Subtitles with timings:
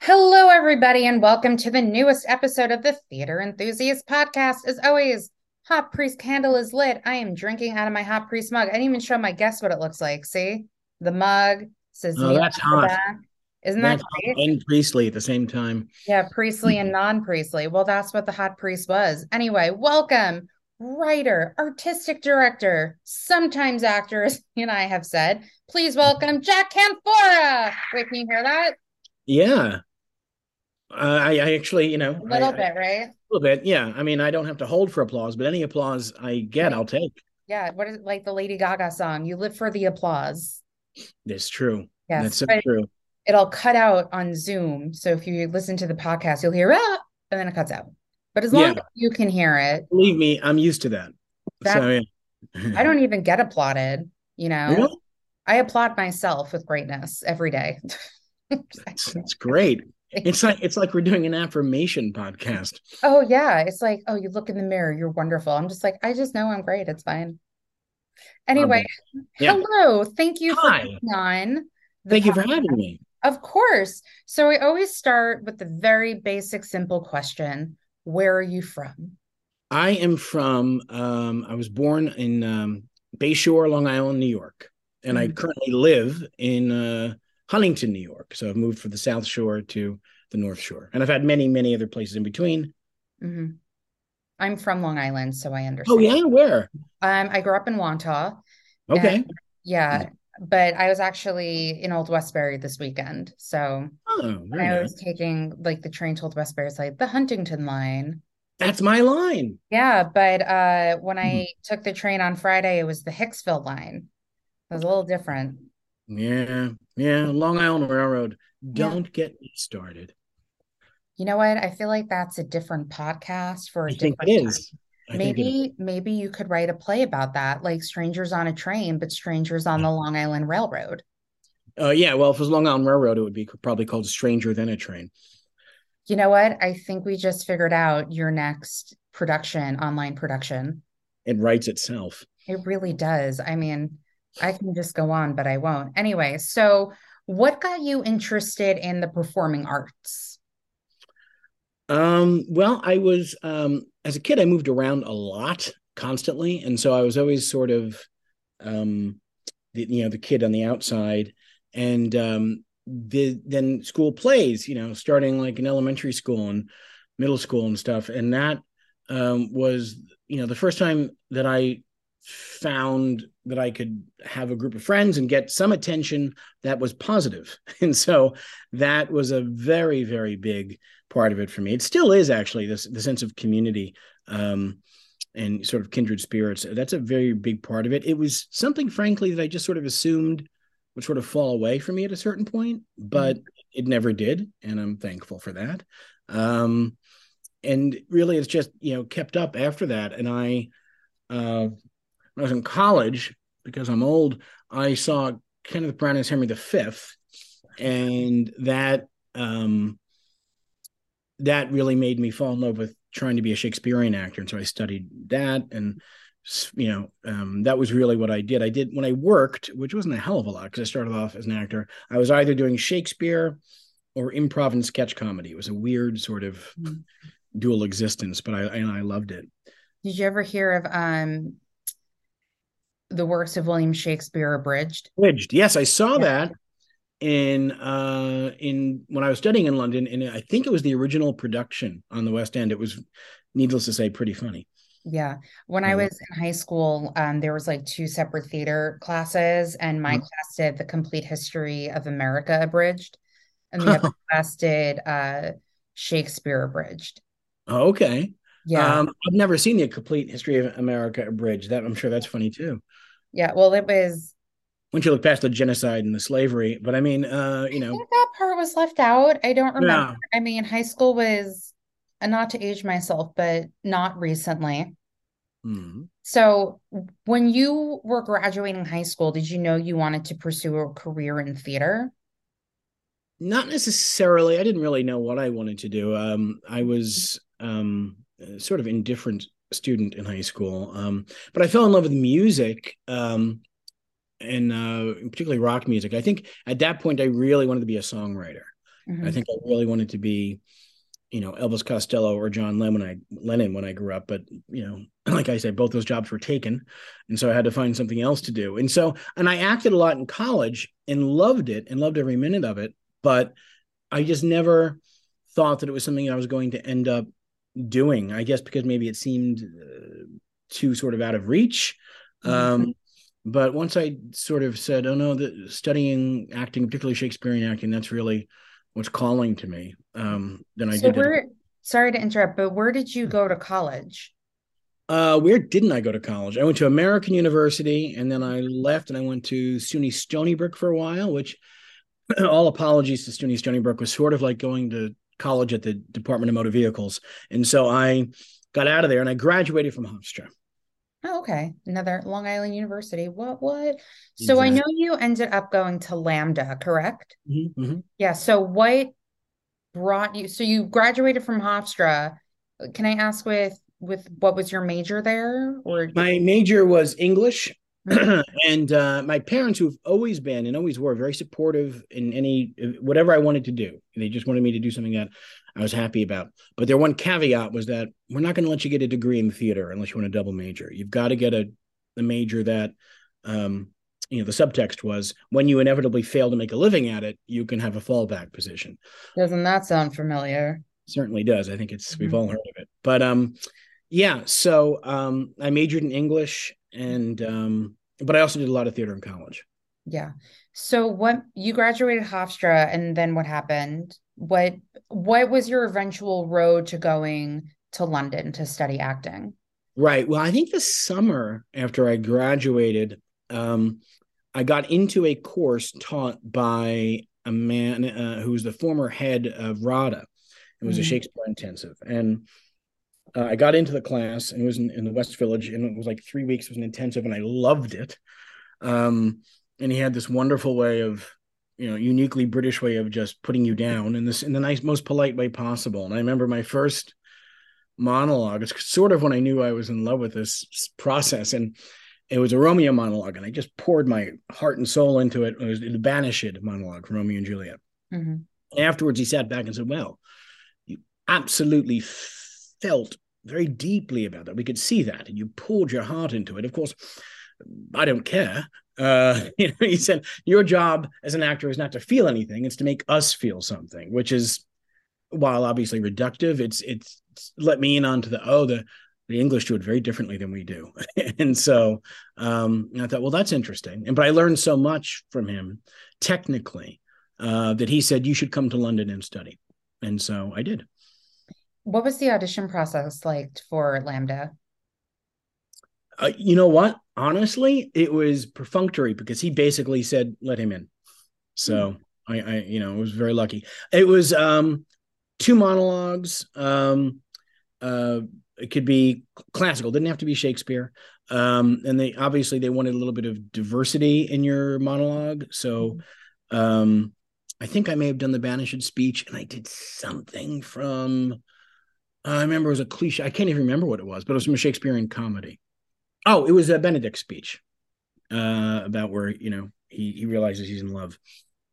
[0.00, 4.66] Hello, everybody, and welcome to the newest episode of the Theater Enthusiast Podcast.
[4.66, 5.30] As always,
[5.66, 7.00] Hot Priest candle is lit.
[7.06, 8.68] I am drinking out of my Hot Priest mug.
[8.68, 10.26] I didn't even show my guests what it looks like.
[10.26, 10.64] See
[11.00, 12.90] the mug says, "Oh, that's hot."
[13.64, 14.48] Isn't that great?
[14.48, 15.88] And priestly at the same time.
[16.06, 17.00] Yeah, priestly and mm-hmm.
[17.00, 17.68] non-priestly.
[17.68, 19.24] Well, that's what the Hot Priest was.
[19.32, 20.48] Anyway, welcome,
[20.78, 24.40] writer, artistic director, sometimes actors.
[24.56, 27.72] And I have said, please welcome Jack Canfora.
[27.94, 28.74] Wait, can you hear that?
[29.26, 29.80] Yeah.
[30.90, 33.08] Uh, I, I actually, you know, a little I, bit, right?
[33.08, 33.92] A little bit, yeah.
[33.96, 36.84] I mean, I don't have to hold for applause, but any applause I get, I'll
[36.84, 37.22] take.
[37.46, 39.26] Yeah, what is like the Lady Gaga song?
[39.26, 40.62] You live for the applause.
[41.26, 41.88] It's true.
[42.08, 42.84] Yes, that's so true.
[43.26, 46.98] It'll cut out on Zoom, so if you listen to the podcast, you'll hear ah,
[47.30, 47.86] and then it cuts out.
[48.34, 48.70] But as long yeah.
[48.70, 51.10] as you can hear it, believe me, I'm used to that.
[51.62, 52.72] that so yeah.
[52.76, 54.10] I don't even get applauded.
[54.36, 54.96] You know, really?
[55.46, 57.78] I applaud myself with greatness every day.
[58.86, 59.82] that's, great.
[60.10, 62.80] It's like it's like we're doing an affirmation podcast.
[63.02, 65.52] Oh yeah, it's like oh you look in the mirror, you're wonderful.
[65.52, 66.88] I'm just like I just know I'm great.
[66.88, 67.38] It's fine.
[68.46, 68.84] Anyway,
[69.40, 69.54] yeah.
[69.54, 70.04] hello.
[70.04, 70.80] Thank you Hi.
[70.80, 71.64] for being on.
[72.08, 72.26] Thank podcast.
[72.26, 73.00] you for having me.
[73.24, 74.02] Of course.
[74.26, 79.12] So we always start with the very basic, simple question: Where are you from?
[79.70, 80.82] I am from.
[80.90, 82.84] Um, I was born in um,
[83.16, 84.70] Bayshore, Long Island, New York,
[85.02, 85.30] and mm-hmm.
[85.30, 87.14] I currently live in uh,
[87.54, 88.34] Huntington, New York.
[88.34, 90.00] So I've moved from the South Shore to
[90.32, 92.74] the North Shore, and I've had many, many other places in between.
[93.22, 93.52] Mm-hmm.
[94.40, 95.96] I'm from Long Island, so I understand.
[95.96, 96.68] Oh yeah, where?
[97.00, 98.36] Um, I grew up in Wantagh.
[98.90, 99.14] Okay.
[99.14, 99.30] And,
[99.62, 100.08] yeah,
[100.40, 103.32] but I was actually in Old Westbury this weekend.
[103.38, 104.82] So oh, I nice.
[104.82, 108.20] was taking like the train to Old Westbury, it's like the Huntington line.
[108.58, 109.60] That's my line.
[109.70, 111.46] Yeah, but uh, when I mm.
[111.62, 114.08] took the train on Friday, it was the Hicksville line.
[114.70, 115.58] It was a little different.
[116.06, 117.26] Yeah, yeah.
[117.26, 118.36] Long Island Railroad.
[118.72, 119.10] Don't yeah.
[119.12, 120.14] get me started.
[121.16, 121.56] You know what?
[121.56, 124.18] I feel like that's a different podcast for a I different.
[124.24, 124.72] Think it is.
[125.10, 129.12] maybe maybe you could write a play about that, like Strangers on a Train, but
[129.12, 131.02] Strangers on the Long Island Railroad.
[131.80, 134.54] Uh, yeah, well, if it was Long Island Railroad, it would be probably called Stranger
[134.54, 135.10] Than a Train.
[136.06, 136.62] You know what?
[136.62, 140.82] I think we just figured out your next production, online production.
[141.24, 142.24] It writes itself.
[142.46, 143.40] It really does.
[143.40, 143.98] I mean,
[144.40, 145.92] I can just go on, but I won't.
[145.96, 146.92] Anyway, so
[147.26, 150.38] what got you interested in the performing arts?
[151.88, 156.78] Um, well, I was um as a kid I moved around a lot constantly and
[156.78, 158.00] so I was always sort of
[158.60, 159.20] um
[159.74, 161.32] the, you know the kid on the outside
[161.72, 166.70] and um the then school plays, you know, starting like in elementary school and
[167.18, 168.58] middle school and stuff and that
[169.08, 169.96] um was
[170.26, 171.82] you know the first time that I
[172.24, 176.92] found that I could have a group of friends and get some attention that was
[176.92, 177.58] positive.
[177.80, 178.34] And so
[178.72, 180.78] that was a very, very big
[181.10, 181.74] part of it for me.
[181.74, 183.94] It still is actually this the sense of community
[184.26, 184.78] um,
[185.34, 186.64] and sort of kindred spirits.
[186.70, 188.06] That's a very big part of it.
[188.06, 190.48] It was something, frankly, that I just sort of assumed
[190.94, 193.46] would sort of fall away from me at a certain point, but mm-hmm.
[193.72, 195.82] it never did, and I'm thankful for that.
[196.28, 196.96] Um,
[197.62, 200.12] and really, it's just you know kept up after that.
[200.12, 200.68] And I,
[201.30, 201.68] uh,
[202.34, 203.34] when I was in college,
[203.64, 205.32] because I'm old, I saw
[205.64, 206.90] Kenneth Branagh as Henry V,
[207.78, 209.98] and that um,
[211.40, 214.50] that really made me fall in love with trying to be a Shakespearean actor, and
[214.50, 216.00] so I studied that, and
[216.74, 218.62] you know um, that was really what I did.
[218.62, 221.14] I did when I worked, which wasn't a hell of a lot because I started
[221.14, 221.88] off as an actor.
[222.10, 223.58] I was either doing Shakespeare
[224.14, 225.50] or improv and sketch comedy.
[225.50, 227.00] It was a weird sort of mm-hmm.
[227.58, 229.46] dual existence, but I and I loved it.
[230.02, 231.54] Did you ever hear of um
[233.16, 235.10] the works of William Shakespeare abridged.
[235.18, 236.18] Abridged, yes, I saw yeah.
[236.18, 236.52] that
[237.20, 240.94] in uh in when I was studying in London, and I think it was the
[240.94, 242.72] original production on the West End.
[242.72, 243.02] It was,
[243.54, 244.66] needless to say, pretty funny.
[245.04, 245.36] Yeah.
[245.66, 245.84] When.
[245.84, 250.14] I was in high school, um, there was like two separate theater classes, and my
[250.14, 250.20] mm-hmm.
[250.20, 253.18] class did the complete history of America abridged,
[253.72, 255.52] and the other class did uh,
[255.94, 257.20] Shakespeare abridged.
[257.68, 258.32] Okay.
[258.66, 259.00] Yeah.
[259.00, 261.70] Um, I've never seen the complete history of America abridged.
[261.70, 262.82] That I'm sure that's funny too.
[263.34, 264.32] Yeah, well, it was.
[264.92, 267.92] Once you look past the genocide and the slavery, but I mean, uh, you know,
[267.92, 269.38] that part was left out.
[269.42, 270.16] I don't remember.
[270.32, 270.38] Yeah.
[270.38, 271.74] I mean, high school was,
[272.20, 274.94] uh, not to age myself, but not recently.
[275.66, 276.02] Mm-hmm.
[276.22, 276.80] So,
[277.24, 281.40] when you were graduating high school, did you know you wanted to pursue a career
[281.40, 282.12] in theater?
[283.40, 284.60] Not necessarily.
[284.60, 286.14] I didn't really know what I wanted to do.
[286.14, 288.16] Um, I was um,
[288.58, 290.92] sort of indifferent student in high school.
[290.94, 293.60] Um, but I fell in love with music, um,
[294.40, 296.14] and uh, particularly rock music.
[296.14, 298.64] I think at that point I really wanted to be a songwriter,
[299.08, 299.26] Mm-hmm.
[299.26, 300.60] I think I really wanted to be,
[301.30, 304.26] you know, Elvis Costello or John Lennon when I Lennon when I grew up.
[304.26, 305.04] But you know,
[305.34, 306.84] like I said, both those jobs were taken,
[307.28, 308.78] and so I had to find something else to do.
[308.78, 312.36] And so, and I acted a lot in college and loved it and loved every
[312.36, 312.94] minute of it.
[313.22, 313.54] But
[314.10, 314.98] I just never
[315.54, 317.26] thought that it was something I was going to end up
[317.88, 318.32] doing.
[318.32, 320.24] I guess because maybe it seemed uh,
[320.70, 321.96] too sort of out of reach.
[322.44, 322.82] Mm-hmm.
[322.82, 322.94] Um,
[323.44, 328.10] but once I sort of said, "Oh no, the studying acting, particularly Shakespearean acting, that's
[328.10, 328.48] really
[328.94, 331.16] what's calling to me," um, then I so did.
[331.16, 331.46] Where,
[331.82, 334.32] sorry to interrupt, but where did you go to college?
[335.06, 336.56] Uh, where didn't I go to college?
[336.56, 340.54] I went to American University, and then I left, and I went to SUNY Stony
[340.54, 341.30] Brook for a while.
[341.30, 341.56] Which,
[342.40, 345.94] all apologies to SUNY Stony Brook, was sort of like going to college at the
[345.94, 347.20] Department of Motor Vehicles,
[347.50, 348.28] and so I
[348.72, 350.48] got out of there, and I graduated from Hofstra.
[351.26, 351.72] Oh, okay.
[351.86, 353.28] Another Long Island University.
[353.28, 353.96] What, what?
[354.34, 354.66] So exactly.
[354.66, 357.36] I know you ended up going to LAMDA, correct?
[357.50, 358.00] Mm-hmm, mm-hmm.
[358.18, 358.34] Yeah.
[358.34, 359.08] So what
[359.94, 360.48] brought you?
[360.48, 362.36] So you graduated from Hofstra.
[362.92, 366.10] Can I ask with, with what was your major there or?
[366.14, 367.74] My major was English.
[368.66, 373.32] And uh, my parents, who've always been and always were very supportive in any whatever
[373.32, 375.28] I wanted to do, they just wanted me to do something that
[375.76, 376.48] I was happy about.
[376.76, 379.38] But their one caveat was that we're not going to let you get a degree
[379.38, 380.90] in theater unless you want a double major.
[380.92, 381.70] You've got to get a,
[382.16, 382.92] a major that,
[383.44, 383.88] um,
[384.30, 387.38] you know, the subtext was when you inevitably fail to make a living at it,
[387.46, 388.98] you can have a fallback position.
[389.36, 390.80] Doesn't that sound familiar?
[391.06, 391.68] Certainly does.
[391.68, 392.24] I think it's mm-hmm.
[392.24, 392.88] we've all heard of it.
[393.02, 393.54] But um,
[394.10, 394.42] yeah.
[394.46, 398.94] So um, I majored in English, and um, but I also did a lot of
[398.94, 399.64] theater in college.
[400.06, 400.32] Yeah.
[400.72, 404.16] So what you graduated Hofstra, and then what happened?
[404.36, 404.74] what
[405.08, 409.54] what was your eventual road to going to London to study acting?
[409.96, 410.26] Right.
[410.26, 413.20] Well, I think the summer after I graduated,
[413.50, 414.00] um,
[414.52, 419.46] I got into a course taught by a man uh, who was the former head
[419.46, 420.24] of RADA.
[420.80, 421.02] It was mm.
[421.02, 422.48] a Shakespeare intensive, and
[423.36, 425.84] uh, I got into the class, and it was in, in, the West Village, and
[425.84, 426.66] it was like three weeks.
[426.66, 428.18] It was an intensive, and I loved it.
[428.80, 429.40] Um,
[429.80, 431.28] and he had this wonderful way of
[431.78, 434.82] you know uniquely british way of just putting you down in this in the nice
[434.82, 437.14] most polite way possible and i remember my first
[437.96, 441.76] monologue it's sort of when i knew i was in love with this process and
[442.28, 445.56] it was a romeo monologue and i just poured my heart and soul into it
[445.60, 447.76] it was the banished monologue from romeo and juliet
[448.12, 448.36] mm-hmm.
[448.72, 450.18] and afterwards he sat back and said well
[450.86, 450.98] you
[451.28, 452.02] absolutely
[452.80, 456.56] felt very deeply about that we could see that and you poured your heart into
[456.56, 456.94] it of course
[457.94, 458.68] i don't care
[458.98, 462.64] uh, you know, he said, Your job as an actor is not to feel anything,
[462.64, 464.64] it's to make us feel something, which is
[465.30, 468.84] while obviously reductive, it's it's, it's let me in onto the oh, the
[469.28, 470.92] the English do it very differently than we do.
[471.38, 472.02] and so
[472.36, 474.04] um, I thought, well, that's interesting.
[474.06, 475.80] And but I learned so much from him
[476.20, 477.00] technically
[477.40, 479.58] uh, that he said you should come to London and study.
[480.02, 480.84] And so I did.
[481.84, 484.50] What was the audition process like for LAMDA?
[486.18, 486.96] Uh, you know what?
[487.16, 490.88] Honestly, it was perfunctory because he basically said, "Let him in."
[491.54, 491.98] So mm.
[492.28, 493.64] I, I, you know, it was very lucky.
[493.92, 494.86] It was um,
[495.38, 496.46] two monologues.
[496.56, 497.20] Um,
[497.80, 498.20] uh,
[498.56, 500.92] it could be classical; didn't have to be Shakespeare.
[501.30, 505.46] Um, and they obviously they wanted a little bit of diversity in your monologue.
[505.50, 505.98] So,
[506.50, 506.56] hmm.
[506.56, 507.12] um,
[507.60, 511.42] I think I may have done the banished speech, and I did something from.
[512.24, 513.22] I remember it was a cliche.
[513.22, 515.60] I can't even remember what it was, but it was from a Shakespearean comedy.
[516.26, 517.60] Oh, it was a Benedict speech
[518.32, 521.18] uh, about where you know he he realizes he's in love.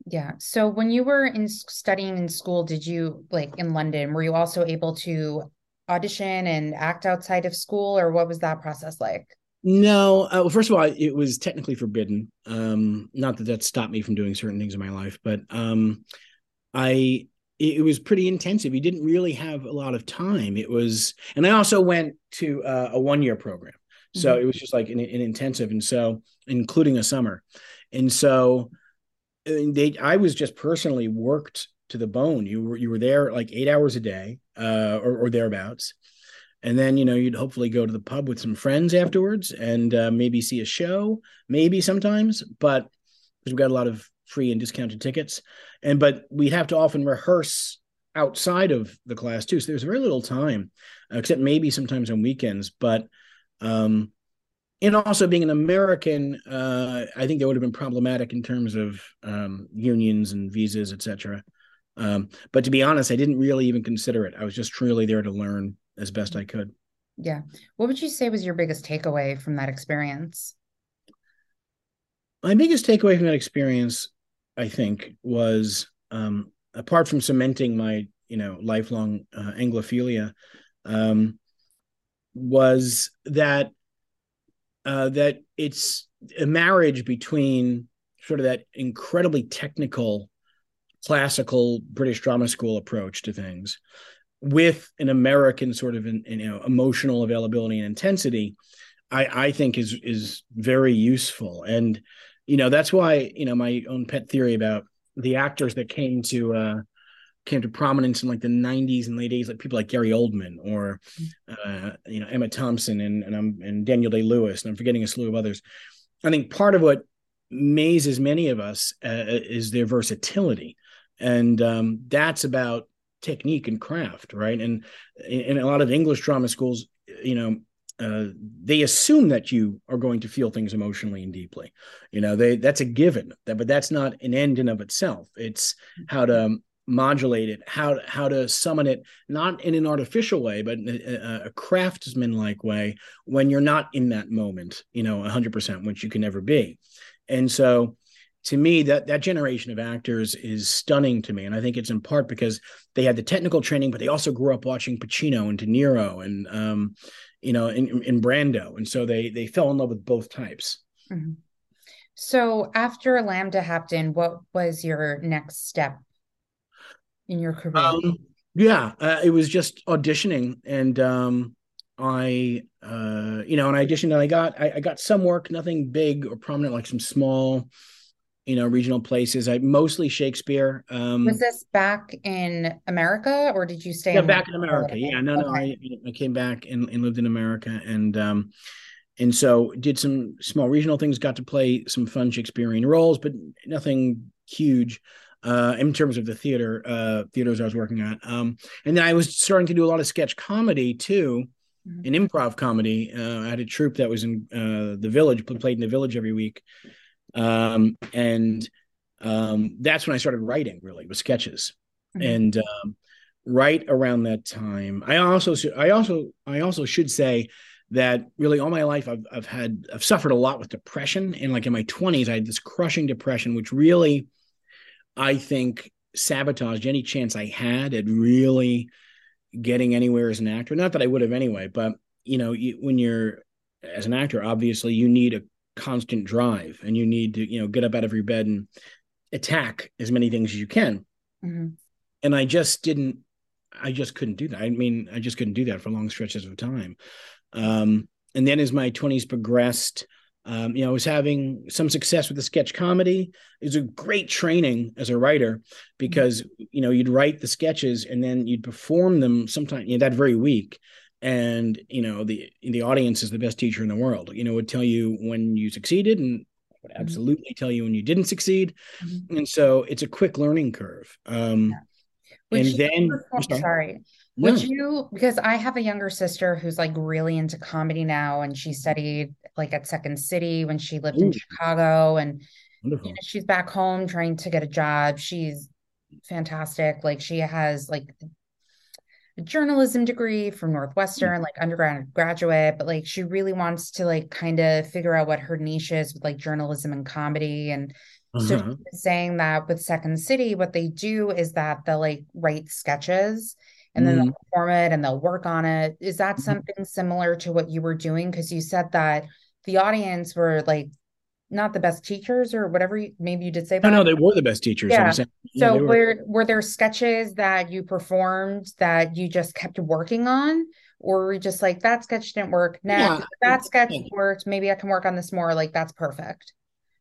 [0.08, 0.34] Yeah.
[0.40, 4.14] So when you were in studying in school, did you like in London?
[4.14, 5.44] Were you also able to
[5.88, 9.28] audition and act outside of school, or what was that process like?
[9.64, 10.24] No.
[10.24, 12.32] Uh, well, first of all, it was technically forbidden.
[12.46, 16.04] Um, not that that stopped me from doing certain things in my life, but um,
[16.74, 17.28] I
[17.62, 18.74] it was pretty intensive.
[18.74, 20.58] You didn't really have a lot of time.
[20.58, 23.74] It was, and I also went to uh, a one year program.
[24.16, 24.42] So mm-hmm.
[24.42, 27.44] it was just like an, an, intensive, and so including a summer,
[27.94, 28.72] and so
[29.46, 32.46] they I was just personally worked to the bone.
[32.46, 35.94] You were you were there like eight hours a day, uh, or, or thereabouts,
[36.62, 39.94] and then you know you'd hopefully go to the pub with some friends afterwards, and
[39.96, 42.90] uh, maybe see a show, maybe sometimes, but
[43.40, 45.42] because we got a lot of free and discounted tickets,
[45.84, 47.80] and but we'd have to often rehearse
[48.16, 49.60] outside of the class too.
[49.60, 50.72] So there's very little time,
[51.12, 53.08] except maybe sometimes on weekends, but
[53.62, 54.12] um,
[54.82, 58.76] and also being an American, uh, I think that would have been problematic in terms
[58.76, 61.44] of um, unions and visas, etc.
[61.98, 64.34] Um, but to be honest, I didn't really even consider it.
[64.40, 66.72] I was just truly there to learn as best I could.
[67.18, 67.42] Yeah.
[67.76, 70.56] What would you say was your biggest takeaway from that experience?
[72.42, 74.10] My biggest takeaway from that experience,
[74.62, 80.34] I think, was um, apart from cementing my you know lifelong uh, Anglophilia,
[80.86, 81.40] um,
[82.36, 83.72] was that
[84.86, 86.08] uh, that it's
[86.40, 87.88] a marriage between
[88.22, 90.30] sort of that incredibly technical
[91.08, 93.80] classical British drama school approach to things
[94.42, 98.56] with an American sort of an, you know emotional availability and intensity,
[99.10, 101.64] I, I think is is very useful.
[101.64, 102.00] And
[102.52, 104.84] you know that's why you know my own pet theory about
[105.16, 106.76] the actors that came to uh,
[107.46, 110.58] came to prominence in like the 90s and late 80s like people like Gary Oldman
[110.62, 111.00] or
[111.48, 115.02] uh, you know Emma Thompson and and, I'm, and Daniel Day Lewis and I'm forgetting
[115.02, 115.62] a slew of others.
[116.26, 117.04] I think part of what
[117.50, 120.76] mazes many of us uh, is their versatility
[121.22, 122.90] and um, that's about
[123.22, 124.60] technique and craft, right?
[124.60, 124.84] And
[125.26, 126.88] in a lot of English drama schools,
[127.24, 127.60] you know,
[128.02, 128.26] uh,
[128.64, 131.72] they assume that you are going to feel things emotionally and deeply.
[132.12, 133.34] You know, they that's a given.
[133.46, 135.30] that, But that's not an end in of itself.
[135.36, 135.76] It's
[136.08, 140.80] how to modulate it, how how to summon it, not in an artificial way, but
[140.80, 144.84] a, a craftsman-like way when you're not in that moment.
[144.94, 146.80] You know, 100%, which you can never be.
[147.30, 147.98] And so
[148.44, 151.90] to me that that generation of actors is stunning to me and i think it's
[151.90, 152.60] in part because
[152.96, 156.24] they had the technical training but they also grew up watching pacino and de niro
[156.26, 156.96] and um,
[157.42, 158.78] you know in, in brando.
[158.78, 160.80] And so they they fell in love with both types.
[161.12, 161.34] Mm-hmm.
[162.14, 166.00] so after LAMDA happened what was your next step
[167.28, 167.76] in your career?
[167.76, 168.18] Um,
[168.56, 170.60] yeah uh, it was just auditioning.
[170.66, 171.56] And um,
[172.02, 175.52] I, uh, you know, and I auditioned and I got, I, I, got some work,
[175.52, 177.70] nothing big or prominent, like some small
[178.52, 183.84] you know regional places i mostly shakespeare um was this back in america or did
[183.84, 185.42] you stay yeah in back in america yeah no okay.
[185.42, 188.50] no I, I came back and, and lived in america and um
[189.20, 193.32] and so did some small regional things got to play some fun shakespearean roles but
[193.66, 195.00] nothing huge
[195.44, 198.20] uh, in terms of the theater uh, theaters I was working at.
[198.24, 201.46] Um, and then I was starting to do a lot of sketch comedy too,
[201.88, 202.02] mm-hmm.
[202.06, 203.12] and improv comedy.
[203.12, 206.16] Uh, I had a troupe that was in uh, the village, played in the village
[206.16, 206.62] every week,
[207.34, 208.68] um, and
[209.22, 211.74] um, that's when I started writing really with sketches.
[212.16, 212.28] Mm-hmm.
[212.28, 212.96] And um,
[213.46, 217.50] right around that time, I also I also I also should say
[217.92, 221.36] that really all my life I've I've had I've suffered a lot with depression.
[221.36, 224.28] And like in my twenties, I had this crushing depression, which really
[225.16, 228.90] I think sabotaged any chance I had at really
[229.60, 230.76] getting anywhere as an actor.
[230.76, 233.40] Not that I would have anyway, but you know, you, when you're
[233.84, 235.42] as an actor, obviously you need a
[235.76, 238.68] constant drive and you need to you know get up out of your bed and
[239.32, 241.06] attack as many things as you can
[241.44, 241.68] mm-hmm.
[242.24, 243.18] and i just didn't
[243.82, 246.46] i just couldn't do that i mean i just couldn't do that for long stretches
[246.46, 246.96] of time
[247.54, 250.06] um, and then as my 20s progressed
[250.44, 253.32] um, you know, I was having some success with the sketch comedy.
[253.62, 255.62] It was a great training as a writer
[256.00, 260.06] because you know you'd write the sketches and then you'd perform them sometime you know,
[260.06, 260.80] that very week,
[261.22, 264.54] and you know the the audience is the best teacher in the world you know
[264.54, 266.46] would tell you when you succeeded and
[266.82, 267.02] would mm-hmm.
[267.02, 267.60] absolutely mm-hmm.
[267.60, 268.74] tell you when you didn't succeed
[269.04, 269.38] mm-hmm.
[269.38, 271.74] and so it's a quick learning curve um
[272.52, 272.60] yeah.
[272.60, 273.10] and then
[273.42, 274.02] sorry, sorry.
[274.38, 274.52] No.
[274.52, 278.58] would you because i have a younger sister who's like really into comedy now and
[278.58, 281.26] she studied like at second city when she lived Ooh.
[281.26, 282.42] in chicago and
[282.84, 285.70] you know, she's back home trying to get a job she's
[286.28, 288.10] fantastic like she has like
[289.38, 291.44] a journalism degree from Northwestern, mm-hmm.
[291.44, 295.40] like undergrad graduate, but like she really wants to like kind of figure out what
[295.40, 297.72] her niche is with like journalism and comedy.
[297.72, 297.94] And
[298.34, 298.46] uh-huh.
[298.46, 298.74] so mm-hmm.
[298.94, 303.56] saying that with Second City, what they do is that they'll like write sketches
[303.96, 304.26] and then mm-hmm.
[304.26, 305.98] they'll perform it and they'll work on it.
[306.00, 306.44] Is that mm-hmm.
[306.44, 308.32] something similar to what you were doing?
[308.32, 309.26] Because you said that
[309.66, 310.90] the audience were like
[311.52, 313.88] not the best teachers or whatever you, maybe you did say that.
[313.88, 314.92] No, no, they were the best teachers.
[314.92, 315.12] Yeah.
[315.12, 315.86] So yeah, were.
[315.86, 320.66] were were there sketches that you performed that you just kept working on?
[321.00, 322.80] Or were you just like that sketch didn't work?
[322.84, 323.26] Nah, yeah.
[323.42, 324.46] that sketch worked.
[324.46, 325.54] Maybe I can work on this more.
[325.54, 326.54] Like that's perfect.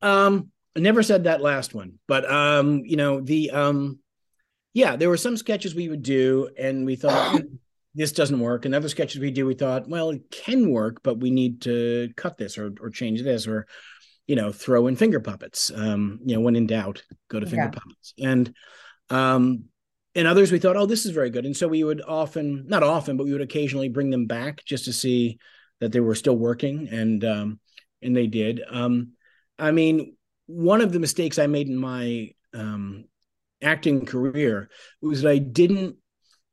[0.02, 3.99] Um, I never said that last one, but um, you know, the um
[4.73, 7.42] yeah, there were some sketches we would do and we thought
[7.95, 8.64] this doesn't work.
[8.64, 12.11] And other sketches we do, we thought, well, it can work, but we need to
[12.16, 13.66] cut this or or change this or
[14.30, 15.72] you know, throw in finger puppets.
[15.75, 17.70] Um, you know, when in doubt, go to finger yeah.
[17.70, 18.14] puppets.
[18.16, 18.54] And
[19.08, 19.64] um,
[20.14, 21.46] and others we thought, oh, this is very good.
[21.46, 24.84] And so we would often, not often, but we would occasionally bring them back just
[24.84, 25.40] to see
[25.80, 27.60] that they were still working, and um,
[28.02, 28.60] and they did.
[28.70, 29.14] Um,
[29.58, 30.14] I mean,
[30.46, 33.06] one of the mistakes I made in my um,
[33.60, 34.70] acting career
[35.02, 35.96] was that I didn't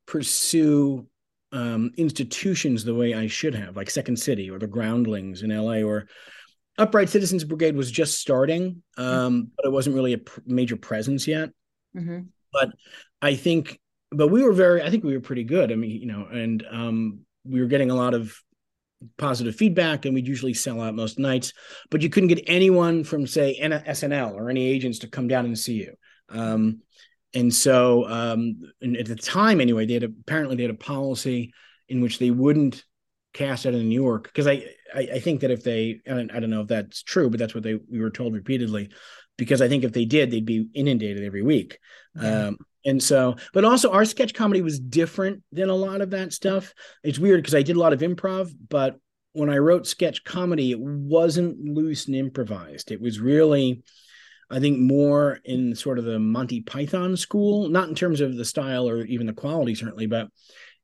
[0.08, 1.06] pursue
[1.52, 5.88] um, institutions the way I should have, like Second City or the Groundlings in LA,
[5.88, 6.08] or
[6.78, 11.28] Upright Citizens Brigade was just starting, um, but it wasn't really a pr- major presence
[11.28, 11.50] yet.
[11.96, 12.20] Mm-hmm.
[12.54, 12.70] But
[13.22, 13.80] I think,
[14.12, 15.72] but we were very, I think we were pretty good.
[15.72, 18.38] I mean, you know, and um, we were getting a lot of
[19.18, 21.54] positive feedback and we'd usually sell out most nights
[21.92, 25.58] but you couldn't get anyone from say snl or any agents to come down and
[25.58, 25.94] see you
[26.30, 26.82] um,
[27.34, 30.76] and so um, and at the time anyway they had a, apparently they had a
[30.76, 31.54] policy
[31.88, 32.84] in which they wouldn't
[33.34, 36.32] cast out in new york because I, I, I think that if they I don't,
[36.32, 38.90] I don't know if that's true but that's what they we were told repeatedly
[39.38, 41.78] because i think if they did they'd be inundated every week
[42.16, 42.48] yeah.
[42.48, 46.32] um, and so, but also our sketch comedy was different than a lot of that
[46.32, 46.74] stuff.
[47.04, 48.96] It's weird because I did a lot of improv, but
[49.34, 52.92] when I wrote sketch comedy, it wasn't loose and improvised.
[52.92, 53.84] It was really,
[54.50, 58.46] I think, more in sort of the Monty Python school, not in terms of the
[58.46, 60.30] style or even the quality, certainly, but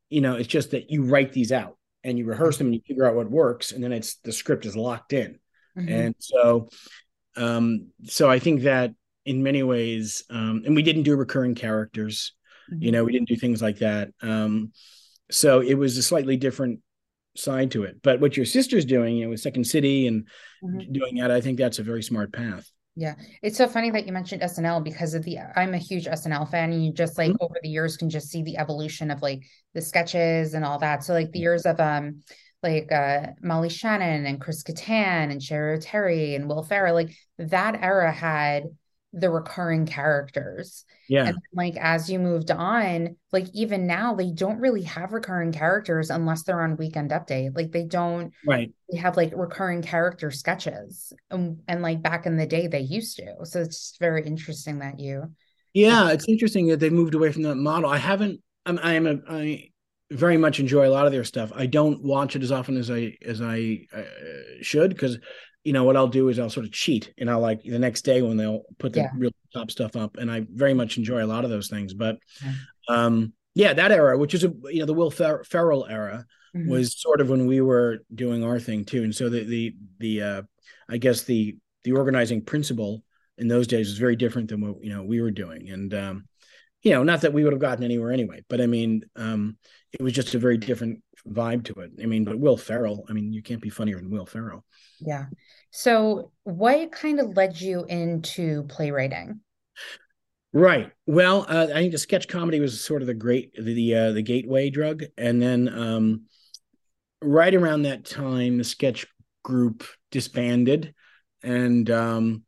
[0.10, 2.82] you know, it's just that you write these out and you rehearse them and you
[2.86, 5.40] figure out what works, and then it's the script is locked in.
[5.78, 5.90] Mm-hmm.
[5.90, 6.70] And so,
[7.36, 8.94] um, so I think that
[9.26, 12.34] in many ways um, and we didn't do recurring characters
[12.72, 12.84] mm-hmm.
[12.84, 14.72] you know we didn't do things like that um,
[15.32, 16.80] so it was a slightly different
[17.36, 20.28] side to it but what your sister's doing you know with second city and
[20.64, 20.92] mm-hmm.
[20.92, 23.16] doing that i think that's a very smart path yeah.
[23.42, 26.72] It's so funny that you mentioned snl because of the i'm a huge snl fan
[26.72, 27.44] and you just like mm-hmm.
[27.44, 31.04] over the years can just see the evolution of like the sketches and all that.
[31.04, 32.22] So like the years of um
[32.62, 37.84] like uh, Molly Shannon and Chris Kattan and Cheri Oteri and Will Ferrell, like that
[37.84, 38.64] era had
[39.14, 40.86] the recurring characters.
[41.08, 41.28] Yeah.
[41.28, 46.10] And like as you moved on, like even now they don't really have recurring characters
[46.10, 47.56] unless they're on weekend update.
[47.56, 48.72] Like they don't right.
[48.92, 51.14] They have like recurring character sketches.
[51.30, 53.46] And, and like back in the day they used to.
[53.46, 55.32] So it's very interesting that you
[55.74, 57.90] Yeah, it's interesting that they moved away from that model.
[57.90, 59.70] I haven't I'm I am a I
[60.12, 61.52] very much enjoy a lot of their stuff.
[61.56, 64.04] I don't watch it as often as I as I uh,
[64.62, 65.18] should because
[65.64, 68.02] you know what I'll do is I'll sort of cheat and I'll like the next
[68.02, 69.10] day when they'll put the yeah.
[69.16, 72.18] real top stuff up and I very much enjoy a lot of those things but
[72.44, 72.54] yeah.
[72.90, 76.70] um yeah that era which is a you know the Will Fer- Ferrell era mm-hmm.
[76.70, 80.22] was sort of when we were doing our thing too and so the the the
[80.22, 80.42] uh
[80.90, 83.04] I guess the the organizing principle
[83.38, 86.28] in those days was very different than what you know we were doing and um
[86.84, 89.58] you know not that we would have gotten anywhere anyway but I mean um
[89.92, 93.14] it was just a very different vibe to it I mean but Will Ferrell I
[93.14, 94.64] mean you can't be funnier than Will Ferrell
[95.06, 95.26] yeah.
[95.72, 99.42] So, what kind of led you into playwriting?
[100.54, 100.92] Right.
[101.08, 104.22] Well, uh, I think the sketch comedy was sort of the great the uh, the
[104.22, 106.26] gateway drug, and then um,
[107.22, 109.06] right around that time, the sketch
[109.44, 110.94] group disbanded,
[111.42, 112.44] and um,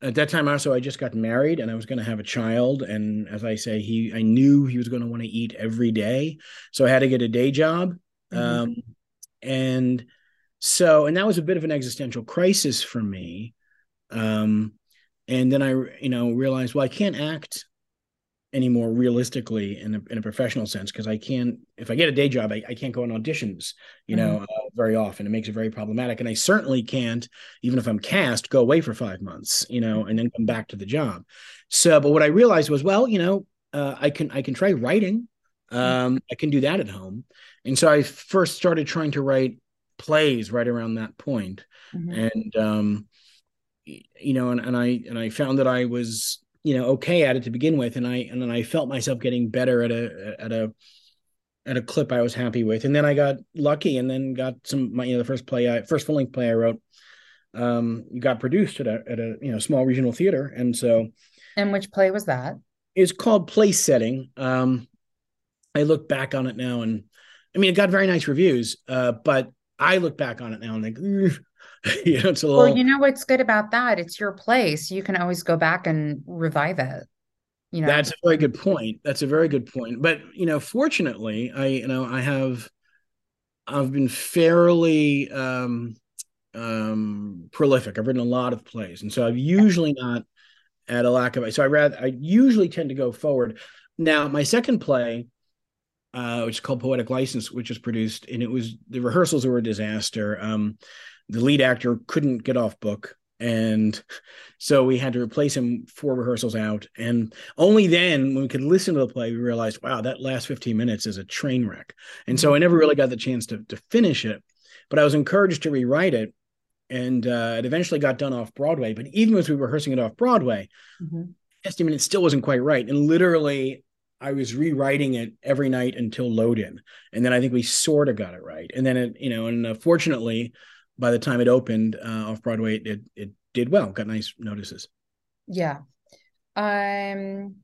[0.00, 2.24] at that time also I just got married and I was going to have a
[2.24, 5.54] child, and as I say, he I knew he was going to want to eat
[5.58, 6.38] every day,
[6.72, 7.94] so I had to get a day job,
[8.32, 8.38] mm-hmm.
[8.38, 8.76] um,
[9.42, 10.04] and
[10.60, 13.54] so and that was a bit of an existential crisis for me
[14.10, 14.72] um
[15.28, 17.66] and then i you know realized well i can't act
[18.52, 22.12] anymore realistically in a, in a professional sense because i can't if i get a
[22.12, 23.74] day job i, I can't go on auditions
[24.06, 24.26] you mm-hmm.
[24.26, 25.26] know uh, very often.
[25.26, 26.20] It makes it very problematic.
[26.20, 27.28] And i certainly can't
[27.62, 30.68] even if i'm cast go away for five months you know and then come back
[30.68, 31.24] to the job.
[31.68, 34.72] So but what i realized was well you know uh, i can i can try
[34.72, 35.28] writing.
[35.70, 37.24] Um, i can do that at home.
[37.64, 39.58] And so i first started trying to write
[39.98, 41.64] plays right around that point.
[41.94, 42.12] Mm-hmm.
[42.12, 43.06] and um
[43.86, 47.36] you know and, and i and i found that i was you know okay at
[47.36, 47.96] it to begin with.
[47.96, 50.72] And i and then i felt myself getting better at a at a
[51.66, 54.54] at a clip i was happy with and then i got lucky and then got
[54.64, 56.80] some my you know the first play i first full length play i wrote
[57.54, 61.08] um got produced at a at a you know small regional theater and so
[61.56, 62.56] and which play was that
[62.94, 64.86] it's called place setting um
[65.74, 67.04] i look back on it now and
[67.54, 70.74] i mean it got very nice reviews uh but I look back on it now
[70.74, 70.98] and think,
[72.04, 72.64] you know, it's a little.
[72.64, 73.98] Well, you know what's good about that?
[73.98, 74.90] It's your place.
[74.90, 77.04] You can always go back and revive it.
[77.70, 79.00] You know, that's a very good point.
[79.04, 80.00] That's a very good point.
[80.00, 82.68] But you know, fortunately, I you know I have
[83.66, 85.94] I've been fairly um
[86.54, 87.98] um prolific.
[87.98, 90.22] I've written a lot of plays, and so I've usually not
[90.88, 91.52] at a lack of.
[91.52, 93.58] So I rather I usually tend to go forward.
[93.98, 95.26] Now, my second play
[96.14, 99.58] uh, which is called Poetic License, which was produced, and it was the rehearsals were
[99.58, 100.38] a disaster.
[100.40, 100.78] Um,
[101.28, 104.02] the lead actor couldn't get off book, and
[104.58, 106.86] so we had to replace him four rehearsals out.
[106.96, 110.48] And only then, when we could listen to the play, we realized, wow, that last
[110.48, 111.94] 15 minutes is a train wreck.
[112.26, 114.42] And so I never really got the chance to to finish it,
[114.90, 116.34] but I was encouraged to rewrite it.
[116.90, 118.94] And uh, it eventually got done off Broadway.
[118.94, 120.68] But even as we were rehearsing it off Broadway,
[121.00, 121.24] mm-hmm.
[121.64, 122.88] 15 minutes still wasn't quite right.
[122.88, 123.84] And literally,
[124.20, 126.80] I was rewriting it every night until load in,
[127.12, 128.68] and then I think we sort of got it right.
[128.74, 130.52] And then it, you know, and uh, fortunately,
[130.98, 134.88] by the time it opened uh, off Broadway, it, it, did well, got nice notices.
[135.46, 135.78] Yeah.
[136.54, 137.56] Um.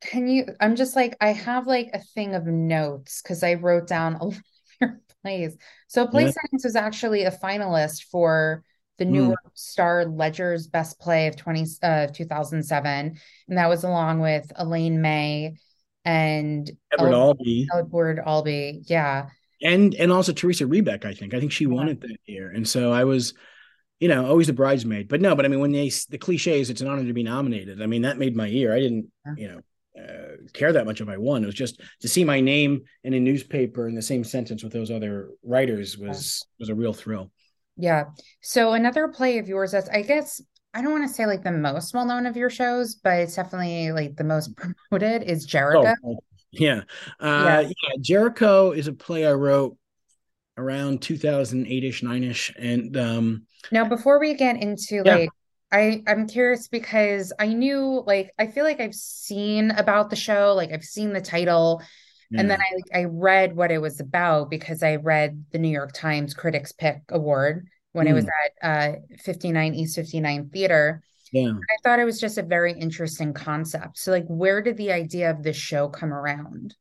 [0.00, 0.46] can you?
[0.60, 4.24] I'm just like, I have like a thing of notes because I wrote down a
[4.24, 4.42] lot of
[4.80, 5.56] your plays.
[5.86, 6.32] So, Play yeah.
[6.32, 8.64] Settings was actually a finalist for
[8.98, 9.50] the New York mm.
[9.54, 13.18] Star Ledger's Best Play of 20, uh, 2007.
[13.48, 15.56] And that was along with Elaine May
[16.04, 17.68] and Edward Albee.
[17.74, 18.82] Edward Albee.
[18.86, 19.28] Yeah.
[19.62, 21.34] And and also Teresa Rebeck, I think.
[21.34, 21.70] I think she yeah.
[21.70, 22.50] won it that year.
[22.50, 23.34] And so I was,
[24.00, 25.08] you know, always a bridesmaid.
[25.08, 27.22] But no, but I mean, when they the cliche is it's an honor to be
[27.22, 27.82] nominated.
[27.82, 28.72] I mean, that made my year.
[28.72, 29.32] I didn't, yeah.
[29.36, 29.60] you know,
[29.98, 31.42] uh, care that much if I won.
[31.42, 34.72] It was just to see my name in a newspaper in the same sentence with
[34.72, 37.32] those other writers was was a real thrill.
[37.76, 38.04] Yeah.
[38.40, 40.40] So another play of yours that's I guess
[40.74, 43.36] I don't want to say like the most well known of your shows, but it's
[43.36, 44.54] definitely like the most
[44.90, 45.94] promoted is Jericho.
[46.04, 46.18] Oh,
[46.50, 46.82] yeah.
[47.20, 47.60] Uh, yeah.
[47.60, 47.94] yeah.
[48.00, 49.76] Jericho is a play I wrote
[50.56, 52.52] around 2008ish, 9ish.
[52.58, 55.14] And um now before we get into yeah.
[55.14, 55.30] like
[55.70, 60.54] I I'm curious because I knew like I feel like I've seen about the show,
[60.54, 61.82] like I've seen the title,
[62.30, 62.40] yeah.
[62.40, 65.92] and then I I read what it was about because I read the New York
[65.92, 68.10] Times Critics Pick Award when mm.
[68.10, 68.64] it was hmm.
[68.64, 71.02] at uh 59 East 59 Theater.
[71.32, 71.50] Yeah.
[71.52, 73.98] I thought it was just a very interesting concept.
[73.98, 76.74] So like where did the idea of this show come around?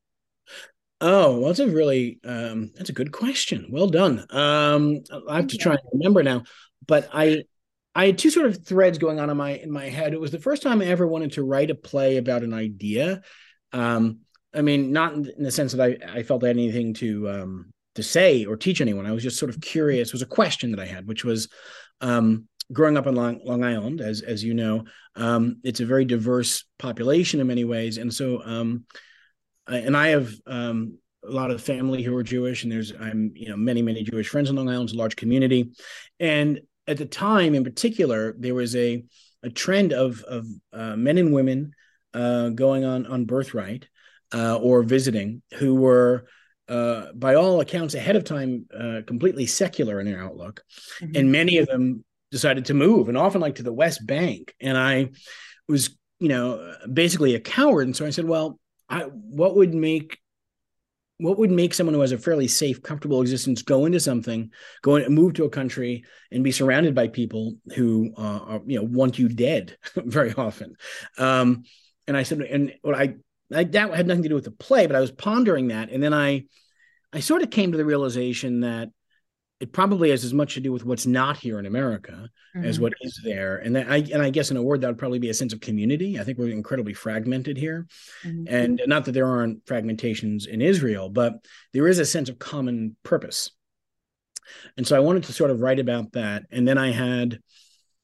[0.99, 3.67] Oh, well, that's a really um that's a good question.
[3.71, 4.25] Well done.
[4.29, 6.43] Um I have to try and remember now,
[6.85, 7.43] but I
[7.97, 10.13] I had two sort of threads going on in my in my head.
[10.13, 13.21] It was the first time I ever wanted to write a play about an idea.
[13.73, 14.19] Um,
[14.53, 17.71] I mean, not in, the sense that I, I felt I had anything to um,
[17.95, 19.07] to say or teach anyone.
[19.07, 20.09] I was just sort of curious.
[20.09, 21.49] It was a question that I had, which was
[21.99, 24.83] um, growing up on Long, Long, Island, as as you know,
[25.15, 28.85] um, it's a very diverse population in many ways, and so um,
[29.67, 33.31] I, and I have um, a lot of family who are Jewish, and there's I'm
[33.35, 35.71] you know many many Jewish friends in Long Island, it's a large community,
[36.19, 39.03] and at the time in particular, there was a
[39.43, 41.71] a trend of of uh, men and women
[42.13, 43.87] uh, going on on birthright
[44.33, 46.25] uh, or visiting who were
[46.67, 50.63] uh, by all accounts ahead of time uh, completely secular in their outlook.
[50.99, 51.15] Mm-hmm.
[51.15, 54.53] and many of them decided to move and often like to the west bank.
[54.61, 55.09] And i
[55.67, 57.87] was you know basically a coward.
[57.87, 58.59] And so i said well
[58.89, 60.19] I, what would make
[61.19, 64.51] what would make someone who has a fairly safe, comfortable existence go into something,
[64.83, 68.77] go and move to a country and be surrounded by people who uh, are, you
[68.77, 70.75] know, want you dead very often?
[71.17, 71.63] Um,
[72.07, 73.15] and I said, and what I,
[73.53, 76.03] I, that had nothing to do with the play, but I was pondering that, and
[76.03, 76.45] then I,
[77.11, 78.89] I sort of came to the realization that
[79.59, 82.65] it probably has as much to do with what's not here in America mm-hmm.
[82.65, 83.57] as what is there.
[83.57, 85.61] And I and I guess in a word that would probably be a sense of
[85.61, 86.19] community.
[86.19, 87.87] I think we're incredibly fragmented here.
[88.23, 88.53] Mm-hmm.
[88.53, 91.33] And not that there aren't fragmentations in Israel, but
[91.73, 93.51] there is a sense of common purpose.
[94.77, 96.43] And so I wanted to sort of write about that.
[96.51, 97.39] And then I had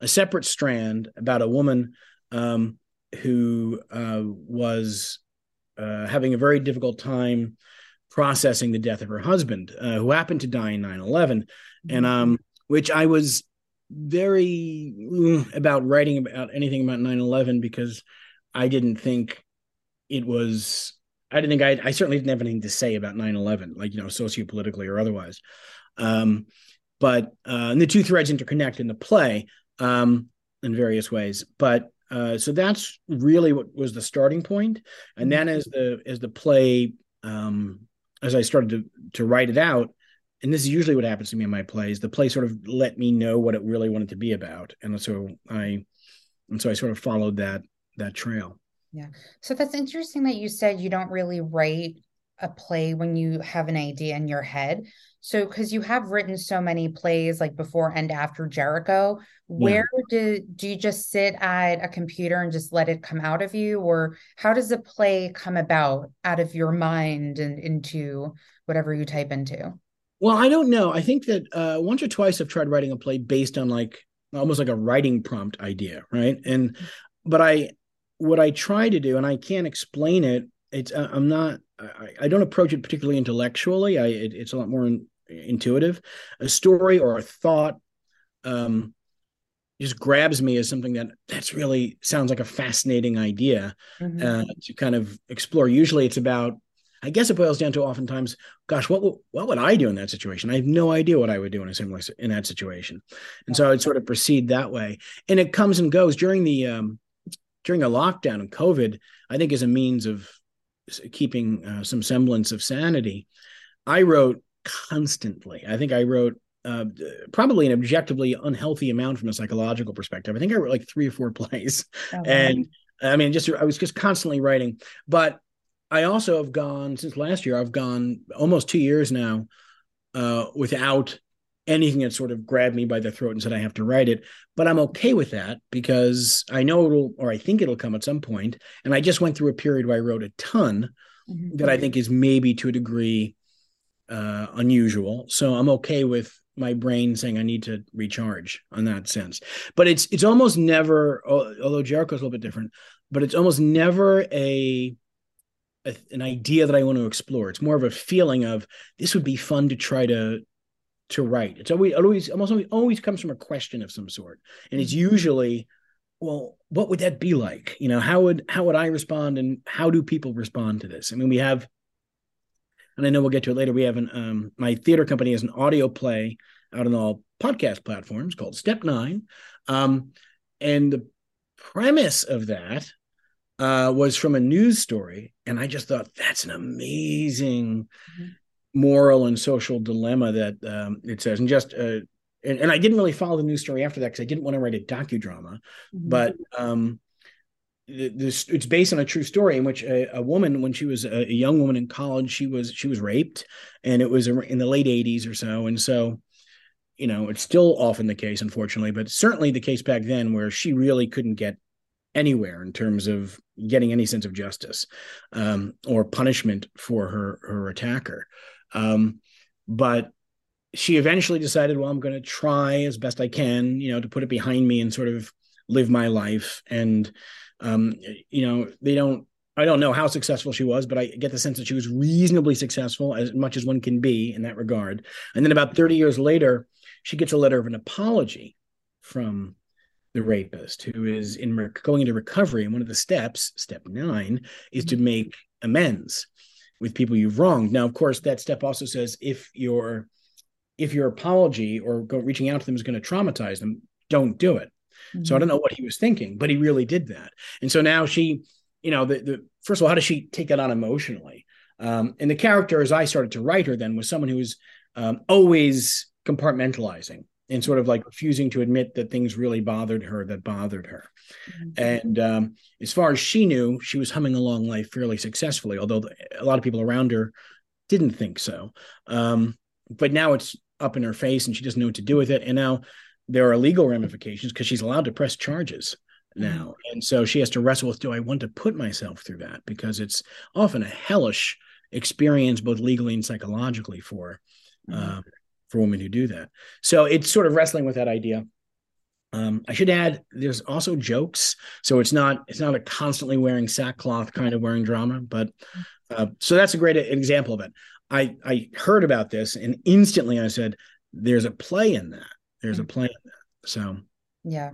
[0.02, 1.94] a separate strand about a woman
[2.32, 2.80] um,
[3.22, 5.20] who uh, was
[5.78, 7.58] uh, having a very difficult time
[8.14, 11.48] processing the death of her husband, uh, who happened to die in 9 11.
[11.90, 13.44] And um, which I was
[13.90, 18.04] very uh, about writing about anything about 9 11 because
[18.54, 19.44] I didn't think
[20.10, 20.94] it was,
[21.32, 23.96] I didn't think I, I certainly didn't have anything to say about 9 11, like,
[23.96, 25.42] you know, sociopolitically or otherwise.
[25.98, 26.46] Um,
[27.00, 29.48] but uh, and the two threads interconnect in the play
[29.80, 30.28] um,
[30.62, 31.46] in various ways.
[31.58, 34.82] But uh, so that's really what was the starting point,
[35.18, 37.88] and then as the as the play um,
[38.24, 38.84] as I started to
[39.14, 39.94] to write it out,
[40.42, 42.68] and this is usually what happens to me in my plays, the play sort of
[42.68, 45.86] let me know what it really wanted to be about, and so I,
[46.50, 47.62] and so I sort of followed that
[47.98, 48.58] that trail.
[48.92, 49.08] Yeah.
[49.42, 51.96] So that's interesting that you said you don't really write
[52.40, 54.84] a play when you have an idea in your head.
[55.26, 60.02] So, because you have written so many plays like before and after Jericho, where yeah.
[60.10, 63.56] do do you just sit at a computer and just let it come out of
[63.56, 68.34] you, or how does a play come about out of your mind and into
[68.66, 69.74] whatever you type into?
[70.20, 70.92] Well, I don't know.
[70.92, 74.00] I think that uh, once or twice I've tried writing a play based on like
[74.34, 76.36] almost like a writing prompt idea, right?
[76.46, 76.76] And
[77.24, 77.70] but I
[78.18, 80.50] what I try to do, and I can't explain it.
[80.74, 81.62] It's uh, I'm not.
[81.80, 83.98] I, I, don't approach it particularly intellectually.
[83.98, 86.02] I it, it's a lot more in, intuitive.
[86.40, 87.80] A story or a thought
[88.44, 88.94] um,
[89.82, 94.26] just grabs me as something that that's really sounds like a fascinating idea mm-hmm.
[94.26, 95.68] uh, to kind of explore.
[95.68, 96.58] Usually, it's about.
[97.06, 99.96] I guess it boils down to oftentimes, gosh, what will, what would I do in
[99.96, 100.50] that situation?
[100.50, 103.02] I have no idea what I would do in a similar in that situation,
[103.46, 105.00] and so I'd sort of proceed that way.
[105.28, 107.00] And it comes and goes during the um,
[107.66, 109.00] during a lockdown and COVID.
[109.30, 110.30] I think as a means of
[111.12, 113.28] keeping uh, some semblance of sanity,
[113.86, 115.64] I wrote constantly.
[115.68, 116.86] I think I wrote uh,
[117.32, 120.36] probably an objectively unhealthy amount from a psychological perspective.
[120.36, 122.68] I think I wrote like three or four plays, oh, and
[123.02, 125.40] I mean, just I was just constantly writing, but
[125.92, 127.58] I also have gone since last year.
[127.58, 129.48] I've gone almost two years now
[130.16, 131.20] uh, without
[131.68, 134.10] anything that sort of grabbed me by the throat and said I have to write
[134.10, 134.24] it.
[134.56, 138.04] But I'm okay with that because I know it'll, or I think it'll come at
[138.04, 138.58] some point.
[138.84, 140.90] And I just went through a period where I wrote a ton
[141.30, 141.58] mm-hmm.
[141.58, 143.36] that I think is maybe to a degree
[144.14, 145.26] uh, unusual.
[145.28, 149.42] So I'm okay with my brain saying I need to recharge on that sense.
[149.76, 152.72] But it's it's almost never, although Jericho's a little bit different,
[153.10, 154.96] but it's almost never a,
[155.86, 157.50] a an idea that I want to explore.
[157.50, 158.68] It's more of a feeling of
[159.00, 160.40] this would be fun to try to
[161.10, 161.58] to write.
[161.58, 164.40] It's always always almost always, always comes from a question of some sort,
[164.72, 165.12] and it's mm-hmm.
[165.12, 165.68] usually,
[166.20, 167.78] well, what would that be like?
[167.80, 171.12] You know, how would how would I respond, and how do people respond to this?
[171.12, 171.68] I mean, we have,
[172.98, 173.74] and I know we'll get to it later.
[173.74, 176.38] We have an um, my theater company has an audio play
[176.74, 179.24] out on all podcast platforms called Step Nine,
[179.68, 180.12] um,
[180.60, 181.08] and the
[181.58, 182.88] premise of that
[183.60, 187.88] uh, was from a news story, and I just thought that's an amazing.
[188.20, 188.30] Mm-hmm
[188.74, 192.00] moral and social dilemma that um, it says, and just uh,
[192.44, 194.56] and, and, I didn't really follow the news story after that because I didn't want
[194.56, 196.10] to write a docudrama, mm-hmm.
[196.10, 197.00] but um,
[197.88, 201.04] this it's based on a true story in which a, a woman, when she was
[201.06, 203.46] a, a, young woman in college, she was she was raped,
[203.84, 206.20] and it was in the late '80s or so, and so.
[206.96, 210.52] You know, it's still often the case, unfortunately, but certainly the case back then where
[210.52, 211.58] she really couldn't get
[212.14, 214.86] anywhere in terms of getting any sense of justice
[215.32, 218.28] um, or punishment for her her attacker.
[218.76, 219.22] Um,
[219.68, 220.12] but
[220.76, 224.08] she eventually decided, well, I'm going to try as best I can, you know, to
[224.08, 225.34] put it behind me and sort of
[225.68, 226.62] live my life.
[226.68, 227.12] And,
[227.60, 227.94] um,
[228.30, 231.38] you know, they don't, I don't know how successful she was, but I get the
[231.38, 235.06] sense that she was reasonably successful as much as one can be in that regard.
[235.36, 236.68] And then about 30 years later,
[237.04, 238.56] she gets a letter of an apology
[239.02, 239.56] from
[240.14, 242.64] the rapist who is in going into recovery.
[242.64, 246.28] And one of the steps, step nine, is to make amends
[246.80, 247.72] with people you've wronged.
[247.72, 250.08] Now, of course, that step also says if your
[250.78, 254.38] if your apology or go, reaching out to them is going to traumatize them, don't
[254.38, 254.72] do it.
[255.14, 255.26] Mm-hmm.
[255.26, 257.32] So I don't know what he was thinking, but he really did that.
[257.62, 258.44] And so now she,
[258.82, 261.46] you know, the, the first of all, how does she take that on emotionally?
[261.80, 264.58] Um, and the character, as I started to write her, then was someone who was
[264.96, 270.26] um, always compartmentalizing and sort of like refusing to admit that things really bothered her
[270.26, 271.10] that bothered her.
[271.50, 271.84] Mm-hmm.
[271.84, 276.00] And um, as far as she knew, she was humming along life fairly successfully, although
[276.00, 277.34] the, a lot of people around her
[277.90, 278.72] didn't think so.
[279.08, 279.58] Um,
[279.90, 282.32] but now it's up in her face and she doesn't know what to do with
[282.32, 282.44] it.
[282.44, 282.82] And now
[283.28, 285.96] there are legal ramifications because she's allowed to press charges
[286.36, 286.50] now.
[286.50, 286.94] Mm-hmm.
[286.94, 289.62] And so she has to wrestle with do I want to put myself through that?
[289.66, 290.24] Because it's
[290.56, 291.58] often a hellish
[291.92, 294.40] experience, both legally and psychologically for.
[294.90, 295.00] Mm-hmm.
[295.00, 295.24] Um,
[295.74, 296.52] for women who do that.
[296.84, 298.46] So it's sort of wrestling with that idea.
[299.34, 303.68] Um, I should add, there's also jokes, so it's not it's not a constantly wearing
[303.68, 305.20] sackcloth kind of wearing drama.
[305.20, 305.50] But
[306.12, 307.74] uh, so that's a great example of it.
[308.12, 310.76] I I heard about this and instantly I said,
[311.12, 312.32] "There's a play in that.
[312.64, 313.10] There's a plan.
[313.66, 313.98] So
[314.44, 314.72] yeah,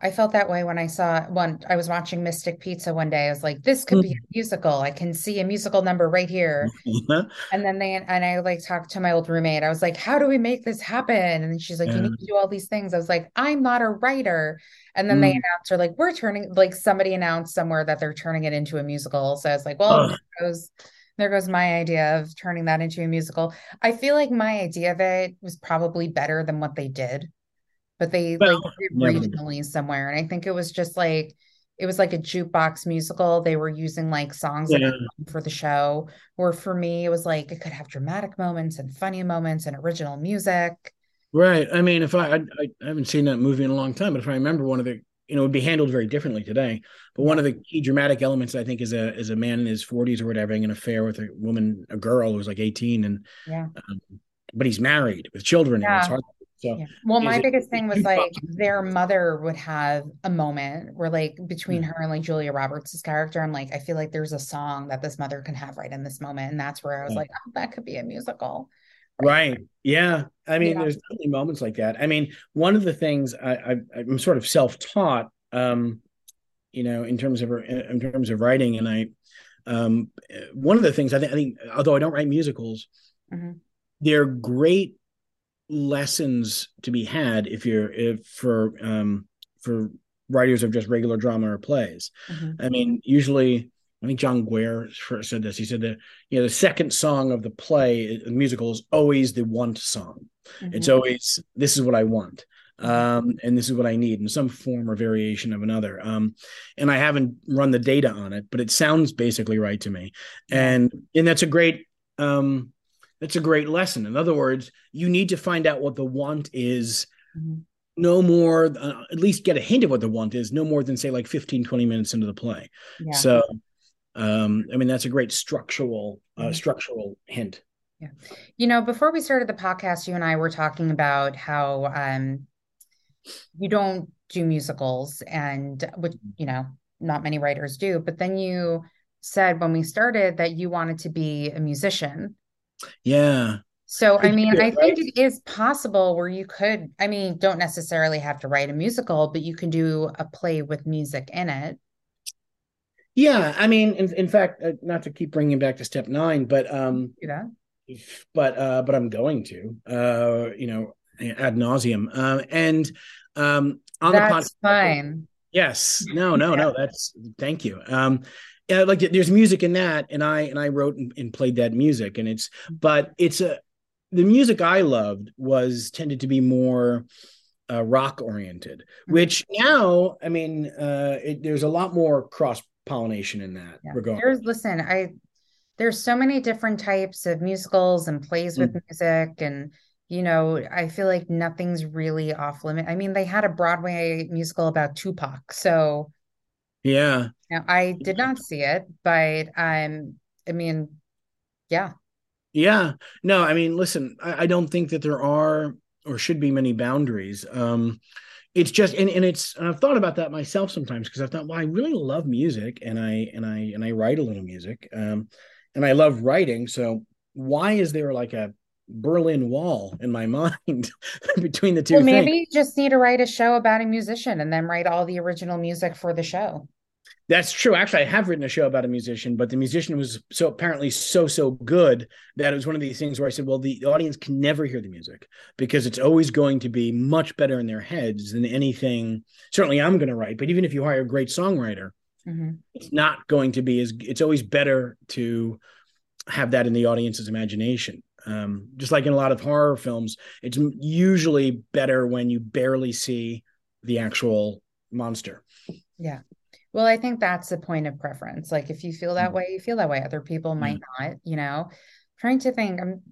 [0.00, 1.58] I felt that way when I saw one.
[1.68, 3.26] I was watching Mystic Pizza one day.
[3.26, 4.24] I was like, "This could be a mm-hmm.
[4.34, 4.80] musical.
[4.80, 8.90] I can see a musical number right here." and then they and I like talked
[8.90, 9.64] to my old roommate.
[9.64, 11.96] I was like, "How do we make this happen?" And she's like, yeah.
[11.96, 14.60] "You need to do all these things." I was like, "I'm not a writer."
[14.94, 15.22] And then mm.
[15.22, 18.78] they announced, "Are like, we're turning like somebody announced somewhere that they're turning it into
[18.78, 20.70] a musical." So I was like, "Well, goes."
[21.18, 23.52] There goes my idea of turning that into a musical.
[23.82, 27.28] I feel like my idea of it was probably better than what they did
[27.98, 30.08] but they well, like regionally somewhere.
[30.08, 31.34] And I think it was just like
[31.78, 33.42] it was like a jukebox musical.
[33.42, 34.90] They were using like songs yeah.
[35.30, 36.08] for the show.
[36.36, 39.76] Where for me, it was like it could have dramatic moments and funny moments and
[39.76, 40.72] original music.
[41.32, 41.68] Right.
[41.72, 42.40] I mean, if I, I,
[42.82, 44.86] I haven't seen that movie in a long time, but if I remember one of
[44.86, 46.82] the you know, would be handled very differently today.
[47.14, 49.66] But one of the key dramatic elements, I think, is a is a man in
[49.66, 53.04] his forties or whatever having an affair with a woman, a girl who's like eighteen,
[53.04, 54.00] and yeah, um,
[54.54, 55.92] but he's married with children, yeah.
[55.92, 56.22] and it's hard
[56.60, 56.86] so, yeah.
[57.04, 61.82] well, my biggest thing was like their mother would have a moment where, like, between
[61.82, 61.90] mm-hmm.
[61.90, 65.00] her and like Julia Roberts' character, I'm like, I feel like there's a song that
[65.00, 66.50] this mother can have right in this moment.
[66.50, 67.20] And that's where I was yeah.
[67.20, 68.68] like, oh, that could be a musical.
[69.22, 69.58] Right.
[69.82, 70.24] Yeah.
[70.46, 70.82] I mean, yeah.
[70.82, 72.00] there's definitely moments like that.
[72.00, 76.00] I mean, one of the things I, am sort of self taught, um,
[76.72, 79.06] you know, in terms of in terms of writing, and I,
[79.66, 80.10] um,
[80.54, 82.88] one of the things I think, I think, although I don't write musicals,
[83.32, 83.52] mm-hmm.
[84.00, 84.96] they're great
[85.68, 89.26] lessons to be had if you're if for um
[89.60, 89.90] for
[90.30, 92.10] writers of just regular drama or plays.
[92.28, 92.64] Mm-hmm.
[92.64, 93.70] I mean, usually
[94.02, 94.92] I think John Guare
[95.24, 95.56] said this.
[95.56, 95.96] He said that
[96.30, 100.26] you know the second song of the play, the musical, is always the want song.
[100.60, 100.74] Mm-hmm.
[100.74, 102.44] It's always this is what I want.
[102.80, 106.00] um, and this is what I need in some form or variation of another.
[106.00, 106.34] Um,
[106.76, 110.12] and I haven't run the data on it, but it sounds basically right to me,
[110.50, 111.86] and and that's a great
[112.18, 112.72] um,
[113.20, 114.06] that's a great lesson.
[114.06, 117.06] In other words, you need to find out what the want is.
[117.36, 117.60] Mm-hmm.
[118.00, 120.84] No more, uh, at least get a hint of what the want is, no more
[120.84, 122.70] than say like 15, 20 minutes into the play.
[123.00, 123.10] Yeah.
[123.10, 123.42] So,
[124.14, 126.52] um, I mean, that's a great structural, uh, mm-hmm.
[126.52, 127.62] structural hint.
[128.00, 128.08] Yeah.
[128.56, 132.46] You know, before we started the podcast, you and I were talking about how um,
[133.58, 136.66] you don't do musicals and which you know
[137.00, 138.82] not many writers do but then you
[139.20, 142.34] said when we started that you wanted to be a musician
[143.04, 147.58] yeah so i mean i think it is possible where you could i mean don't
[147.58, 151.48] necessarily have to write a musical but you can do a play with music in
[151.48, 151.78] it
[153.18, 156.44] yeah i mean in, in fact uh, not to keep bringing back to step nine
[156.44, 157.50] but um that
[158.34, 162.90] but uh but i'm going to uh you know ad nauseum um and
[163.38, 164.34] um, on that's the podcast.
[164.34, 165.28] That's fine.
[165.52, 166.04] Yes.
[166.08, 166.56] No, no, yeah.
[166.56, 166.74] no.
[166.76, 167.80] That's thank you.
[167.86, 168.22] Um,
[168.68, 171.72] yeah, like there's music in that, and I and I wrote and, and played that
[171.72, 173.60] music, and it's but it's a
[174.12, 177.06] the music I loved was tended to be more
[177.70, 179.12] uh, rock oriented, mm-hmm.
[179.14, 183.92] which now I mean uh, it, there's a lot more cross pollination in that yeah.
[183.94, 184.18] regard.
[184.18, 185.12] There's listen, I
[185.76, 188.80] there's so many different types of musicals and plays with mm.
[188.88, 189.72] music and
[190.08, 192.86] you know, I feel like nothing's really off limit.
[192.88, 195.52] I mean, they had a Broadway musical about Tupac.
[195.52, 196.10] So
[196.82, 197.28] yeah.
[197.50, 200.14] Now, I did not see it, but um,
[200.48, 200.88] I mean,
[201.68, 201.92] yeah.
[202.52, 202.92] Yeah.
[203.22, 206.72] No, I mean, listen, I, I don't think that there are or should be many
[206.72, 207.44] boundaries.
[207.50, 208.00] Um,
[208.58, 211.46] it's just and, and it's and I've thought about that myself sometimes because I've thought,
[211.46, 214.88] well, I really love music and I and I and I write a little music.
[214.92, 215.28] Um,
[215.74, 216.66] and I love writing.
[216.66, 218.52] So why is there like a
[218.88, 220.90] Berlin Wall in my mind
[221.40, 221.94] between the two.
[221.94, 222.48] Well, maybe things.
[222.50, 225.18] you just need to write a show about a musician and then write all the
[225.18, 226.68] original music for the show.
[227.28, 227.74] That's true.
[227.74, 230.88] Actually, I have written a show about a musician, but the musician was so apparently
[230.88, 233.84] so so good that it was one of these things where I said, "Well, the
[233.84, 237.66] audience can never hear the music because it's always going to be much better in
[237.66, 241.06] their heads than anything." Certainly, I'm going to write, but even if you hire a
[241.06, 241.90] great songwriter,
[242.26, 242.52] mm-hmm.
[242.74, 243.92] it's not going to be as.
[244.00, 245.60] It's always better to
[246.28, 248.02] have that in the audience's imagination.
[248.24, 252.92] Um, just like in a lot of horror films, it's usually better when you barely
[252.92, 253.44] see
[253.82, 255.44] the actual monster.
[255.98, 256.20] Yeah.
[256.78, 258.52] Well, I think that's the point of preference.
[258.52, 259.34] Like if you feel that mm.
[259.34, 260.00] way, you feel that way.
[260.00, 260.60] Other people mm.
[260.60, 261.70] might not, you know.
[262.20, 262.80] trying to think.
[262.80, 263.02] I'm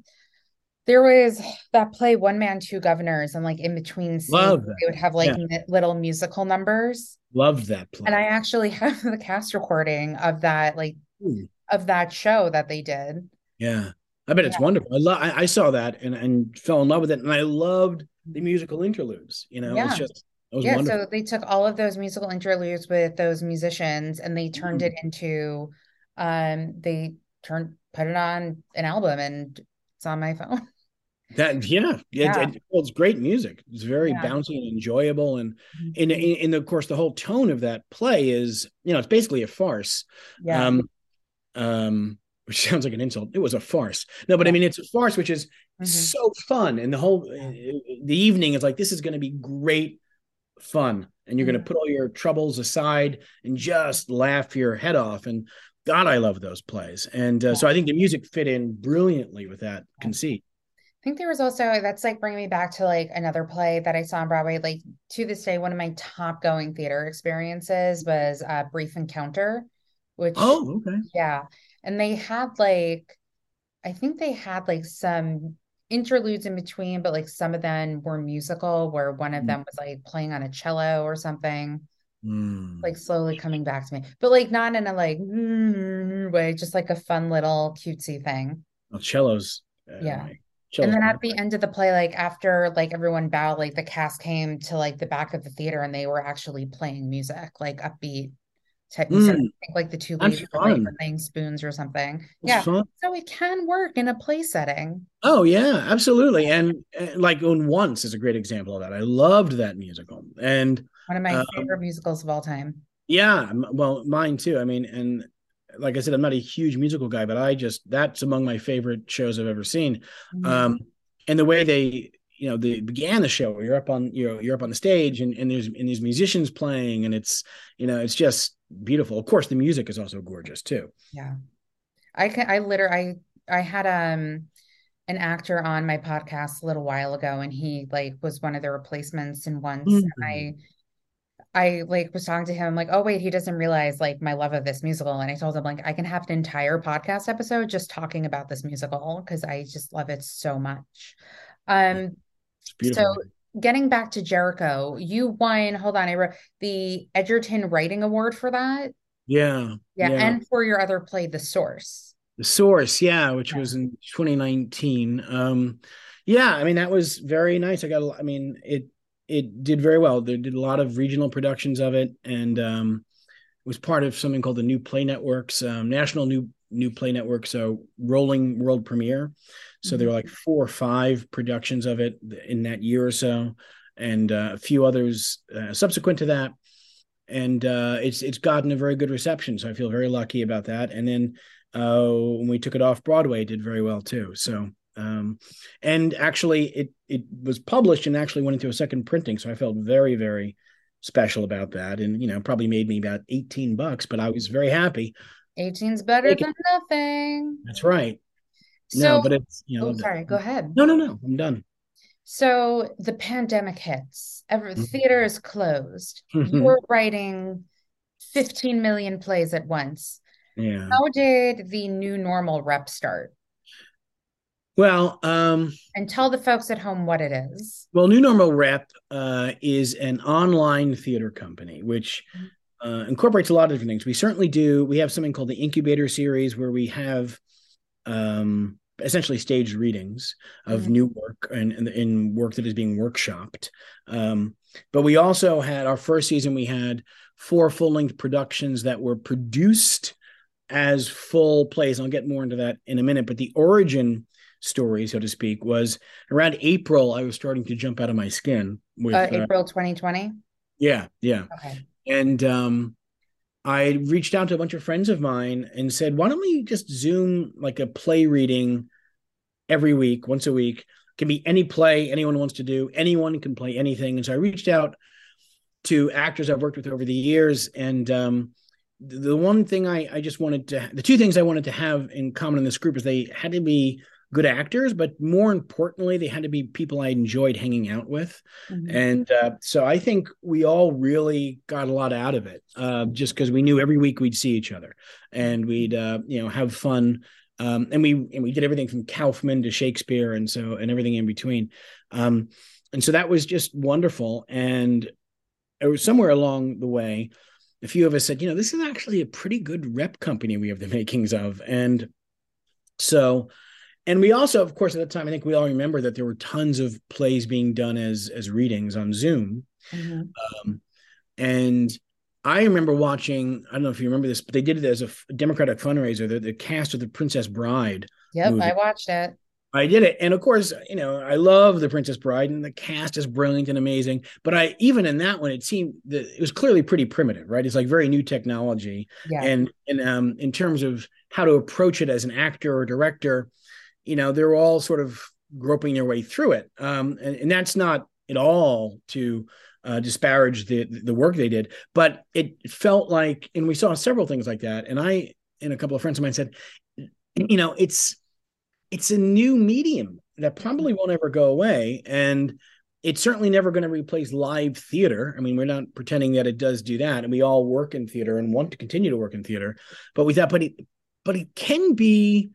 [0.86, 4.94] there was that play One Man, Two Guvnors, and like in between scenes, they would
[4.94, 5.62] have like yeah.
[5.66, 7.18] little musical numbers.
[7.34, 8.04] Love that play.
[8.06, 11.48] And I actually have the cast recording of that, like Ooh.
[11.68, 13.28] of that show that they did.
[13.58, 13.90] Yeah.
[14.28, 14.94] I bet it's wonderful.
[14.94, 15.18] I love.
[15.20, 18.40] I, I, saw that and and fell in love with it, and I loved the
[18.40, 19.48] musical interludes.
[19.50, 19.86] You know, yeah.
[19.88, 20.76] it's just yeah.
[20.76, 21.00] Wonderful.
[21.00, 24.86] So they took all of those musical interludes with those musicians, and they turned mm.
[24.86, 25.70] it into,
[26.16, 29.60] um, they turned put it on an album, and
[29.96, 30.66] it's on my phone.
[31.34, 32.42] That yeah, yeah.
[32.42, 33.64] It, it, well, it's great music.
[33.72, 34.22] It's very yeah.
[34.22, 35.90] bouncy and enjoyable, and mm-hmm.
[35.96, 39.08] in, in, in of course the whole tone of that play is you know it's
[39.08, 40.04] basically a farce.
[40.40, 40.64] Yeah.
[40.64, 40.88] Um,
[41.56, 43.30] um, which sounds like an insult.
[43.34, 44.06] It was a farce.
[44.28, 45.84] No, but I mean, it's a farce, which is mm-hmm.
[45.84, 46.78] so fun.
[46.78, 50.00] And the whole, the evening is like, this is going to be great
[50.60, 51.08] fun.
[51.26, 55.26] And you're going to put all your troubles aside and just laugh your head off.
[55.26, 55.48] And
[55.86, 57.06] God, I love those plays.
[57.06, 57.54] And uh, yeah.
[57.54, 60.44] so I think the music fit in brilliantly with that conceit.
[60.68, 63.94] I think there was also, that's like bringing me back to like another play that
[63.94, 64.58] I saw on Broadway.
[64.58, 69.64] Like to this day, one of my top going theater experiences was uh, Brief Encounter,
[70.16, 70.98] which, oh, okay.
[71.14, 71.42] Yeah
[71.86, 73.16] and they had like
[73.84, 75.56] i think they had like some
[75.90, 79.46] interludes in between but like some of them were musical where one of mm.
[79.46, 81.80] them was like playing on a cello or something.
[82.24, 82.82] Mm.
[82.82, 86.74] like slowly coming back to me but like not in a like mm, way just
[86.74, 88.64] like a fun little cutesy thing.
[88.90, 90.28] Well cellos uh, yeah.
[90.78, 93.82] And then at the end of the play like after like everyone bowed like the
[93.82, 97.52] cast came to like the back of the theater and they were actually playing music
[97.60, 98.32] like upbeat
[98.90, 99.12] type mm.
[99.12, 99.36] music.
[99.74, 100.46] like the two ladies
[100.98, 102.18] playing spoons or something.
[102.18, 102.62] That's yeah.
[102.62, 102.84] Fun.
[103.02, 105.06] So it can work in a play setting.
[105.22, 106.46] Oh yeah, absolutely.
[106.46, 108.92] And, and like on Once is a great example of that.
[108.92, 110.24] I loved that musical.
[110.40, 112.82] And one of my um, favorite musicals of all time.
[113.08, 114.58] Yeah, well, mine too.
[114.58, 115.26] I mean, and
[115.78, 118.58] like I said, I'm not a huge musical guy, but I just that's among my
[118.58, 120.02] favorite shows I've ever seen.
[120.34, 120.46] Mm-hmm.
[120.46, 120.80] Um,
[121.28, 124.40] and the way they you know they began the show you're up on you know
[124.40, 127.44] you're up on the stage and, and there's and these musicians playing and it's
[127.78, 131.34] you know it's just beautiful of course the music is also gorgeous too yeah
[132.14, 133.16] i can i literally
[133.48, 134.46] i i had um
[135.08, 138.62] an actor on my podcast a little while ago, and he like was one of
[138.62, 139.88] the replacements in once.
[139.88, 140.22] Mm-hmm.
[140.22, 140.54] And I
[141.54, 144.52] I like was talking to him like, oh wait, he doesn't realize like my love
[144.52, 145.20] of this musical.
[145.20, 148.48] And I told him like I can have an entire podcast episode just talking about
[148.48, 151.14] this musical because I just love it so much.
[151.68, 152.16] Um
[152.82, 153.14] so
[153.58, 158.50] getting back to Jericho, you won, hold on, I wrote the Edgerton Writing Award for
[158.50, 158.92] that.
[159.26, 160.10] Yeah, yeah.
[160.10, 160.26] Yeah.
[160.26, 162.14] And for your other play, The Source.
[162.38, 163.58] The Source, yeah, which yeah.
[163.58, 165.24] was in 2019.
[165.28, 165.80] Um
[166.26, 167.84] yeah, I mean that was very nice.
[167.84, 168.86] I got I mean it
[169.28, 170.20] it did very well.
[170.20, 173.04] They did a lot of regional productions of it, and um,
[173.64, 177.12] it was part of something called the New Play Networks, um, National New New Play
[177.12, 179.32] Network, so rolling world premiere.
[179.86, 179.98] So mm-hmm.
[179.98, 183.54] there were like four or five productions of it in that year or so,
[183.96, 186.52] and uh, a few others uh, subsequent to that.
[187.28, 190.64] And uh, it's it's gotten a very good reception, so I feel very lucky about
[190.64, 190.92] that.
[190.92, 191.34] And then
[191.74, 194.34] uh, when we took it off Broadway, it did very well too.
[194.34, 195.38] So um,
[195.82, 199.54] and actually, it it was published and actually went into a second printing, so I
[199.54, 200.56] felt very very
[201.02, 202.00] special about that.
[202.00, 205.14] And you know, probably made me about eighteen bucks, but I was very happy.
[205.58, 207.58] 18's better than nothing.
[207.64, 208.20] That's right.
[208.88, 209.88] So, no, but it's you know.
[209.88, 210.24] Oh, sorry.
[210.24, 210.74] Go ahead.
[210.76, 211.18] No, no, no.
[211.24, 211.64] I'm done.
[212.24, 214.44] So the pandemic hits.
[214.48, 214.82] Every mm-hmm.
[214.84, 216.22] theater is closed.
[216.34, 216.56] Mm-hmm.
[216.56, 217.64] You're writing
[218.32, 220.20] 15 million plays at once.
[220.56, 220.88] Yeah.
[220.90, 223.32] How did the new normal rep start?
[224.76, 227.88] Well, um, and tell the folks at home what it is.
[227.94, 232.24] Well, New Normal Rep uh, is an online theater company which
[232.84, 234.04] uh, incorporates a lot of different things.
[234.04, 234.84] We certainly do.
[234.84, 237.40] We have something called the Incubator Series where we have
[238.06, 240.36] um, essentially staged readings
[240.66, 240.92] of mm-hmm.
[240.92, 243.70] new work and in work that is being workshopped.
[244.06, 244.54] Um,
[244.92, 246.54] but we also had our first season.
[246.54, 247.02] We had
[247.36, 250.14] four full length productions that were produced
[250.68, 252.00] as full plays.
[252.00, 253.26] I'll get more into that in a minute.
[253.26, 254.26] But the origin
[254.60, 255.98] story, so to speak, was
[256.30, 257.14] around April.
[257.14, 258.80] I was starting to jump out of my skin.
[258.96, 260.32] With uh, April 2020.
[260.78, 261.44] Yeah, yeah.
[261.58, 261.86] Okay.
[262.06, 262.96] And um,
[263.66, 266.62] I reached out to a bunch of friends of mine and said, "Why don't we
[266.62, 268.88] just Zoom like a play reading
[269.68, 270.78] every week, once a week?
[270.78, 272.90] It can be any play anyone wants to do.
[272.94, 274.94] Anyone can play anything." And so I reached out
[275.84, 278.52] to actors I've worked with over the years, and um,
[279.00, 282.10] the one thing I, I just wanted to, the two things I wanted to have
[282.12, 284.00] in common in this group is they had to be
[284.32, 288.40] good actors, but more importantly, they had to be people I enjoyed hanging out with.
[288.68, 288.96] Mm-hmm.
[288.96, 293.06] And uh, so I think we all really got a lot out of it, uh,
[293.06, 294.94] just because we knew every week we'd see each other
[295.32, 297.24] and we'd uh, you know have fun.
[297.58, 301.14] Um, and we and we did everything from Kaufman to Shakespeare, and so and everything
[301.14, 301.70] in between.
[302.10, 302.48] Um,
[302.92, 304.44] and so that was just wonderful.
[304.48, 305.08] And
[305.80, 307.30] it was somewhere along the way,
[307.82, 310.56] a few of us said, you know, this is actually a pretty good rep company
[310.56, 312.08] we have the makings of, and
[312.98, 313.48] so
[314.06, 316.24] and we also of course at that time i think we all remember that there
[316.24, 320.22] were tons of plays being done as as readings on zoom mm-hmm.
[320.68, 320.80] um,
[321.38, 321.90] and
[322.44, 325.02] i remember watching i don't know if you remember this but they did it as
[325.02, 328.62] a democratic fundraiser the, the cast of the princess bride yep movie.
[328.62, 329.36] i watched it
[329.76, 330.16] I did it.
[330.20, 333.68] And of course, you know, I love The Princess Bride and the cast is brilliant
[333.68, 334.24] and amazing.
[334.42, 337.64] But I even in that one, it seemed that it was clearly pretty primitive, right?
[337.64, 339.08] It's like very new technology.
[339.28, 339.44] Yeah.
[339.44, 343.50] And and um in terms of how to approach it as an actor or director,
[344.06, 345.20] you know they're all sort of
[345.58, 349.46] groping their way through it um, and, and, that's not at all to
[349.84, 354.26] uh, disparage the the work they did but it felt like and we saw several
[354.26, 356.54] things like that and i and a couple of friends of mine said
[357.36, 358.16] you know it's
[358.90, 362.58] it's a new medium that probably won't ever go away and
[363.06, 365.32] it's certainly never going to replace live theater.
[365.38, 368.08] I mean, we're not pretending that it does do that, and we all work in
[368.08, 369.76] theater and want to continue to work in theater.
[370.16, 370.72] But we thought, but it,
[371.24, 372.50] but it can be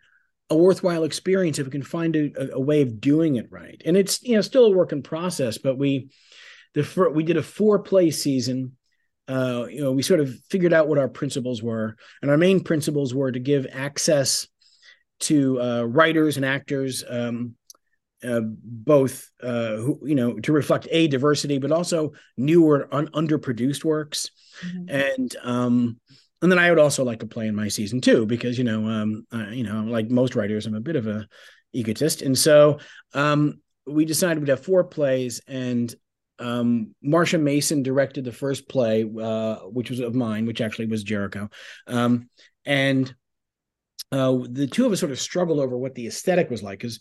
[0.52, 3.82] a worthwhile experience if we can find a, a, way of doing it right.
[3.86, 6.10] And it's you know still a work in process, but we
[6.74, 8.78] the we did a four play season.
[9.28, 12.60] Uh, you know, we sort of figured out what our principles were, and our main
[12.60, 14.48] principles were to give access
[15.22, 17.56] to uh, writers and actors, um,
[18.28, 23.86] uh, both uh, who you know to reflect a diversity, but also newer, un- underproduced
[23.86, 24.32] works,
[24.66, 24.90] mm-hmm.
[24.90, 26.00] and um,
[26.42, 28.88] and then I would also like to play in my season too, because you know,
[28.88, 31.28] um, uh, you know, like most writers, I'm a bit of a
[31.74, 32.80] egotist, and so
[33.14, 35.94] um, we decided we'd have four plays, and
[36.40, 41.04] um, Marsha Mason directed the first play, uh, which was of mine, which actually was
[41.04, 41.50] Jericho,
[41.88, 42.30] um,
[42.66, 43.14] and
[44.12, 47.00] uh, the two of us sort of struggled over what the aesthetic was like, because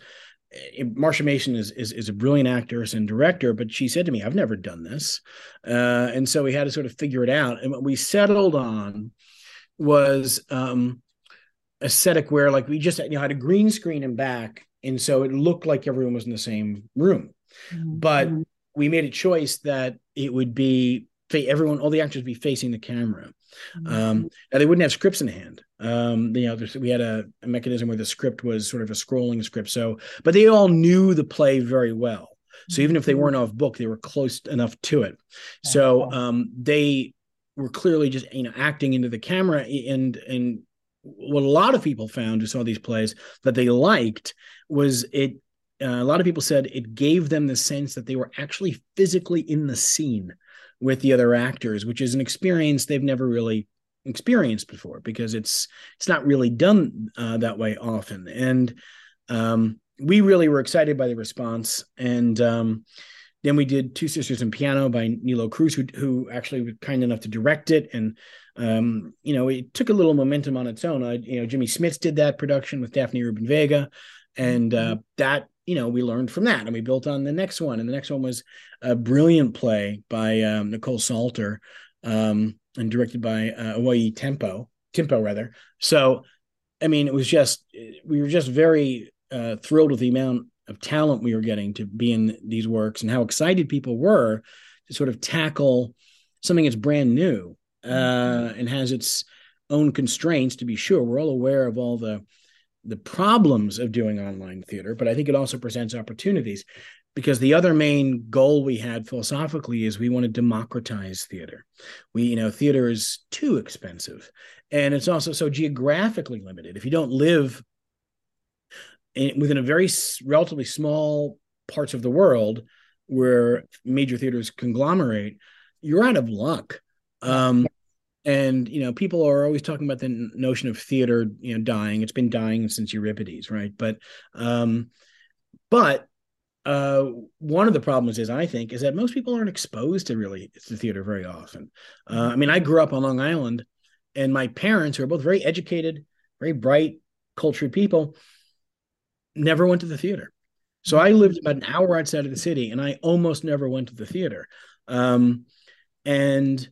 [0.80, 4.22] Marsha Mason is, is, is a brilliant actress and director, but she said to me,
[4.22, 5.20] "I've never done this,"
[5.66, 7.62] uh, and so we had to sort of figure it out.
[7.62, 9.12] And what we settled on
[9.78, 11.03] was um,
[11.82, 15.22] aesthetic where like we just you know had a green screen in back and so
[15.22, 17.34] it looked like everyone was in the same room.
[17.72, 17.98] Mm-hmm.
[17.98, 18.42] But mm-hmm.
[18.74, 22.78] we made a choice that it would be everyone, all the actors be facing the
[22.78, 23.30] camera.
[23.76, 23.92] Mm-hmm.
[23.92, 25.62] Um, now they wouldn't have scripts in hand.
[25.78, 28.94] Um, you know, we had a, a, mechanism where the script was sort of a
[28.94, 29.70] scrolling script.
[29.70, 32.28] So, but they all knew the play very well.
[32.68, 35.16] So even if they weren't off book, they were close enough to it.
[35.64, 37.14] So um, they
[37.57, 40.61] were clearly just you know acting into the camera and and
[41.03, 44.34] what a lot of people found who saw these plays that they liked
[44.68, 45.36] was it
[45.82, 48.82] uh, a lot of people said it gave them the sense that they were actually
[48.96, 50.32] physically in the scene
[50.81, 53.66] with the other actors which is an experience they've never really
[54.05, 58.74] experienced before because it's it's not really done uh, that way often and
[59.28, 62.85] um, we really were excited by the response and um,
[63.43, 67.03] then we did Two Sisters and Piano by Nilo Cruz, who, who actually was kind
[67.03, 67.91] enough to direct it.
[67.93, 68.18] And,
[68.57, 71.03] um, you know, it took a little momentum on its own.
[71.03, 73.89] Uh, you know, Jimmy Smits did that production with Daphne Rubin Vega.
[74.37, 75.01] And uh, mm-hmm.
[75.16, 77.78] that, you know, we learned from that and we built on the next one.
[77.78, 78.42] And the next one was
[78.82, 81.60] a brilliant play by um, Nicole Salter
[82.02, 85.54] um, and directed by uh, Awoye Timpo, Timpo rather.
[85.78, 86.24] So,
[86.82, 87.64] I mean, it was just,
[88.04, 91.86] we were just very uh, thrilled with the amount of talent we were getting to
[91.86, 94.42] be in these works and how excited people were
[94.88, 95.94] to sort of tackle
[96.42, 98.58] something that's brand new uh, mm-hmm.
[98.58, 99.24] and has its
[99.68, 102.24] own constraints to be sure we're all aware of all the
[102.85, 106.64] the problems of doing online theater but i think it also presents opportunities
[107.14, 111.64] because the other main goal we had philosophically is we want to democratize theater
[112.14, 114.31] we you know theater is too expensive
[114.70, 117.62] and it's also so geographically limited if you don't live
[119.14, 119.89] in, within a very
[120.24, 122.62] relatively small parts of the world
[123.07, 125.37] where major theaters conglomerate,
[125.81, 126.81] you're out of luck.
[127.22, 127.66] Um,
[128.24, 132.02] and you know, people are always talking about the notion of theater, you know, dying.
[132.02, 133.72] It's been dying since Euripides, right?
[133.76, 133.98] But,
[134.34, 134.90] um,
[135.70, 136.06] but
[136.66, 137.06] uh,
[137.38, 140.50] one of the problems is, I think, is that most people aren't exposed to really
[140.66, 141.70] to theater very often.
[142.08, 143.64] Uh, I mean, I grew up on Long Island,
[144.14, 146.04] and my parents, who are both very educated,
[146.40, 146.98] very bright,
[147.36, 148.14] cultured people,
[149.34, 150.32] never went to the theater.
[150.82, 153.88] So I lived about an hour outside of the city and I almost never went
[153.88, 154.46] to the theater.
[154.88, 155.44] Um,
[156.04, 156.66] and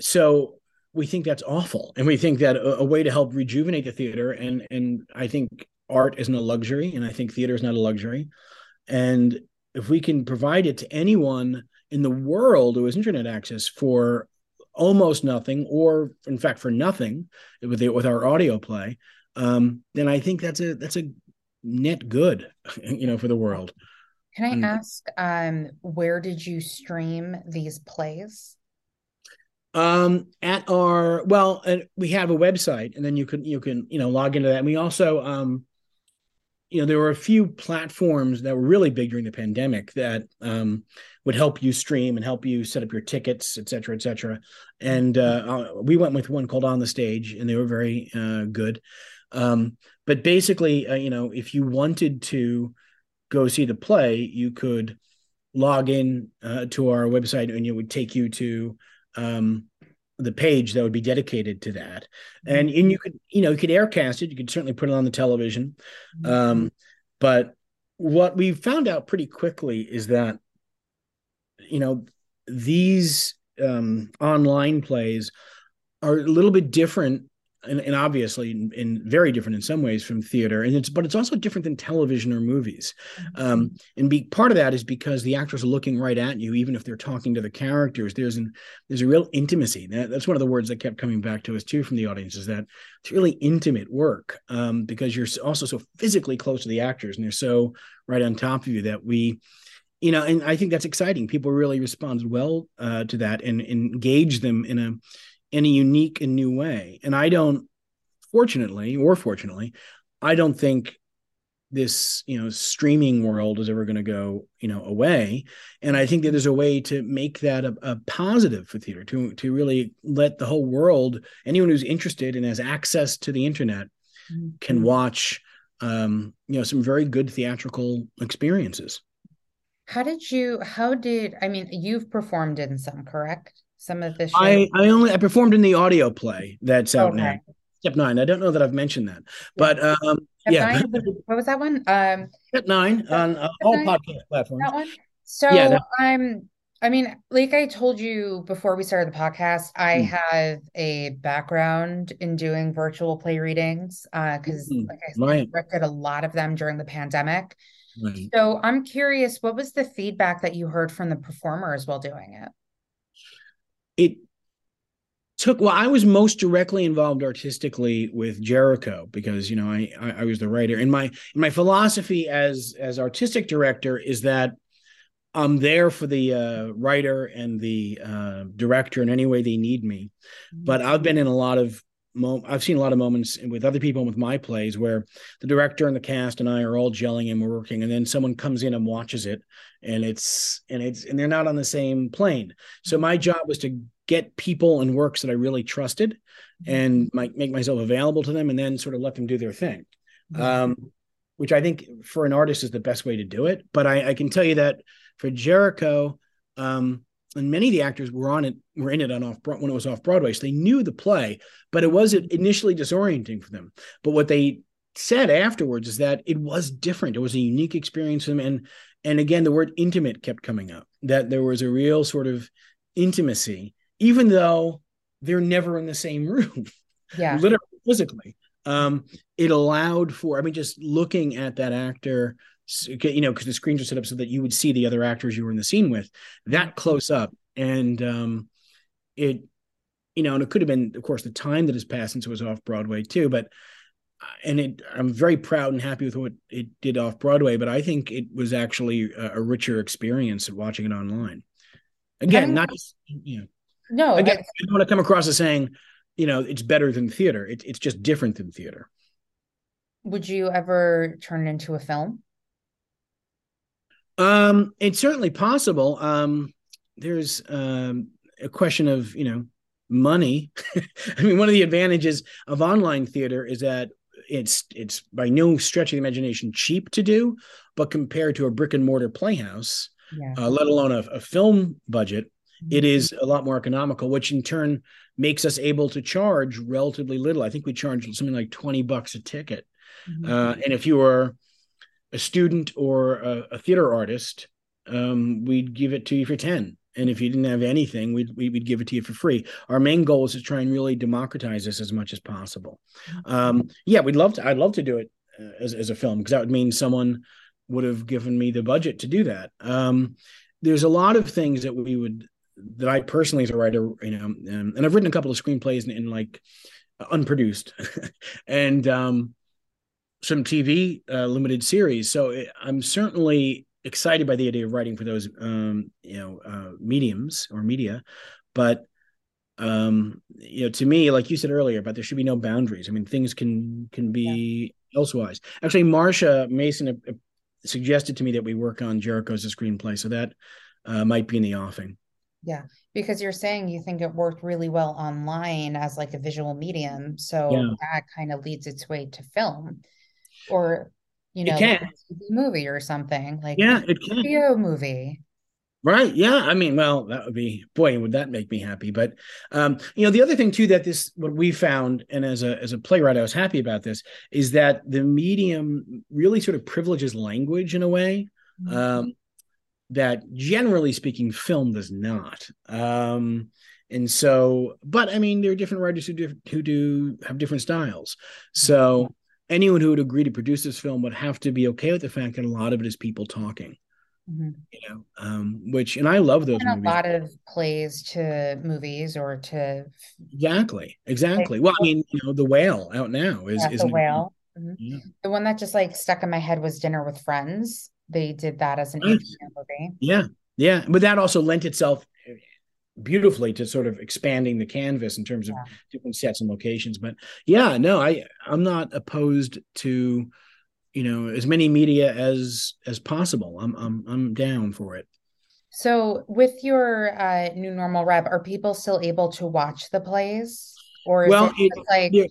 [0.00, 0.54] so
[0.96, 1.92] we think that's awful.
[1.96, 5.28] And we think that a, a, way to help rejuvenate the theater, and and I
[5.28, 8.28] think art isn't a luxury, and I think theater is not a luxury.
[8.88, 9.38] And
[9.74, 14.26] if we can provide it to anyone in the world who has internet access for
[14.72, 17.28] almost nothing, or in fact for nothing,
[17.62, 18.98] with the, with our audio play,
[19.36, 21.10] um, then I think that's a that's a
[21.62, 22.48] net good,
[22.82, 23.72] you know, for the world.
[24.34, 28.56] Can I and, ask, um, where did you stream these plays?
[29.76, 33.86] Um, at our well, uh, we have a website, and then you can you can
[33.90, 34.58] you know log into that.
[34.58, 35.66] And we also, um,
[36.70, 40.22] you know, there were a few platforms that were really big during the pandemic that
[40.40, 40.84] um,
[41.26, 44.40] would help you stream and help you set up your tickets, et cetera, et cetera.
[44.80, 48.10] And uh, uh we went with one called On the Stage, and they were very
[48.14, 48.80] uh, good.
[49.30, 52.74] Um, but basically, uh, you know, if you wanted to
[53.28, 54.96] go see the play, you could
[55.52, 58.76] log in uh, to our website and it would take you to
[59.16, 59.64] um,
[60.18, 62.08] the page that would be dedicated to that.
[62.46, 64.30] And, and you could, you know, you could aircast it.
[64.30, 65.76] You could certainly put it on the television.
[66.20, 66.32] Mm-hmm.
[66.32, 66.72] Um,
[67.20, 67.54] but
[67.98, 70.38] what we found out pretty quickly is that,
[71.68, 72.06] you know,
[72.46, 75.32] these um, online plays
[76.02, 77.24] are a little bit different
[77.68, 80.62] and, and obviously in, in, very different in some ways from theater.
[80.62, 82.94] And it's but it's also different than television or movies.
[83.18, 83.42] Mm-hmm.
[83.42, 86.54] um, and be part of that is because the actors are looking right at you
[86.54, 88.14] even if they're talking to the characters.
[88.14, 88.52] There's an
[88.88, 89.86] there's a real intimacy.
[89.88, 92.06] That, that's one of the words that kept coming back to us too from the
[92.06, 92.66] audience is that
[93.02, 97.24] it's really intimate work um, because you're also so physically close to the actors and
[97.24, 97.74] they're so
[98.06, 99.40] right on top of you that we
[100.00, 101.26] you know and i think that's exciting.
[101.26, 104.92] People really responded well uh, to that and, and engage them in a
[105.52, 107.00] in a unique and new way.
[107.02, 107.68] And I don't,
[108.32, 109.72] fortunately or fortunately,
[110.20, 110.96] I don't think
[111.72, 115.44] this you know streaming world is ever going to go you know away
[115.82, 119.02] and i think that there's a way to make that a, a, positive for theater
[119.02, 123.44] to to really let the whole world anyone who's interested and has access to the
[123.44, 123.88] internet
[124.32, 124.50] mm-hmm.
[124.60, 125.40] can watch
[125.80, 129.02] um you know some very good theatrical experiences
[129.86, 134.30] how did you how did i mean you've performed in some correct some of the
[134.34, 137.22] I, I only I performed in the audio play that's out okay.
[137.22, 137.40] now.
[137.80, 138.18] Step nine.
[138.18, 139.22] I don't know that I've mentioned that,
[139.56, 140.18] but um,
[140.48, 140.72] yeah.
[140.72, 140.92] Nine,
[141.26, 141.84] what was that one?
[141.86, 143.86] Um, Step nine on uh, all nine?
[143.86, 144.62] podcast platforms.
[144.64, 144.88] That one.
[145.24, 146.48] So yeah, that- I'm
[146.82, 150.08] I mean, like I told you before we started the podcast, I mm.
[150.08, 154.88] have a background in doing virtual play readings because, uh, mm.
[154.88, 155.48] like I said, right.
[155.72, 157.56] Did a lot of them during the pandemic.
[158.02, 158.28] Right.
[158.34, 162.38] So I'm curious, what was the feedback that you heard from the performers while doing
[162.42, 162.50] it?
[163.96, 164.18] It
[165.38, 170.10] took well i was most directly involved artistically with jericho because you know I, I
[170.20, 170.78] i, was the writer.
[170.78, 174.52] And my my philosophy as as artistic director is that
[175.34, 179.84] i'm there for the uh, writer and the uh, director in any way they need
[179.84, 180.10] me.
[180.52, 181.82] But i've been in a lot of
[182.16, 185.04] mo- i've seen a lot of moments with other people and with my plays where
[185.40, 188.04] the director and the cast and i are all gelling and we're working and then
[188.06, 189.42] someone comes in and watches it
[189.82, 193.58] and it's and it's and they're not on the same plane so my job was
[193.58, 196.18] to get people and works that I really trusted
[196.64, 196.74] mm-hmm.
[196.74, 199.52] and might make myself available to them and then sort of let them do their
[199.52, 199.84] thing.
[200.32, 200.42] Mm-hmm.
[200.42, 200.92] Um,
[201.36, 203.66] which I think for an artist is the best way to do it.
[203.72, 204.80] But I, I can tell you that
[205.18, 206.18] for Jericho,
[206.56, 207.04] um,
[207.36, 209.74] and many of the actors were on it, were in it on off when it
[209.74, 211.38] was off Broadway, so they knew the play,
[211.70, 213.72] but it was initially disorienting for them.
[214.02, 214.60] But what they
[214.94, 217.16] said afterwards is that it was different.
[217.16, 218.66] It was a unique experience for them, and
[219.04, 220.88] and again, the word intimate kept coming up.
[221.02, 222.50] That there was a real sort of
[222.96, 224.80] intimacy even though
[225.22, 226.66] they're never in the same room,
[227.16, 228.36] yeah, literally physically.
[228.64, 229.04] Um,
[229.36, 232.36] it allowed for, I mean, just looking at that actor,
[232.88, 235.04] you know, because the screens are set up so that you would see the other
[235.04, 236.10] actors you were in the scene with
[236.46, 238.48] that close up, and um,
[239.16, 239.42] it,
[240.14, 242.26] you know, and it could have been, of course, the time that has passed since
[242.26, 243.46] it was off Broadway too, but
[244.22, 247.68] uh, and it i'm very proud and happy with what it did off broadway but
[247.68, 251.42] i think it was actually a, a richer experience at watching it online
[252.22, 253.46] again not just you know
[253.90, 255.70] no, again, I, I don't want to come across as saying,
[256.16, 257.46] you know, it's better than theater.
[257.46, 258.88] It, it's just different than theater.
[260.04, 262.22] Would you ever turn it into a film?
[264.18, 265.98] Um, it's certainly possible.
[266.00, 266.52] Um,
[266.96, 268.08] there's um,
[268.40, 269.44] a question of you know
[269.88, 270.50] money.
[271.18, 273.90] I mean, one of the advantages of online theater is that
[274.28, 277.36] it's it's by no stretch of the imagination cheap to do,
[277.76, 280.34] but compared to a brick and mortar playhouse, yeah.
[280.38, 282.30] uh, let alone a, a film budget,
[282.70, 284.82] it is a lot more economical, which in turn
[285.18, 287.42] makes us able to charge relatively little.
[287.42, 289.66] I think we charge something like 20 bucks a ticket.
[290.08, 290.30] Mm-hmm.
[290.30, 291.34] Uh, and if you are
[292.12, 294.48] a student or a, a theater artist,
[294.86, 296.76] um, we'd give it to you for 10.
[296.96, 299.44] And if you didn't have anything, we'd, we'd give it to you for free.
[299.68, 302.80] Our main goal is to try and really democratize this as much as possible.
[303.26, 304.46] Um, yeah, we'd love to.
[304.46, 307.22] I'd love to do it uh, as, as a film because that would mean someone
[307.68, 309.50] would have given me the budget to do that.
[309.60, 310.16] Um,
[310.62, 312.26] there's a lot of things that we would
[312.76, 315.42] that I personally as a writer, you know, um, and I've written a couple of
[315.42, 316.40] screenplays in, in like
[317.10, 317.74] unproduced
[318.46, 319.34] and um,
[320.22, 322.10] some TV uh, limited series.
[322.10, 326.40] So it, I'm certainly excited by the idea of writing for those, um, you know,
[326.44, 328.02] uh, mediums or media.
[328.54, 328.86] But
[329.58, 332.88] um, you know, to me, like you said earlier, but there should be no boundaries.
[332.88, 334.98] I mean, things can can be yeah.
[335.00, 335.40] elsewise.
[335.62, 337.12] Actually, Marsha Mason uh,
[337.64, 340.32] suggested to me that we work on Jericho's screenplay, so that
[340.84, 341.96] uh, might be in the offing.
[342.42, 342.62] Yeah,
[342.94, 347.16] because you're saying you think it worked really well online as like a visual medium,
[347.16, 347.70] so yeah.
[347.80, 349.80] that kind of leads its way to film,
[350.50, 350.90] or
[351.34, 351.78] you know,
[352.30, 355.20] movie or something like yeah, it can video movie.
[355.82, 356.12] Right.
[356.16, 356.34] Yeah.
[356.34, 358.90] I mean, well, that would be boy, would that make me happy.
[358.90, 359.12] But
[359.52, 362.60] um, you know, the other thing too that this what we found, and as a
[362.60, 366.66] as a playwright, I was happy about this, is that the medium really sort of
[366.66, 368.28] privileges language in a way.
[368.60, 368.76] Mm-hmm.
[368.76, 369.12] Um,
[369.90, 373.48] that generally speaking film does not um
[373.90, 377.62] and so but i mean there are different writers who do who do have different
[377.62, 378.16] styles
[378.52, 379.14] so
[379.48, 382.08] anyone who would agree to produce this film would have to be okay with the
[382.08, 383.76] fact that a lot of it is people talking
[384.30, 384.50] mm-hmm.
[384.72, 389.16] you know um which and i love those and a lot of plays to movies
[389.16, 389.84] or to
[390.32, 393.86] exactly exactly well i mean you know the whale out now is yeah, is the
[393.88, 394.74] whale mm-hmm.
[394.78, 394.98] yeah.
[395.22, 398.58] the one that just like stuck in my head was dinner with friends they did
[398.60, 399.18] that as an HBO
[399.56, 399.94] movie.
[400.00, 400.24] Yeah,
[400.56, 402.06] yeah, but that also lent itself
[403.02, 405.72] beautifully to sort of expanding the canvas in terms of yeah.
[405.92, 406.98] different sets and locations.
[406.98, 407.14] But
[407.46, 410.26] yeah, no, I I'm not opposed to
[410.92, 413.58] you know as many media as as possible.
[413.60, 415.06] I'm I'm I'm down for it.
[415.70, 420.74] So with your uh, new normal rep, are people still able to watch the plays,
[421.04, 422.24] or is well, it, it like yeah.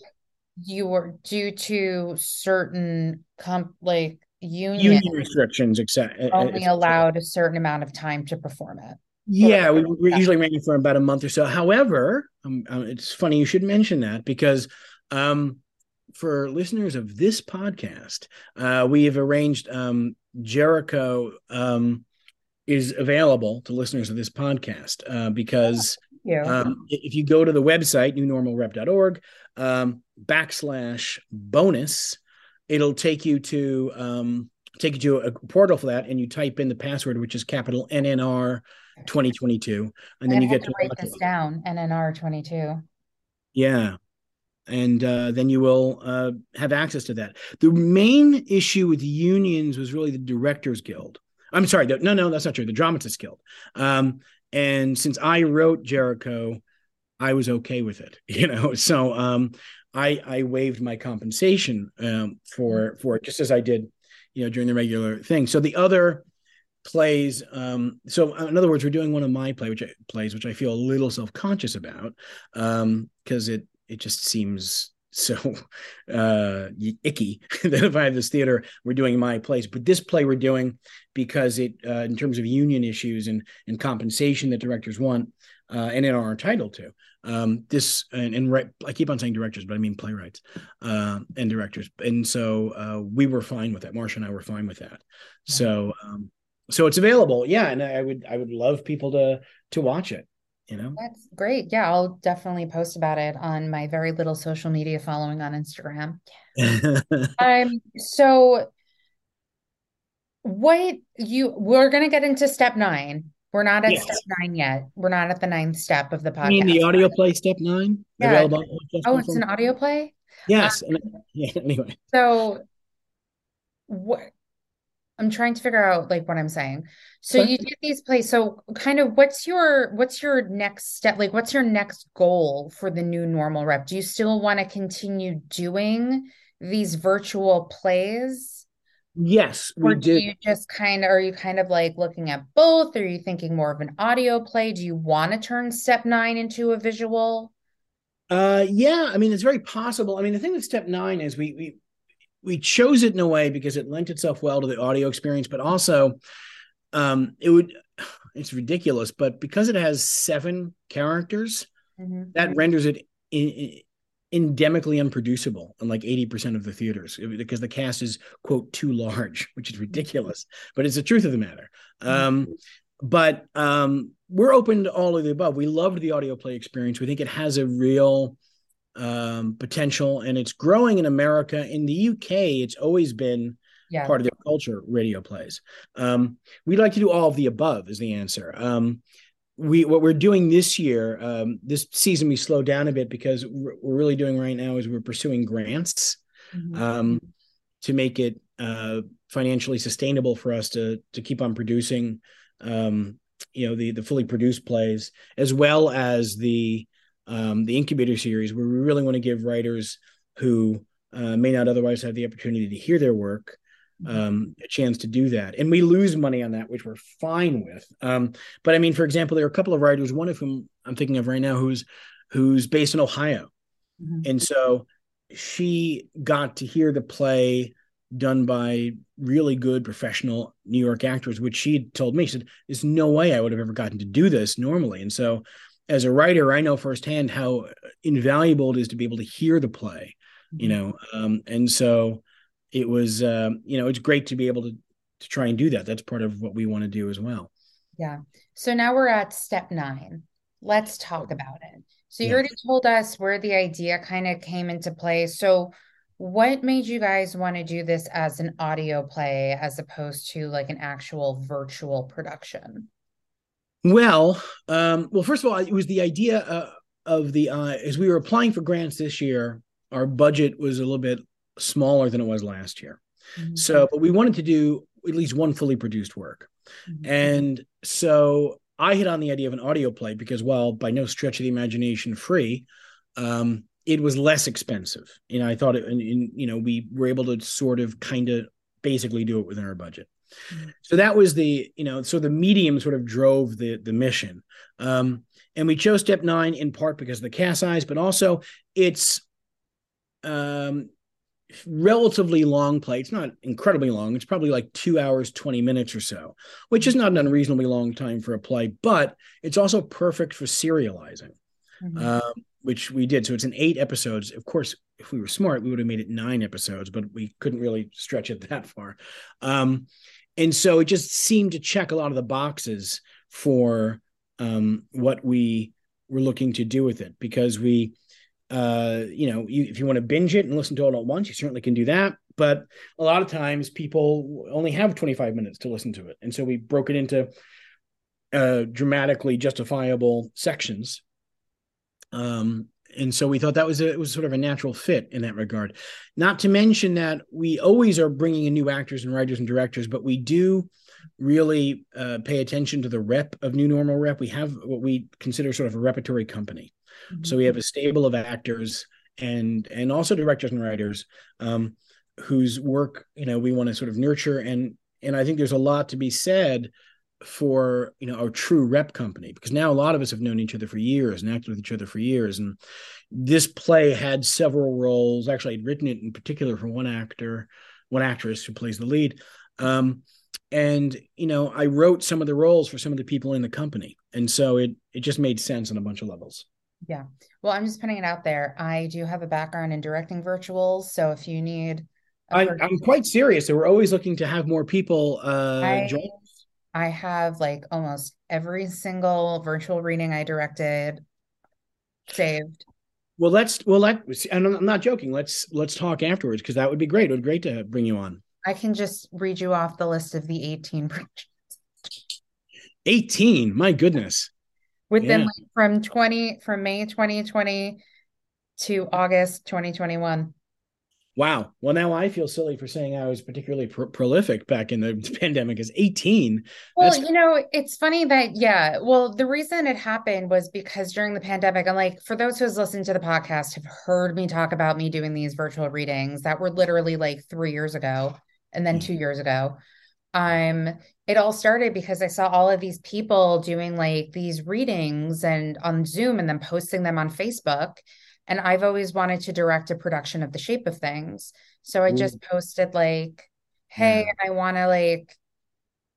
[0.64, 7.58] you were due to certain comp like union, union restrictions, except Only allowed a certain
[7.58, 8.98] amount of time to perform it.
[9.28, 10.18] Yeah, we, we're yeah.
[10.18, 11.46] usually running for about a month or so.
[11.46, 14.68] However, um, uh, it's funny you should mention that because
[15.12, 15.58] um,
[16.14, 22.06] for listeners of this podcast, uh, we have arranged um, Jericho um,
[22.68, 25.98] is available to listeners of this podcast uh, because
[26.46, 29.22] um, if you go to the website newnormalrep.org
[29.58, 32.18] um, backslash bonus,
[32.70, 34.50] it'll take you to um,
[34.80, 37.44] take you to a portal for that, and you type in the password, which is
[37.44, 38.62] capital NNR
[39.06, 39.92] 2022,
[40.22, 42.82] and then you get to write this down NNR 22.
[43.54, 43.98] Yeah,
[44.68, 47.38] and uh, then you will uh, have access to that.
[47.60, 51.20] The main issue with unions was really the Directors Guild.
[51.54, 52.66] I'm sorry, no, no, that's not true.
[52.66, 53.40] The Dramatists Guild.
[53.76, 54.20] Um,
[54.52, 56.62] and since I wrote Jericho,
[57.20, 58.74] I was okay with it, you know.
[58.74, 59.52] So um,
[59.94, 63.92] I I waived my compensation um, for for it, just as I did,
[64.34, 65.48] you know, during the regular thing.
[65.48, 66.26] So the other
[66.86, 70.34] plays um so in other words we're doing one of my play which I, plays
[70.34, 72.14] which i feel a little self-conscious about
[72.56, 75.36] um because it it just seems so
[76.14, 76.68] uh
[77.04, 80.36] icky that if i have this theater we're doing my place but this play we're
[80.36, 80.78] doing
[81.14, 85.30] because it uh, in terms of union issues and and compensation that directors want
[85.74, 86.92] uh, and are entitled to
[87.24, 90.42] um this and, and right i keep on saying directors but i mean playwrights
[90.84, 91.90] uh, and directors.
[92.00, 93.94] And so uh we were fine with that.
[93.94, 95.02] Marsha and i were fine with that.
[95.46, 96.30] So um
[96.70, 97.46] so it's available.
[97.48, 99.42] Yeah and i would i would love people to
[99.72, 100.28] to watch it
[100.68, 100.96] you know?
[101.00, 101.72] That's great.
[101.72, 106.20] Yeah i'll definitely post about it on my very little social media following on instagram.
[107.40, 108.72] Um so
[110.46, 113.32] what you we're going to get into step nine.
[113.52, 114.04] We're not at yes.
[114.04, 114.90] step nine yet.
[114.96, 117.58] We're not at the ninth step of the podcast you mean the audio play step
[117.60, 118.06] nine?
[118.20, 118.48] Yeah.
[119.06, 120.14] Oh it's an audio play?
[120.48, 120.98] Yes um,
[121.34, 121.98] yeah anyway.
[122.14, 122.60] so
[123.88, 124.22] what
[125.18, 126.88] I'm trying to figure out like what I'm saying.
[127.22, 128.30] So you did these plays.
[128.30, 131.18] So kind of what's your what's your next step?
[131.18, 133.88] Like what's your next goal for the new normal rep?
[133.88, 138.66] Do you still want to continue doing these virtual plays?
[139.18, 142.44] Yes, we or do you just kind of are you kind of like looking at
[142.54, 142.98] both?
[142.98, 144.74] Are you thinking more of an audio play?
[144.74, 147.54] Do you want to turn step nine into a visual?
[148.30, 150.18] Uh yeah, I mean it's very possible.
[150.18, 151.78] I mean the thing with step nine is we we
[152.46, 155.48] we chose it in a way because it lent itself well to the audio experience,
[155.48, 156.20] but also
[156.94, 157.74] um, it would
[158.36, 161.68] it's ridiculous, but because it has seven characters,
[162.00, 162.24] mm-hmm.
[162.36, 163.82] that renders it in, in,
[164.34, 169.48] endemically unproducible in like 80% of the theaters because the cast is quote too large
[169.54, 171.70] which is ridiculous but it's the truth of the matter.
[172.02, 172.48] Um,
[173.02, 175.56] but um, we're open to all of the above.
[175.56, 177.00] We loved the audio play experience.
[177.00, 178.38] We think it has a real
[178.96, 181.68] um, potential, and it's growing in America.
[181.68, 183.58] In the UK, it's always been
[183.90, 184.06] yeah.
[184.06, 184.82] part of their culture.
[184.88, 185.62] Radio plays.
[185.96, 187.90] Um, we'd like to do all of the above.
[187.90, 188.54] Is the answer.
[188.56, 189.02] Um,
[189.58, 193.46] we what we're doing this year, um, this season, we slowed down a bit because
[193.46, 196.18] we're, we're really doing right now is we're pursuing grants
[196.54, 196.82] mm-hmm.
[196.82, 197.22] um,
[197.84, 202.20] to make it uh, financially sustainable for us to to keep on producing.
[202.62, 203.20] Um,
[203.54, 206.86] you know the the fully produced plays as well as the
[207.28, 210.00] um, the incubator series, where we really want to give writers
[210.38, 213.58] who uh, may not otherwise have the opportunity to hear their work
[214.04, 214.18] mm-hmm.
[214.18, 215.56] um, a chance to do that.
[215.58, 217.86] And we lose money on that, which we're fine with.
[218.02, 220.70] Um, but I mean, for example, there are a couple of writers, one of whom
[220.86, 221.86] I'm thinking of right now, who's
[222.32, 223.50] who's based in Ohio,
[224.02, 224.30] mm-hmm.
[224.30, 224.88] and so
[225.32, 227.74] she got to hear the play
[228.16, 232.84] done by really good professional New York actors, which she told me, she said, There's
[232.84, 235.02] no way I would have ever gotten to do this normally.
[235.02, 235.44] And so
[235.88, 237.68] as a writer, I know firsthand how
[238.04, 240.16] invaluable it is to be able to hear the play,
[240.52, 240.78] you mm-hmm.
[240.78, 240.94] know.
[241.14, 242.24] Um, and so
[242.72, 244.76] it was, um, you know, it's great to be able to
[245.22, 245.86] to try and do that.
[245.86, 247.52] That's part of what we want to do as well.
[247.98, 248.20] Yeah.
[248.54, 250.24] So now we're at step nine.
[250.62, 251.84] Let's talk about it.
[252.10, 252.36] So you yeah.
[252.36, 255.28] already told us where the idea kind of came into play.
[255.28, 255.72] So
[256.18, 260.48] what made you guys want to do this as an audio play as opposed to
[260.48, 262.90] like an actual virtual production?
[263.86, 266.72] Well, um, well, first of all, it was the idea uh,
[267.06, 269.62] of the uh, as we were applying for grants this year,
[269.92, 271.20] our budget was a little bit
[271.60, 273.00] smaller than it was last year.
[273.40, 273.56] Mm-hmm.
[273.56, 276.50] So, but we wanted to do at least one fully produced work,
[276.90, 277.06] mm-hmm.
[277.06, 281.06] and so I hit on the idea of an audio play because while by no
[281.06, 282.66] stretch of the imagination free,
[283.18, 285.08] um, it was less expensive.
[285.30, 288.00] You know, I thought it, and, and you know, we were able to sort of
[288.00, 288.48] kind of
[288.82, 290.08] basically do it within our budget.
[290.82, 294.44] So that was the, you know, so the medium sort of drove the the mission.
[294.80, 295.24] Um,
[295.56, 298.42] and we chose step nine in part because of the cast size, but also
[298.76, 299.22] it's
[300.24, 300.90] um
[301.68, 303.00] relatively long play.
[303.00, 304.16] It's not incredibly long.
[304.16, 306.36] It's probably like two hours, 20 minutes or so,
[306.70, 310.46] which is not an unreasonably long time for a play, but it's also perfect for
[310.46, 311.32] serializing,
[311.84, 311.98] mm-hmm.
[311.98, 313.26] um, which we did.
[313.26, 314.32] So it's in eight episodes.
[314.32, 317.36] Of course, if we were smart, we would have made it nine episodes, but we
[317.40, 318.98] couldn't really stretch it that far.
[319.42, 319.88] Um,
[320.38, 324.02] and so it just seemed to check a lot of the boxes for
[324.40, 325.74] um, what we
[326.10, 327.94] were looking to do with it because we
[328.50, 331.02] uh, you know you, if you want to binge it and listen to it all
[331.02, 332.16] at once you certainly can do that.
[332.38, 332.66] But
[333.00, 336.18] a lot of times people only have 25 minutes to listen to it.
[336.22, 337.30] And so we broke it into
[338.34, 341.02] uh, dramatically justifiable sections.
[342.12, 342.68] Um,
[342.98, 345.22] and so we thought that was a, it was sort of a natural fit in
[345.24, 345.76] that regard.
[346.16, 349.88] Not to mention that we always are bringing in new actors and writers and directors,
[349.88, 350.70] but we do
[351.20, 354.20] really uh, pay attention to the rep of New Normal Rep.
[354.20, 356.74] We have what we consider sort of a repertory company.
[357.12, 357.24] Mm-hmm.
[357.24, 358.86] So we have a stable of actors
[359.18, 361.06] and and also directors and writers
[361.40, 361.76] um,
[362.22, 365.52] whose work you know we want to sort of nurture and and I think there's
[365.52, 366.72] a lot to be said
[367.24, 370.40] for you know our true rep company because now a lot of us have known
[370.40, 372.58] each other for years and acted with each other for years and
[373.10, 375.30] this play had several roles.
[375.30, 377.48] Actually i'd written it in particular for one actor
[377.90, 379.22] one actress who plays the lead
[379.60, 380.02] um,
[380.52, 383.42] and you know i wrote some of the roles for some of the people in
[383.42, 386.46] the company and so it it just made sense on a bunch of levels.
[386.88, 387.04] Yeah.
[387.42, 388.56] Well i'm just putting it out there.
[388.60, 391.86] I do have a background in directing virtuals so if you need
[392.32, 393.46] I, am quite serious.
[393.46, 396.10] So we're always looking to have more people uh, I, join
[396.76, 401.00] I have like almost every single virtual reading I directed
[402.10, 402.66] saved.
[403.18, 405.14] Well, let's well let and I'm not joking.
[405.14, 407.10] Let's let's talk afterwards because that would be great.
[407.10, 408.22] It would be great to bring you on.
[408.46, 412.22] I can just read you off the list of the 18 projects.
[412.86, 414.30] 18, my goodness.
[414.90, 415.26] Within yeah.
[415.26, 417.82] like from 20 from May 2020
[418.58, 420.34] to August 2021.
[421.18, 421.52] Wow.
[421.62, 425.60] Well, now I feel silly for saying I was particularly prolific back in the pandemic
[425.62, 426.44] as 18.
[426.76, 428.80] Well, That's- you know, it's funny that, yeah.
[428.82, 432.58] Well, the reason it happened was because during the pandemic, and like for those who's
[432.58, 436.42] listened to the podcast have heard me talk about me doing these virtual readings that
[436.42, 438.18] were literally like three years ago
[438.52, 438.84] and then mm.
[438.84, 439.58] two years ago.
[440.14, 440.70] Um,
[441.08, 445.58] it all started because I saw all of these people doing like these readings and
[445.62, 447.76] on Zoom and then posting them on Facebook
[448.28, 451.34] and I've always wanted to direct a production of The Shape of Things.
[451.64, 451.96] So I Ooh.
[451.96, 453.30] just posted like,
[453.68, 454.30] hey, yeah.
[454.30, 455.16] I want to like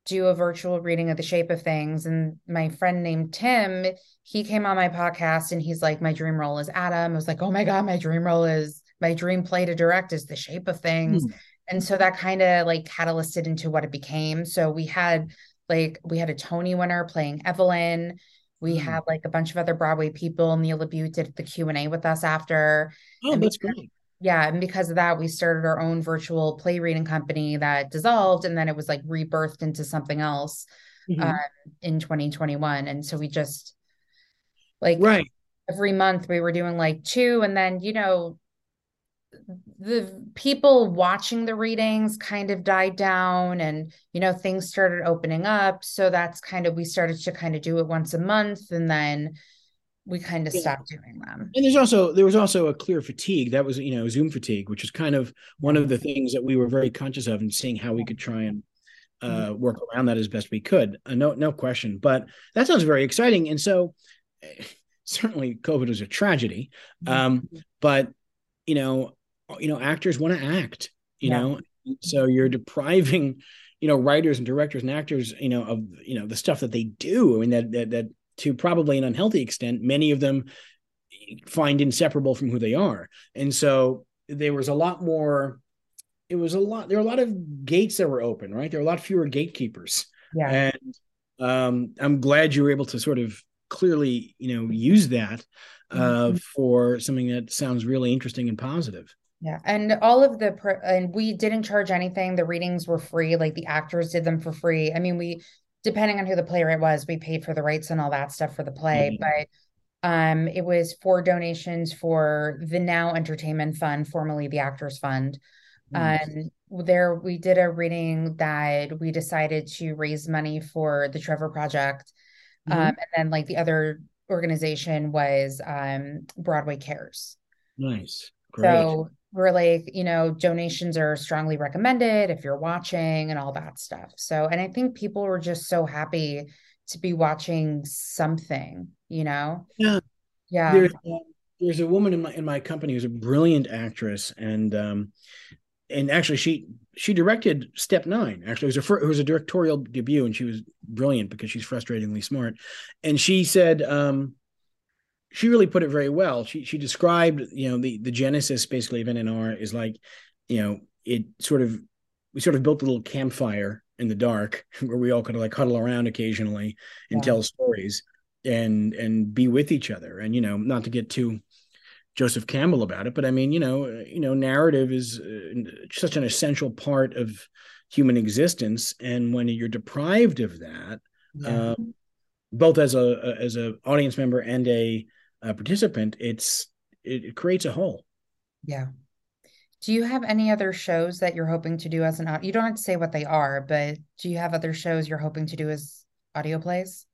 [0.05, 2.07] do a virtual reading of The Shape of Things.
[2.07, 3.87] And my friend named Tim,
[4.23, 7.13] he came on my podcast and he's like, my dream role is Adam.
[7.13, 10.13] I was like, oh my God, my dream role is my dream play to direct
[10.13, 11.27] is The Shape of Things.
[11.27, 11.35] Mm.
[11.71, 14.45] And so that kind of like catalyzed into what it became.
[14.45, 15.31] So we had
[15.69, 18.19] like we had a Tony winner playing Evelyn.
[18.61, 18.81] We mm.
[18.81, 20.57] had like a bunch of other Broadway people.
[20.57, 22.93] Neil LaBute did the Q and A with us after.
[23.25, 23.91] Oh, and that's because, great.
[24.21, 28.45] Yeah, and because of that, we started our own virtual play reading company that dissolved,
[28.45, 30.67] and then it was like rebirthed into something else
[31.09, 31.23] mm-hmm.
[31.23, 31.39] um,
[31.83, 32.89] in 2021.
[32.89, 33.75] And so we just
[34.81, 35.31] like right
[35.71, 38.39] every month we were doing like two, and then you know
[39.79, 45.47] the people watching the readings kind of died down and you know things started opening
[45.47, 45.85] up.
[45.85, 48.91] So that's kind of we started to kind of do it once a month and
[48.91, 49.35] then
[50.07, 50.61] we kind of yeah.
[50.63, 51.51] stopped doing them.
[51.55, 53.53] And there's also there was also a clear fatigue.
[53.53, 56.45] That was you know zoom fatigue which is kind of one of the things that
[56.45, 58.63] we were very conscious of and seeing how we could try and
[59.21, 59.61] uh, mm-hmm.
[59.61, 60.99] work around that as best we could.
[61.05, 61.99] Uh, no no question.
[61.99, 63.49] But that sounds very exciting.
[63.49, 63.95] And so
[65.05, 66.71] certainly covid was a tragedy.
[67.05, 67.13] Mm-hmm.
[67.13, 67.49] um,
[67.81, 68.09] but
[68.67, 69.15] you know
[69.59, 70.91] you know actors want to act
[71.21, 71.41] you yeah.
[71.41, 71.61] know?
[72.01, 73.41] So you're depriving
[73.81, 76.73] you know writers and directors and actors you know of you know the stuff that
[76.73, 77.37] they do.
[77.37, 80.47] I mean that that, that to probably an unhealthy extent many of them
[81.47, 83.09] find inseparable from who they are.
[83.35, 85.61] And so there was a lot more
[86.29, 88.71] it was a lot there were a lot of gates that were open right?
[88.71, 90.07] There were a lot fewer gatekeepers.
[90.35, 90.71] Yeah.
[90.73, 90.95] And
[91.41, 93.41] um, i'm glad you were able to sort of
[93.71, 95.45] clearly you know use that
[95.91, 96.37] uh, mm-hmm.
[96.55, 99.59] for something that sounds really interesting and positive yeah.
[99.65, 102.35] And all of the, and we didn't charge anything.
[102.35, 103.37] The readings were free.
[103.37, 104.93] Like the actors did them for free.
[104.93, 105.43] I mean, we,
[105.85, 108.57] depending on who the playwright was, we paid for the rights and all that stuff
[108.57, 109.17] for the play.
[109.21, 109.25] Mm-hmm.
[110.03, 115.39] But um, it was for donations for the Now Entertainment Fund, formerly the Actors Fund.
[115.95, 116.39] Mm-hmm.
[116.39, 121.49] Um, there we did a reading that we decided to raise money for the Trevor
[121.49, 122.13] Project.
[122.69, 122.79] Mm-hmm.
[122.79, 127.37] Um, and then like the other organization was um, Broadway Cares.
[127.79, 128.31] Nice.
[128.53, 128.71] Great.
[128.71, 133.79] So we're like, you know, donations are strongly recommended if you're watching and all that
[133.79, 134.13] stuff.
[134.17, 136.47] So, and I think people were just so happy
[136.89, 139.67] to be watching something, you know?
[139.79, 140.01] Yeah.
[140.51, 140.73] Yeah.
[140.73, 141.19] There's, uh,
[141.61, 145.13] there's a woman in my in my company who's a brilliant actress and um
[145.91, 146.67] and actually she
[146.97, 150.45] she directed step nine actually it was her it was a directorial debut and she
[150.45, 152.55] was brilliant because she's frustratingly smart
[153.03, 154.35] and she said um
[155.31, 156.45] she really put it very well.
[156.45, 159.97] She she described, you know, the the genesis basically of NNR is like,
[160.49, 161.79] you know, it sort of
[162.35, 165.43] we sort of built a little campfire in the dark where we all kind of
[165.43, 166.77] like huddle around occasionally
[167.11, 167.25] and yeah.
[167.25, 168.03] tell stories
[168.45, 171.41] and and be with each other and you know not to get too
[172.15, 175.61] joseph campbell about it but i mean you know you know narrative is uh,
[175.91, 177.49] such an essential part of
[177.91, 181.01] human existence and when you're deprived of that
[181.35, 181.73] yeah.
[181.73, 181.95] um,
[182.53, 185.07] both as a as a audience member and a,
[185.43, 186.67] a participant it's
[187.05, 188.05] it, it creates a hole.
[188.65, 188.87] Yeah.
[189.83, 192.65] Do you have any other shows that you're hoping to do as an you don't
[192.65, 195.57] have to say what they are but do you have other shows you're hoping to
[195.57, 197.07] do as audio plays?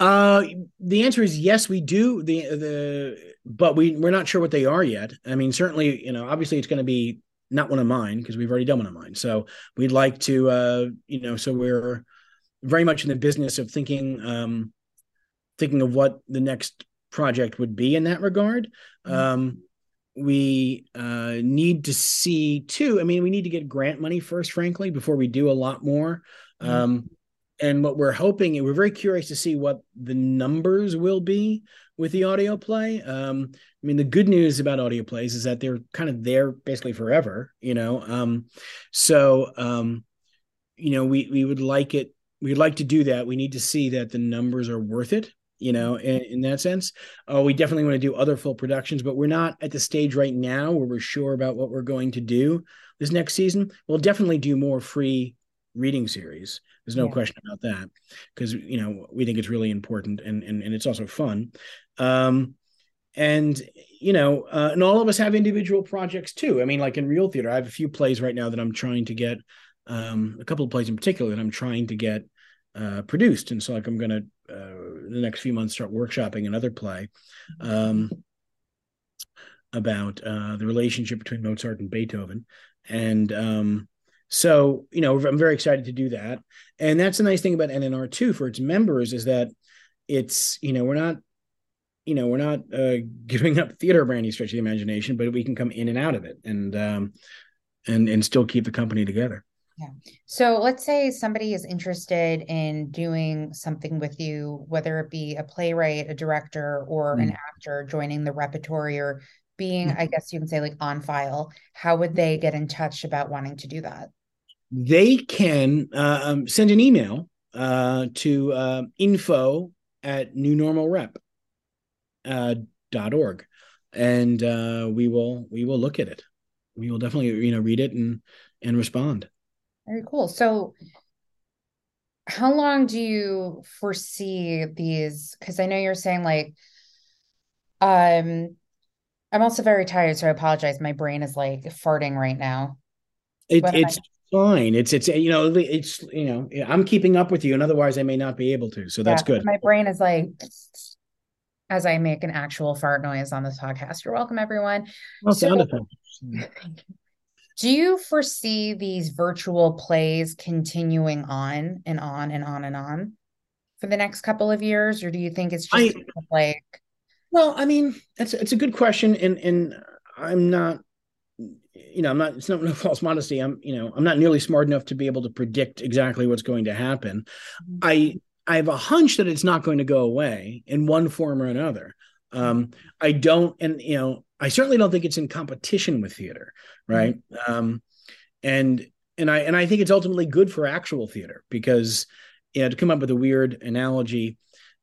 [0.00, 0.44] Uh
[0.80, 2.22] the answer is yes we do.
[2.22, 5.12] The the but we we're not sure what they are yet.
[5.24, 7.20] I mean certainly you know obviously it's going to be
[7.50, 9.14] not one of mine because we've already done one of mine.
[9.14, 12.04] So we'd like to uh you know so we're
[12.62, 14.72] very much in the business of thinking um
[15.58, 18.68] thinking of what the next project would be in that regard
[19.06, 19.14] mm-hmm.
[19.14, 19.58] um
[20.16, 23.00] we uh, need to see too.
[23.00, 25.84] I mean, we need to get grant money first, frankly, before we do a lot
[25.84, 26.22] more.
[26.60, 26.72] Mm-hmm.
[26.72, 27.10] Um,
[27.62, 31.62] and what we're hoping, and we're very curious to see what the numbers will be
[31.98, 33.02] with the audio play.
[33.02, 36.52] Um, I mean, the good news about audio plays is that they're kind of there
[36.52, 38.00] basically forever, you know.
[38.00, 38.46] Um,
[38.92, 40.04] so, um,
[40.76, 42.14] you know, we we would like it.
[42.40, 43.26] We'd like to do that.
[43.26, 45.30] We need to see that the numbers are worth it
[45.60, 46.92] you know, in, in that sense.
[47.32, 50.16] Uh, we definitely want to do other full productions, but we're not at the stage
[50.16, 52.64] right now where we're sure about what we're going to do
[52.98, 53.70] this next season.
[53.86, 55.36] We'll definitely do more free
[55.74, 56.60] reading series.
[56.84, 57.12] There's no yeah.
[57.12, 57.90] question about that
[58.34, 61.52] because you know we think it's really important and and, and it's also fun.
[61.98, 62.54] Um,
[63.14, 63.60] and
[64.00, 66.62] you know, uh, and all of us have individual projects too.
[66.62, 68.72] I mean, like in real theater, I have a few plays right now that I'm
[68.72, 69.38] trying to get.
[69.86, 72.22] Um, a couple of plays in particular that I'm trying to get
[72.74, 76.46] uh, produced, and so like I'm going to uh, the next few months start workshopping
[76.46, 77.08] another play
[77.60, 78.10] um,
[79.72, 82.46] about uh, the relationship between Mozart and Beethoven,
[82.88, 83.88] and um,
[84.28, 86.40] so you know I'm very excited to do that,
[86.78, 89.48] and that's the nice thing about NNR two for its members is that
[90.08, 91.16] it's you know we're not
[92.04, 92.96] you know we're not uh,
[93.26, 95.98] giving up theater by any stretch of the imagination, but we can come in and
[95.98, 97.12] out of it and um,
[97.86, 99.44] and and still keep the company together.
[99.80, 99.88] Yeah.
[100.26, 105.42] So let's say somebody is interested in doing something with you, whether it be a
[105.42, 107.22] playwright, a director, or mm.
[107.22, 109.22] an actor joining the repertory or
[109.56, 109.98] being, mm.
[109.98, 111.50] I guess you can say, like on file.
[111.72, 114.10] How would they get in touch about wanting to do that?
[114.70, 119.72] They can uh, um, send an email uh, to uh, info
[120.02, 121.16] at new normal rep
[122.24, 122.54] uh,
[122.90, 123.44] dot org
[123.92, 126.22] and uh, we will we will look at it
[126.76, 128.22] we will definitely you know read it and
[128.62, 129.28] and respond
[129.90, 130.28] very cool.
[130.28, 130.74] So,
[132.26, 135.36] how long do you foresee these?
[135.38, 136.54] Because I know you're saying like,
[137.80, 138.56] um,
[139.32, 140.80] I'm also very tired, so I apologize.
[140.80, 142.78] My brain is like farting right now.
[143.48, 144.02] It, it's I...
[144.32, 144.74] fine.
[144.74, 148.04] It's it's you know it's you know I'm keeping up with you, and otherwise I
[148.04, 148.88] may not be able to.
[148.88, 149.44] So that's yeah, good.
[149.44, 150.28] My brain is like
[151.68, 154.04] as I make an actual fart noise on this podcast.
[154.04, 154.86] You're welcome, everyone.
[155.22, 155.84] Well, so, effect.
[157.60, 163.12] Do you foresee these virtual plays continuing on and on and on and on
[163.82, 166.64] for the next couple of years, or do you think it's just I, like?
[167.30, 169.74] Well, I mean, it's it's a good question, and and
[170.16, 170.80] I'm not,
[171.36, 172.36] you know, I'm not.
[172.36, 173.40] It's not no false modesty.
[173.40, 176.40] I'm, you know, I'm not nearly smart enough to be able to predict exactly what's
[176.40, 177.26] going to happen.
[177.62, 177.78] Mm-hmm.
[177.82, 178.14] I
[178.46, 181.46] I have a hunch that it's not going to go away in one form or
[181.46, 181.94] another.
[182.32, 186.52] Um, I don't, and you know, I certainly don't think it's in competition with theater,
[186.88, 187.16] right?
[187.16, 187.52] Mm-hmm.
[187.52, 187.82] Um,
[188.42, 188.86] and
[189.18, 192.06] and I and I think it's ultimately good for actual theater because
[192.54, 194.38] you know to come up with a weird analogy,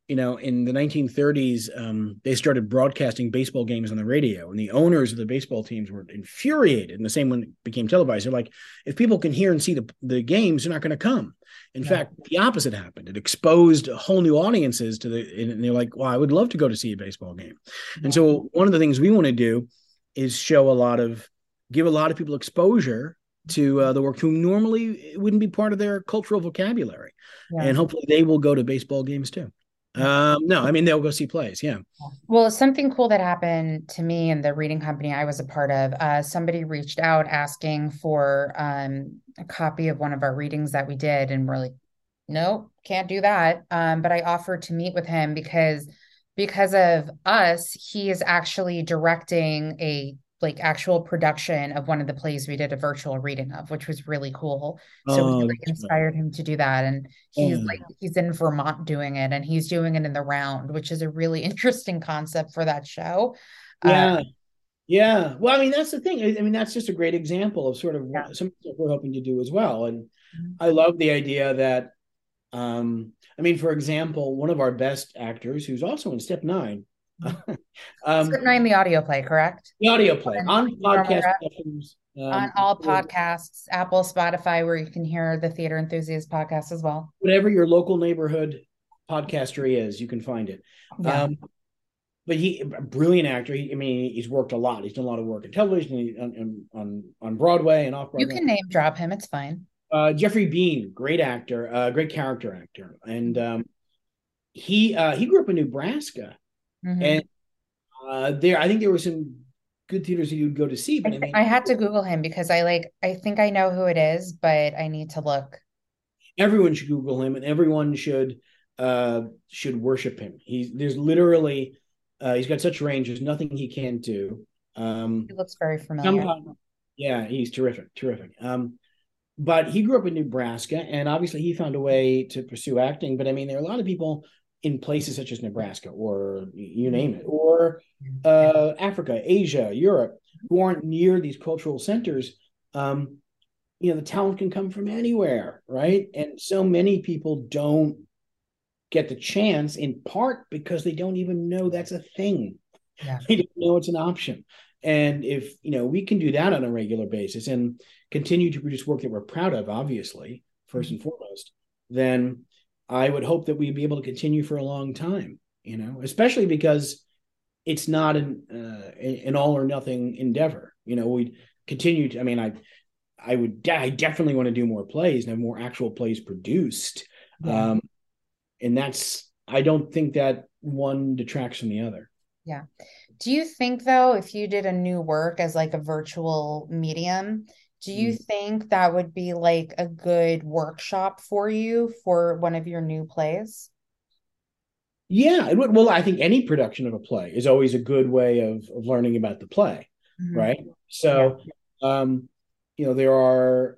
[0.08, 4.60] you know, in the 1930s, um, they started broadcasting baseball games on the radio, and
[4.60, 6.92] the owners of the baseball teams were infuriated.
[6.92, 8.26] And the same when it became televised.
[8.26, 8.52] They're like,
[8.86, 11.36] if people can hear and see the, the games, they're not going to come.
[11.78, 11.90] In yeah.
[11.90, 13.08] fact, the opposite happened.
[13.08, 16.58] It exposed whole new audiences to the, and they're like, well, I would love to
[16.58, 17.54] go to see a baseball game.
[17.98, 18.06] Yeah.
[18.06, 19.68] And so one of the things we want to do
[20.16, 21.30] is show a lot of,
[21.72, 23.16] give a lot of people exposure
[23.50, 27.14] to uh, the work who normally wouldn't be part of their cultural vocabulary.
[27.52, 27.66] Yeah.
[27.66, 29.52] And hopefully they will go to baseball games too.
[29.98, 31.62] Um, no, I mean they'll go see plays.
[31.64, 31.78] Yeah.
[32.28, 35.72] Well, something cool that happened to me in the reading company I was a part
[35.72, 35.94] of.
[35.94, 40.88] Uh, somebody reached out asking for um, a copy of one of our readings that
[40.88, 41.74] we did, and we're like,
[42.28, 45.90] "Nope, can't do that." Um, but I offered to meet with him because
[46.36, 52.14] because of us, he is actually directing a like actual production of one of the
[52.14, 54.80] plays we did a virtual reading of, which was really cool.
[55.08, 56.86] So oh, we like inspired him to do that.
[56.86, 60.72] And he's like he's in Vermont doing it and he's doing it in the round,
[60.72, 63.36] which is a really interesting concept for that show.
[63.84, 64.14] Yeah.
[64.18, 64.24] Uh,
[64.86, 65.36] Yeah.
[65.40, 66.22] Well, I mean, that's the thing.
[66.24, 68.28] I, mean, that's just a great example of sort of yeah.
[68.32, 69.86] something we're hoping to do as well.
[69.86, 70.52] And mm-hmm.
[70.60, 71.92] I love the idea that,
[72.54, 76.86] um, I mean, for example, one of our best actors, who's also in Step Nine,
[78.06, 79.74] um, Step Nine, the audio play, correct?
[79.80, 81.24] The audio play on, on podcast
[82.18, 86.82] um, on all podcasts, Apple, Spotify, where you can hear the Theater Enthusiast podcast as
[86.82, 87.14] well.
[87.20, 88.62] Whatever your local neighborhood
[89.10, 90.64] podcaster is, you can find it.
[91.00, 91.24] Yeah.
[91.24, 91.38] Um,
[92.26, 93.54] but he a brilliant actor.
[93.54, 94.84] He, I mean, he's worked a lot.
[94.84, 98.34] He's done a lot of work in television, on on on Broadway and off Broadway.
[98.34, 99.12] You can name drop him.
[99.12, 99.66] It's fine.
[99.90, 103.66] Uh, Jeffrey Bean, great actor, uh, great character actor, and um,
[104.52, 106.36] he uh, he grew up in Nebraska,
[106.88, 107.02] mm-hmm.
[107.02, 107.24] and
[108.08, 109.36] uh, there I think there were some
[109.88, 111.00] good theaters that you'd go to see.
[111.00, 113.50] But I, I, mean, I had to Google him because I like I think I
[113.50, 115.60] know who it is, but I need to look.
[116.38, 118.40] Everyone should Google him, and everyone should
[118.78, 120.38] uh should worship him.
[120.44, 121.78] He's there's literally
[122.22, 123.08] uh, he's got such range.
[123.08, 124.46] There's nothing he can't do.
[124.76, 126.26] Um, he looks very familiar.
[126.96, 128.32] Yeah, he's terrific, terrific.
[128.42, 128.80] Um,
[129.38, 133.18] but he grew up in Nebraska, and obviously he found a way to pursue acting.
[133.18, 134.26] But I mean, there are a lot of people
[134.64, 137.82] in places such as Nebraska, or you name it, or
[138.26, 142.38] uh, Africa, Asia, Europe, who aren't near these cultural centers.
[142.74, 143.18] Um,
[143.80, 146.08] you know, the talent can come from anywhere, right?
[146.16, 148.08] And so many people don't
[148.90, 152.58] get the chance in part because they don't even know that's a thing.
[153.04, 153.20] Yeah.
[153.28, 154.46] They don't know it's an option.
[154.84, 158.62] And if you know we can do that on a regular basis and continue to
[158.62, 160.94] produce work that we're proud of, obviously, 1st mm-hmm.
[160.94, 161.52] and foremost,
[161.90, 162.46] then
[162.90, 165.40] I would hope that we'd be able to continue for a long time.
[165.64, 167.04] You know, especially because
[167.66, 170.74] it's not an uh, an all or nothing endeavor.
[170.86, 171.36] You know, we'd
[171.68, 172.20] continue to.
[172.20, 172.54] I mean, I
[173.20, 177.08] I would I definitely want to do more plays and have more actual plays produced.
[177.44, 177.72] Yeah.
[177.72, 177.82] Um,
[178.62, 182.10] and that's I don't think that one detracts from the other.
[182.46, 182.64] Yeah.
[183.20, 187.48] Do you think though, if you did a new work as like a virtual medium,
[187.84, 188.26] do you mm.
[188.26, 193.06] think that would be like a good workshop for you for one of your new
[193.06, 193.70] plays?
[195.10, 195.74] Yeah, it would.
[195.74, 198.86] Well, I think any production of a play is always a good way of, of
[198.86, 199.90] learning about the play,
[200.22, 200.38] mm-hmm.
[200.38, 200.60] right?
[200.90, 201.40] So,
[201.82, 202.00] yeah.
[202.00, 202.28] um,
[202.76, 203.78] you know, there are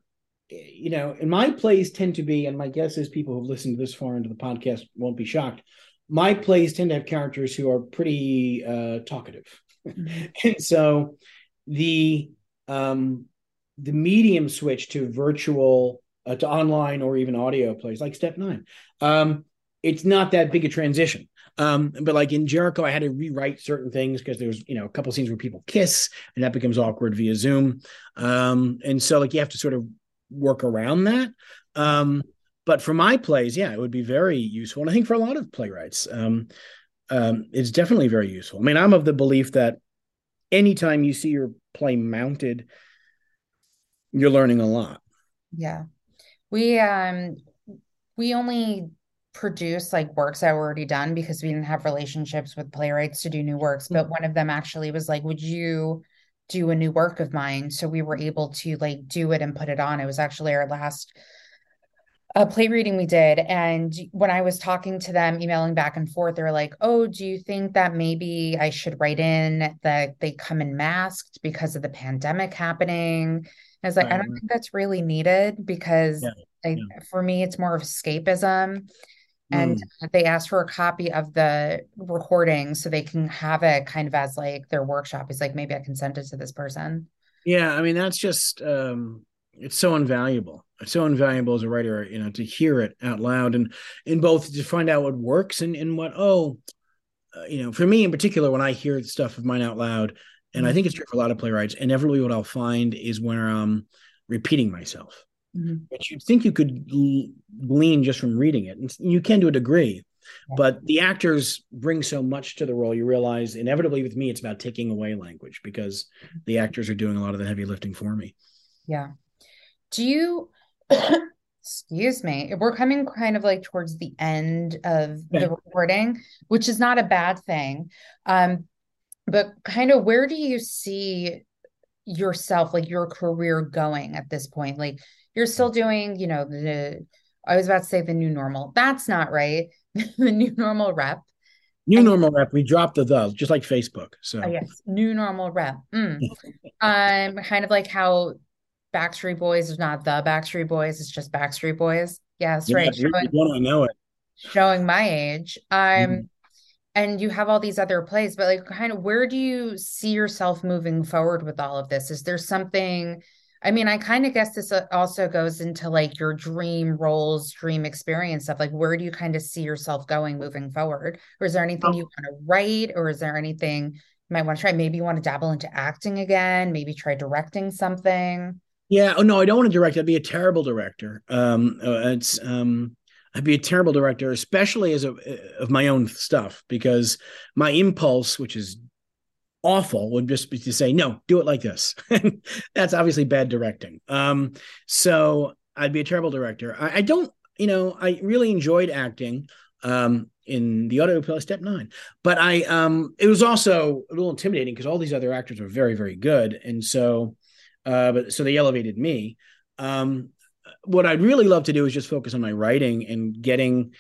[0.50, 3.78] you know, and my plays tend to be, and my guess is people who've listened
[3.78, 5.62] this far into the podcast won't be shocked.
[6.10, 9.46] My plays tend to have characters who are pretty uh, talkative,
[9.88, 10.26] mm-hmm.
[10.44, 11.18] and so
[11.68, 12.32] the
[12.68, 13.26] um,
[13.82, 18.66] the medium switch to virtual, uh, to online, or even audio plays like Step Nine.
[19.02, 19.46] Um,
[19.82, 21.28] it's not that big a transition.
[21.58, 24.86] Um, but like in Jericho, I had to rewrite certain things because there's you know
[24.86, 27.82] a couple scenes where people kiss, and that becomes awkward via Zoom.
[28.16, 29.86] Um, and so like you have to sort of
[30.30, 31.30] work around that.
[31.76, 32.24] Um,
[32.66, 34.84] but for my plays, yeah, it would be very useful.
[34.84, 36.48] And I think for a lot of playwrights, um,
[37.10, 38.60] um, it's definitely very useful.
[38.60, 39.78] I mean, I'm of the belief that
[40.52, 42.68] anytime you see your play mounted,
[44.12, 45.02] you're learning a lot.
[45.56, 45.84] Yeah.
[46.52, 47.38] We um
[48.18, 48.90] we only
[49.34, 53.30] produce like works that were already done because we didn't have relationships with playwrights to
[53.30, 53.88] do new works.
[53.88, 56.04] But one of them actually was like, Would you
[56.50, 59.56] do a new work of mine so we were able to like do it and
[59.56, 61.14] put it on it was actually our last
[62.36, 65.96] a uh, play reading we did and when i was talking to them emailing back
[65.96, 69.78] and forth they were like oh do you think that maybe i should write in
[69.84, 73.48] that they come in masked because of the pandemic happening
[73.84, 76.32] i was like i don't think that's really needed because yeah.
[76.66, 77.00] I, yeah.
[77.10, 78.90] for me it's more of escapism
[79.52, 80.12] and mm.
[80.12, 84.14] they asked for a copy of the recording so they can have it kind of
[84.14, 87.08] as like their workshop He's like maybe i can send it to this person
[87.46, 92.04] yeah i mean that's just um it's so invaluable it's so invaluable as a writer
[92.04, 93.74] you know to hear it out loud and
[94.06, 96.58] in both to find out what works and and what oh
[97.36, 100.18] uh, you know for me in particular when i hear stuff of mine out loud
[100.54, 100.70] and mm.
[100.70, 103.48] i think it's true for a lot of playwrights inevitably what i'll find is where
[103.48, 103.86] i'm
[104.28, 105.76] repeating myself mm-hmm.
[105.90, 106.88] but you'd think you could
[107.68, 108.78] glean just from reading it.
[108.78, 110.04] And you can to a degree,
[110.50, 110.56] yeah.
[110.56, 112.94] but the actors bring so much to the role.
[112.94, 116.06] You realize inevitably with me, it's about taking away language because
[116.46, 118.36] the actors are doing a lot of the heavy lifting for me.
[118.88, 119.10] Yeah.
[119.92, 120.50] Do you?
[121.62, 126.80] excuse me we're coming kind of like towards the end of the recording which is
[126.80, 127.92] not a bad thing
[128.26, 128.64] um
[129.30, 131.42] but kind of where do you see
[132.06, 135.00] yourself like your career going at this point like
[135.36, 137.06] you're still doing, you know, the
[137.48, 138.72] I was about to say the new normal.
[138.76, 139.68] That's not right.
[139.96, 141.22] the new normal rep.
[141.88, 142.54] New and, normal rep.
[142.54, 144.14] We dropped the the just like Facebook.
[144.22, 145.78] So oh, yes, new normal rep.
[145.94, 146.20] Mm.
[146.82, 148.34] um, kind of like how
[148.94, 151.00] Backstreet Boys is not the Backstreet Boys.
[151.00, 152.20] It's just Backstreet Boys.
[152.40, 152.96] yes yeah, right.
[152.96, 153.92] Showing, you want to know it.
[154.36, 155.58] Showing my age.
[155.72, 156.30] Um, mm.
[157.04, 160.10] And you have all these other plays, but like kind of where do you see
[160.10, 162.12] yourself moving forward with all of this?
[162.12, 163.22] Is there something
[163.62, 167.52] I mean, I kind of guess this uh, also goes into like your dream roles,
[167.52, 168.58] dream experience stuff.
[168.58, 171.20] Like, where do you kind of see yourself going moving forward?
[171.42, 171.98] Or is there anything oh.
[171.98, 172.92] you want to write?
[172.96, 174.72] Or is there anything you might want to try?
[174.72, 178.62] Maybe you want to dabble into acting again, maybe try directing something.
[178.88, 179.14] Yeah.
[179.18, 179.98] Oh, no, I don't want to direct.
[179.98, 181.22] I'd be a terrible director.
[181.28, 182.96] Um, uh, it's, um,
[183.36, 185.16] I'd be a terrible director, especially as a,
[185.60, 187.18] of my own stuff, because
[187.56, 188.78] my impulse, which is
[189.62, 191.96] awful would just be to say no do it like this.
[192.76, 194.00] That's obviously bad directing.
[194.08, 194.54] Um
[194.86, 196.76] so i'd be a terrible director.
[196.80, 199.48] I, I, don't you know i really enjoyed acting
[199.84, 201.90] um in the auto step nine
[202.24, 205.68] but i um it was also a little intimidating because all these other actors were
[205.68, 206.54] very very good.
[206.64, 207.36] And so
[207.86, 209.38] uh but so they elevated me.
[209.78, 210.30] Um
[210.84, 213.92] what i'd really love to do is just focus on my writing and getting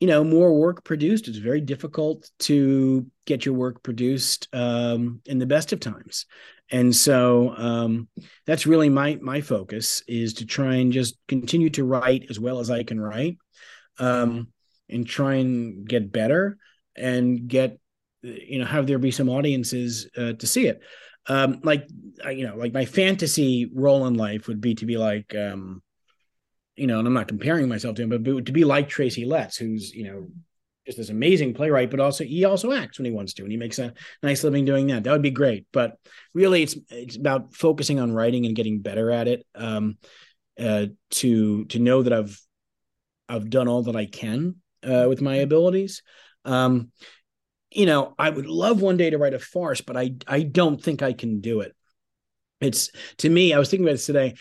[0.00, 1.28] you know more work produced.
[1.28, 6.26] It's very difficult to get your work produced um, in the best of times.
[6.70, 8.08] And so um,
[8.44, 12.58] that's really my my focus is to try and just continue to write as well
[12.58, 13.38] as i can write
[13.98, 14.48] um,
[14.88, 16.58] and try and get better
[16.96, 17.78] and get
[18.22, 20.80] you know have there be some audiences uh, to see it.
[21.28, 21.88] Um, like
[22.30, 25.82] you know like my fantasy role in life would be to be like um,
[26.76, 29.56] you know, and I'm not comparing myself to him, but, to be like Tracy Letts,
[29.56, 30.28] who's, you know,
[30.86, 33.58] just this amazing playwright, but also he also acts when he wants to, and he
[33.58, 33.92] makes a
[34.22, 35.02] nice living doing that.
[35.04, 35.66] That would be great.
[35.72, 35.98] But
[36.32, 39.44] really, it's it's about focusing on writing and getting better at it.
[39.54, 39.98] Um,
[40.58, 42.40] uh, to to know that I've
[43.28, 46.02] I've done all that I can uh, with my abilities.
[46.44, 46.92] Um,
[47.72, 50.82] you know, I would love one day to write a farce, but I I don't
[50.82, 51.74] think I can do it.
[52.60, 54.34] It's to me, I was thinking about this today.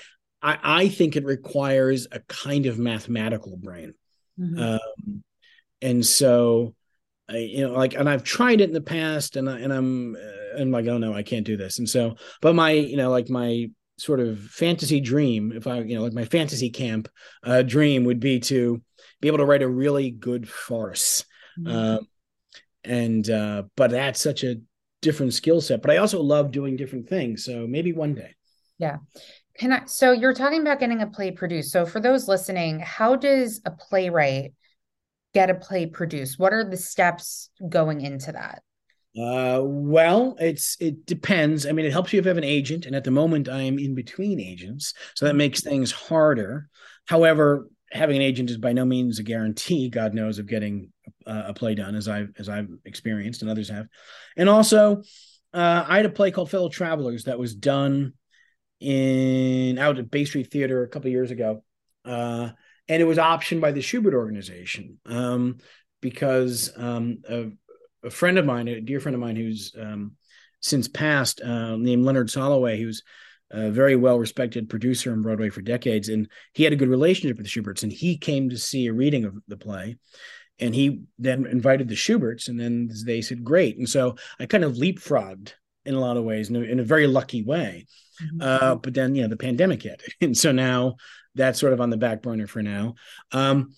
[0.46, 3.96] I, I think it requires a kind of mathematical brain.
[4.40, 4.60] Mm-hmm.
[4.60, 5.24] Um,
[5.82, 6.76] and so,
[7.28, 10.16] I, you know, like, and I've tried it in the past and, I, and I'm,
[10.16, 11.80] uh, I'm like, oh no, I can't do this.
[11.80, 15.96] And so, but my, you know, like my sort of fantasy dream, if I, you
[15.96, 17.10] know, like my fantasy camp
[17.44, 18.84] uh, dream would be to
[19.22, 21.26] be able to write a really good farce.
[21.60, 21.76] Mm-hmm.
[21.76, 22.08] Um,
[22.84, 24.58] and, uh, but that's such a
[25.02, 27.44] different skill set, but I also love doing different things.
[27.44, 28.36] So maybe one day.
[28.78, 28.98] Yeah.
[29.58, 29.86] Can I?
[29.86, 31.72] So you're talking about getting a play produced.
[31.72, 34.54] So for those listening, how does a playwright
[35.34, 36.40] get a play produced?
[36.40, 38.64] What are the steps going into that?
[39.18, 41.66] Uh, well, it's it depends.
[41.66, 43.62] I mean, it helps you if you have an agent, and at the moment, I
[43.62, 46.68] am in between agents, so that makes things harder.
[47.06, 49.90] However, having an agent is by no means a guarantee.
[49.90, 50.92] God knows of getting
[51.26, 53.88] uh, a play done, as I've as I've experienced and others have.
[54.36, 55.02] And also,
[55.54, 58.14] uh, I had a play called Fellow Travelers that was done
[58.80, 61.64] in out at Bay Street Theater a couple years ago,
[62.04, 62.50] uh,
[62.88, 65.58] and it was optioned by the Shubert organization um,
[66.02, 67.52] because um, a,
[68.04, 70.14] a, friend of mine, a dear friend of mine, who's um,
[70.62, 73.04] since passed, uh, named Leonard Soloway, who's
[73.52, 77.38] a very well respected producer on Broadway for decades, and he had a good relationship
[77.38, 79.98] with the Shuberts, and he came to see a reading of the play.
[80.58, 84.64] And he then invited the Shuberts, and then they said, "Great!" And so I kind
[84.64, 85.54] of leapfrogged
[85.86, 87.86] in a lot of ways, in a, in a very lucky way.
[88.22, 88.42] Mm-hmm.
[88.42, 90.96] Uh, but then, yeah, the pandemic hit, and so now
[91.36, 92.96] that's sort of on the back burner for now.
[93.32, 93.74] Um,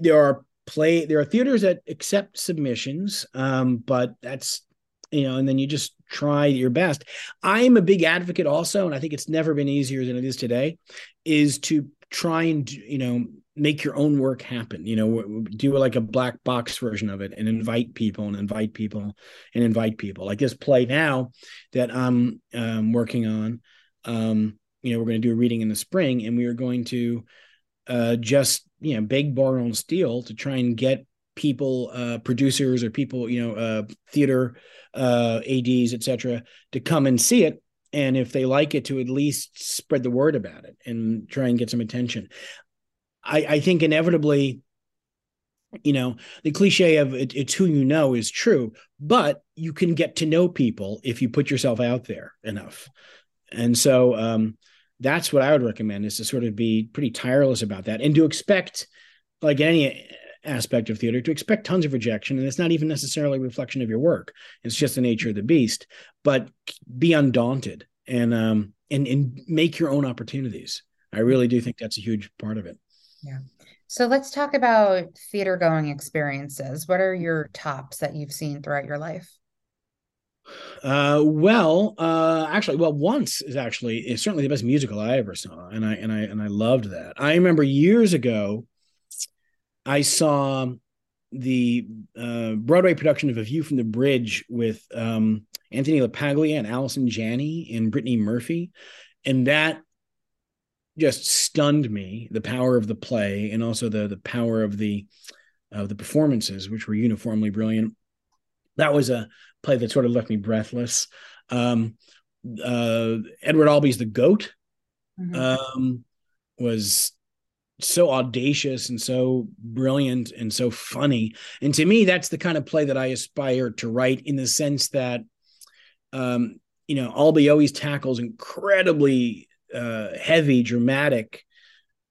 [0.00, 4.62] there are play there are theaters that accept submissions, um, but that's
[5.10, 7.04] you know, and then you just try your best.
[7.42, 10.24] I am a big advocate also, and I think it's never been easier than it
[10.24, 10.78] is today,
[11.24, 13.24] is to try and you know
[13.60, 17.34] make your own work happen you know do like a black box version of it
[17.36, 19.14] and invite people and invite people
[19.54, 21.30] and invite people like this play now
[21.72, 23.60] that i'm um, working on
[24.04, 26.54] um, you know, we're going to do a reading in the spring, and we are
[26.54, 27.24] going to
[27.86, 31.06] uh, just you know beg, borrow, and steal to try and get
[31.36, 34.56] people, uh, producers or people, you know, uh, theater
[34.94, 36.42] uh, ads, etc.,
[36.72, 37.62] to come and see it,
[37.92, 41.48] and if they like it, to at least spread the word about it and try
[41.48, 42.28] and get some attention.
[43.22, 44.60] I, I think inevitably
[45.84, 49.94] you know the cliche of it, it's who you know is true but you can
[49.94, 52.88] get to know people if you put yourself out there enough
[53.52, 54.56] and so um,
[55.00, 58.14] that's what I would recommend is to sort of be pretty tireless about that and
[58.14, 58.86] to expect,
[59.42, 60.06] like any
[60.44, 62.38] aspect of theater, to expect tons of rejection.
[62.38, 64.32] And it's not even necessarily a reflection of your work.
[64.62, 65.86] It's just the nature of the beast.
[66.22, 66.50] But
[66.98, 70.82] be undaunted and um, and and make your own opportunities.
[71.12, 72.78] I really do think that's a huge part of it.
[73.22, 73.38] Yeah.
[73.86, 76.86] So let's talk about theater going experiences.
[76.86, 79.28] What are your tops that you've seen throughout your life?
[80.82, 85.34] Uh, well, uh, actually, well, once is actually is certainly the best musical I ever
[85.34, 87.14] saw, and I and I and I loved that.
[87.18, 88.66] I remember years ago,
[89.84, 90.72] I saw
[91.32, 91.86] the
[92.18, 97.08] uh, Broadway production of A View from the Bridge with um, Anthony LaPaglia and Allison
[97.08, 98.70] Janney and Brittany Murphy,
[99.24, 99.82] and that
[101.00, 102.28] just stunned me.
[102.30, 105.06] The power of the play and also the the power of the
[105.72, 107.96] of the performances, which were uniformly brilliant.
[108.76, 109.28] That was a
[109.62, 111.08] play that sort of left me breathless.
[111.48, 111.96] Um,
[112.64, 114.52] uh, Edward Albee's The Goat
[115.20, 115.34] mm-hmm.
[115.34, 116.04] um,
[116.58, 117.12] was
[117.80, 121.34] so audacious and so brilliant and so funny.
[121.60, 124.46] And to me, that's the kind of play that I aspire to write in the
[124.46, 125.22] sense that,
[126.12, 131.44] um, you know, Albee always tackles incredibly uh, heavy, dramatic,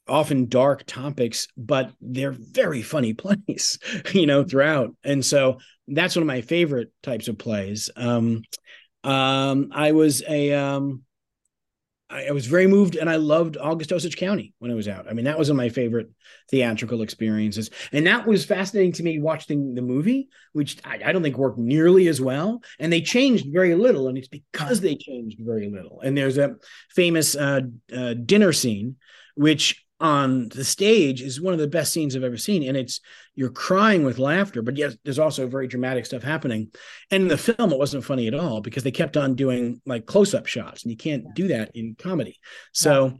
[0.07, 3.79] often dark topics, but they're very funny plays,
[4.13, 4.95] you know, throughout.
[5.03, 7.89] And so that's one of my favorite types of plays.
[7.95, 8.43] Um,
[9.03, 11.03] um, I was a, um,
[12.09, 15.07] I, was very moved and I loved August Osage County when it was out.
[15.07, 16.09] I mean, that was one of my favorite
[16.49, 17.69] theatrical experiences.
[17.91, 21.59] And that was fascinating to me watching the movie, which I, I, don't think worked
[21.59, 22.63] nearly as well.
[22.79, 24.07] And they changed very little.
[24.07, 26.01] And it's because they changed very little.
[26.01, 26.55] And there's a
[26.89, 27.61] famous uh,
[27.95, 28.95] uh, dinner scene,
[29.35, 32.67] which on the stage is one of the best scenes I've ever seen.
[32.67, 33.01] And it's
[33.35, 36.71] you're crying with laughter, but yet there's also very dramatic stuff happening.
[37.11, 40.05] And in the film, it wasn't funny at all because they kept on doing like
[40.05, 42.39] close-up shots, and you can't do that in comedy.
[42.73, 43.17] So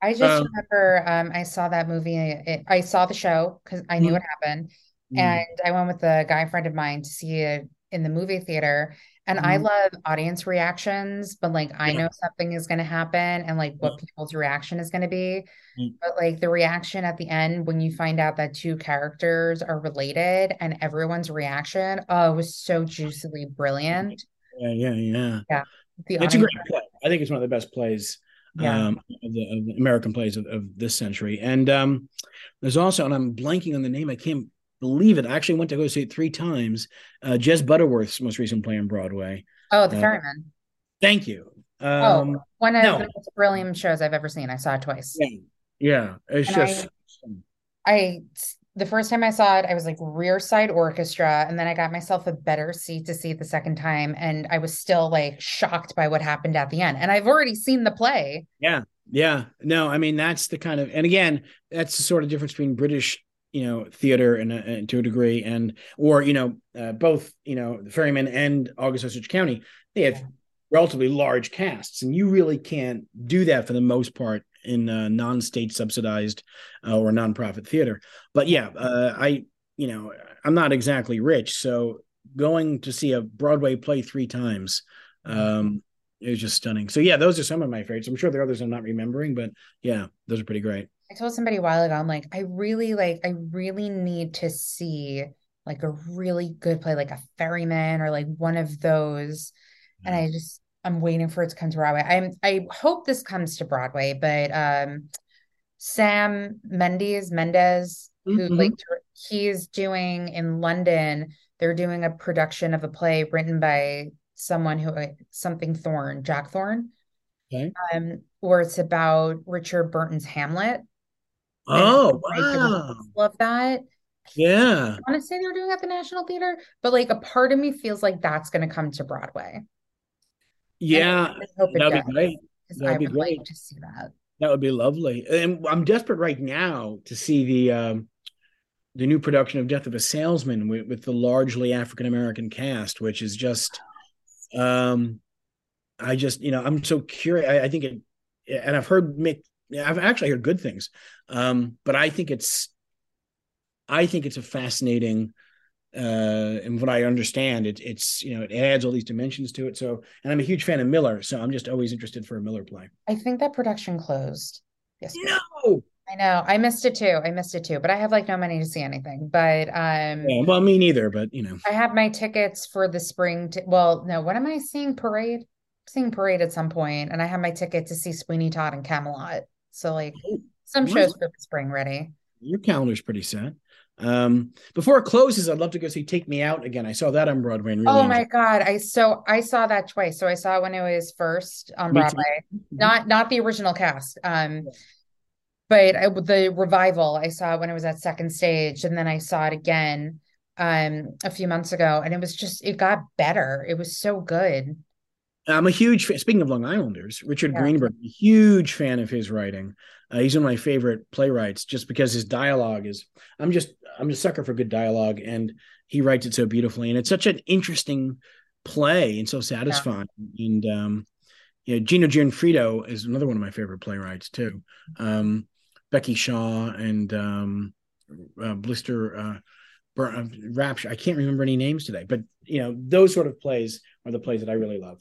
[0.00, 2.16] I just um, remember um, I saw that movie.
[2.16, 4.14] It, I saw the show because I knew mm-hmm.
[4.14, 4.68] what happened,
[5.12, 5.18] mm-hmm.
[5.18, 8.40] and I went with a guy friend of mine to see it in the movie
[8.40, 8.96] theater.
[9.26, 9.46] And mm-hmm.
[9.46, 13.74] I love audience reactions, but like I know something is going to happen and like
[13.78, 15.44] what people's reaction is going to be.
[15.78, 15.94] Mm-hmm.
[16.00, 19.78] But like the reaction at the end when you find out that two characters are
[19.78, 24.24] related and everyone's reaction, oh, it was so juicily brilliant.
[24.58, 25.40] Yeah, yeah, yeah.
[25.48, 25.62] Yeah.
[26.06, 26.80] The it's a great play.
[27.04, 28.18] I think it's one of the best plays
[28.56, 28.86] yeah.
[28.86, 31.38] um, of, the, of the American plays of, of, this century.
[31.40, 32.08] And um,
[32.60, 34.48] there's also, and I'm blanking on the name, I can't
[34.82, 35.24] believe it.
[35.24, 36.88] I actually went to go see it three times.
[37.22, 39.44] Uh, Jez Butterworth's most recent play on Broadway.
[39.70, 40.52] Oh, The uh, Ferryman.
[41.00, 41.52] Thank you.
[41.80, 42.98] Oh, um, oh, one of no.
[42.98, 44.50] the most brilliant shows I've ever seen.
[44.50, 45.16] I saw it twice.
[45.18, 45.28] Yeah,
[45.78, 46.14] yeah.
[46.28, 46.88] it's and just.
[47.86, 48.20] I, I
[48.74, 51.74] the first time I saw it, I was like rear side orchestra, and then I
[51.74, 55.10] got myself a better seat to see it the second time, and I was still
[55.10, 56.98] like shocked by what happened at the end.
[56.98, 58.46] And I've already seen the play.
[58.58, 59.44] Yeah, yeah.
[59.60, 62.74] No, I mean that's the kind of, and again, that's the sort of difference between
[62.74, 63.22] British
[63.52, 67.54] you know theater and, and to a degree and or you know uh, both you
[67.54, 69.62] know the ferryman and august osage county
[69.94, 70.24] they have
[70.70, 75.08] relatively large casts and you really can't do that for the most part in uh,
[75.08, 76.42] non-state subsidized
[76.86, 78.00] uh, or nonprofit theater.
[78.32, 79.44] But yeah uh, i
[79.76, 80.12] you know
[80.44, 82.00] i'm not exactly rich so
[82.36, 84.82] going to see a broadway play three times
[85.24, 85.82] um
[86.20, 86.88] it was just stunning.
[86.88, 88.06] So yeah those are some of my favorites.
[88.06, 89.50] I'm sure there are others i'm not remembering but
[89.82, 92.94] yeah those are pretty great I told somebody a while ago, I'm like, I really
[92.94, 95.22] like, I really need to see
[95.66, 99.52] like a really good play, like a ferryman or like one of those.
[100.06, 102.00] And I just, I'm waiting for it to come to Broadway.
[102.00, 105.10] I'm, I hope this comes to Broadway, but um,
[105.76, 108.54] Sam Mendes, Mendes, who mm-hmm.
[108.54, 108.72] like
[109.12, 114.94] he's doing in London, they're doing a production of a play written by someone who
[115.28, 116.88] something Thorne, Jack Thorne.
[117.52, 117.70] Okay.
[117.92, 120.80] Um, where it's about Richard Burton's Hamlet.
[121.66, 122.96] Oh, wow.
[123.16, 123.80] Love that.
[124.36, 124.96] Yeah.
[124.96, 127.58] I want to say they're doing at the National Theater, but like a part of
[127.58, 129.62] me feels like that's going to come to Broadway.
[130.78, 131.34] Yeah.
[131.56, 132.38] That'd be great.
[132.70, 133.38] That'd I be would great.
[133.38, 134.12] like to see that.
[134.40, 135.26] That would be lovely.
[135.30, 138.08] And I'm desperate right now to see the um,
[138.94, 143.00] the new production of Death of a Salesman with, with the largely African American cast,
[143.00, 143.80] which is just
[144.54, 145.20] um
[145.98, 147.48] I just, you know, I'm so curious.
[147.48, 148.00] I, I think it
[148.48, 149.42] and I've heard Mick
[149.74, 150.90] I've actually heard good things.
[151.28, 152.68] Um, but I think it's
[153.88, 155.32] I think it's a fascinating
[155.94, 159.66] uh and what I understand it it's you know it adds all these dimensions to
[159.66, 159.76] it.
[159.76, 162.40] So and I'm a huge fan of Miller, so I'm just always interested for a
[162.40, 162.88] Miller play.
[163.08, 164.62] I think that production closed.
[165.00, 165.14] Yes.
[165.16, 165.82] No.
[166.10, 166.42] I know.
[166.46, 167.20] I missed it too.
[167.24, 167.78] I missed it too.
[167.78, 169.28] But I have like no money to see anything.
[169.30, 171.58] But um yeah, well me neither, but you know.
[171.66, 175.42] I have my tickets for the spring t- well, no, what am I seeing parade?
[175.88, 178.84] seeing parade at some point and I have my ticket to see Sweeney Todd and
[178.84, 179.42] Camelot.
[179.72, 180.14] So like
[180.64, 182.12] some shows for the spring ready.
[182.40, 183.54] Your calendar's pretty set.
[183.98, 186.86] Um, before it closes, I'd love to go see Take Me Out again.
[186.86, 187.74] I saw that on Broadway.
[187.74, 190.18] Really oh my god, I so I saw that twice.
[190.18, 192.76] So I saw when it was first on Broadway, mm-hmm.
[192.76, 194.18] not not the original cast.
[194.24, 194.64] Um,
[195.68, 199.18] but I, the revival I saw when it was at second stage, and then I
[199.18, 200.20] saw it again
[200.58, 203.64] um a few months ago, and it was just it got better.
[203.68, 204.76] It was so good.
[205.46, 206.18] I'm a huge fan.
[206.18, 207.60] Speaking of Long Islanders, Richard yeah.
[207.60, 209.74] Greenberg, a huge fan of his writing.
[210.10, 213.06] Uh, he's one of my favorite playwrights, just because his dialogue is.
[213.38, 215.52] I'm just I'm a sucker for good dialogue, and
[215.86, 218.18] he writes it so beautifully, and it's such an interesting
[218.64, 220.06] play and so satisfying.
[220.34, 220.46] Yeah.
[220.46, 221.06] And um,
[221.64, 224.62] you know, Gina Gionfriddo is another one of my favorite playwrights too.
[224.98, 225.46] Um,
[225.90, 227.74] Becky Shaw and um,
[228.42, 229.38] uh, Blister uh,
[230.00, 230.88] uh, Rapture.
[230.88, 234.18] I can't remember any names today, but you know, those sort of plays are the
[234.18, 235.00] plays that I really love.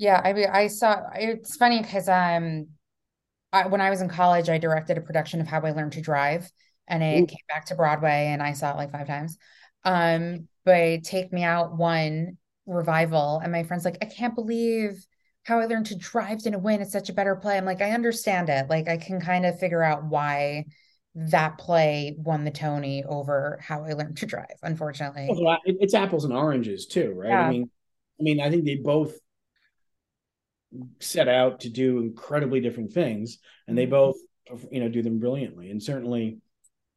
[0.00, 1.02] Yeah, I mean, I saw.
[1.14, 2.68] It's funny because um,
[3.52, 6.00] I, when I was in college, I directed a production of How I Learned to
[6.00, 6.50] Drive,
[6.88, 7.26] and it Ooh.
[7.26, 9.36] came back to Broadway, and I saw it like five times.
[9.84, 15.04] Um, but Take Me Out won revival, and my friends like, I can't believe
[15.42, 16.80] How I Learned to Drive didn't win.
[16.80, 17.58] It's such a better play.
[17.58, 18.70] I'm like, I understand it.
[18.70, 20.64] Like, I can kind of figure out why
[21.14, 24.56] that play won the Tony over How I Learned to Drive.
[24.62, 25.28] Unfortunately,
[25.66, 27.28] it's apples and oranges too, right?
[27.28, 27.48] Yeah.
[27.48, 27.70] I mean,
[28.18, 29.18] I mean, I think they both
[31.00, 33.90] set out to do incredibly different things and they mm-hmm.
[33.90, 34.16] both
[34.70, 35.70] you know do them brilliantly.
[35.70, 36.38] And certainly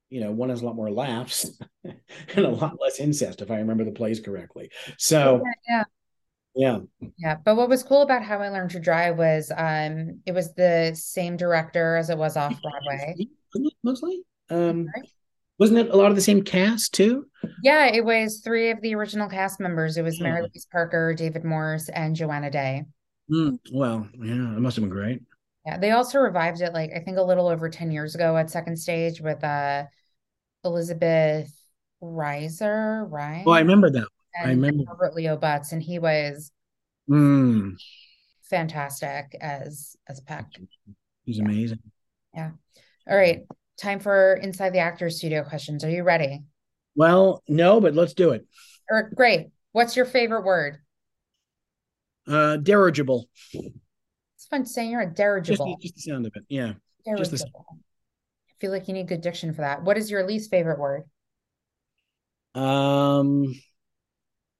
[0.10, 3.58] you know one has a lot more laughs and a lot less incest if i
[3.58, 4.70] remember the plays correctly.
[4.98, 5.84] So yeah,
[6.56, 6.80] yeah.
[7.00, 7.10] Yeah.
[7.18, 10.54] Yeah but what was cool about how i learned to drive was um it was
[10.54, 13.16] the same director as it was off broadway.
[13.84, 14.88] Mostly um
[15.58, 17.26] wasn't it a lot of the same cast too?
[17.64, 19.98] Yeah it was three of the original cast members.
[19.98, 22.84] It was mary louise parker david morse and johanna day
[23.32, 25.22] Mm, well, yeah, it must have been great.
[25.66, 28.50] Yeah, they also revived it like I think a little over 10 years ago at
[28.50, 29.86] second stage with uh
[30.66, 31.52] Elizabeth
[32.02, 33.46] Reaser, right?
[33.46, 34.08] Well, I remember that.
[34.42, 36.52] I remember Norbert Leo Butz, and he was
[37.10, 37.76] mm.
[38.44, 40.48] fantastic as as Peck.
[41.24, 41.46] He's yeah.
[41.46, 41.80] amazing.
[42.34, 42.52] Yeah.
[43.10, 43.44] All right.
[43.78, 45.84] Time for inside the actors studio questions.
[45.84, 46.42] Are you ready?
[46.96, 48.46] Well, no, but let's do it.
[48.90, 49.48] Or great.
[49.72, 50.78] What's your favorite word?
[52.28, 53.30] Uh, dirigible.
[53.54, 55.78] It's fun saying you're a dirigible.
[55.82, 56.44] Just, just the sound of it.
[56.50, 56.74] Yeah.
[57.06, 57.66] Dirigible.
[57.70, 59.84] I feel like you need good diction for that.
[59.84, 61.04] What is your least favorite word?
[62.56, 63.54] Um,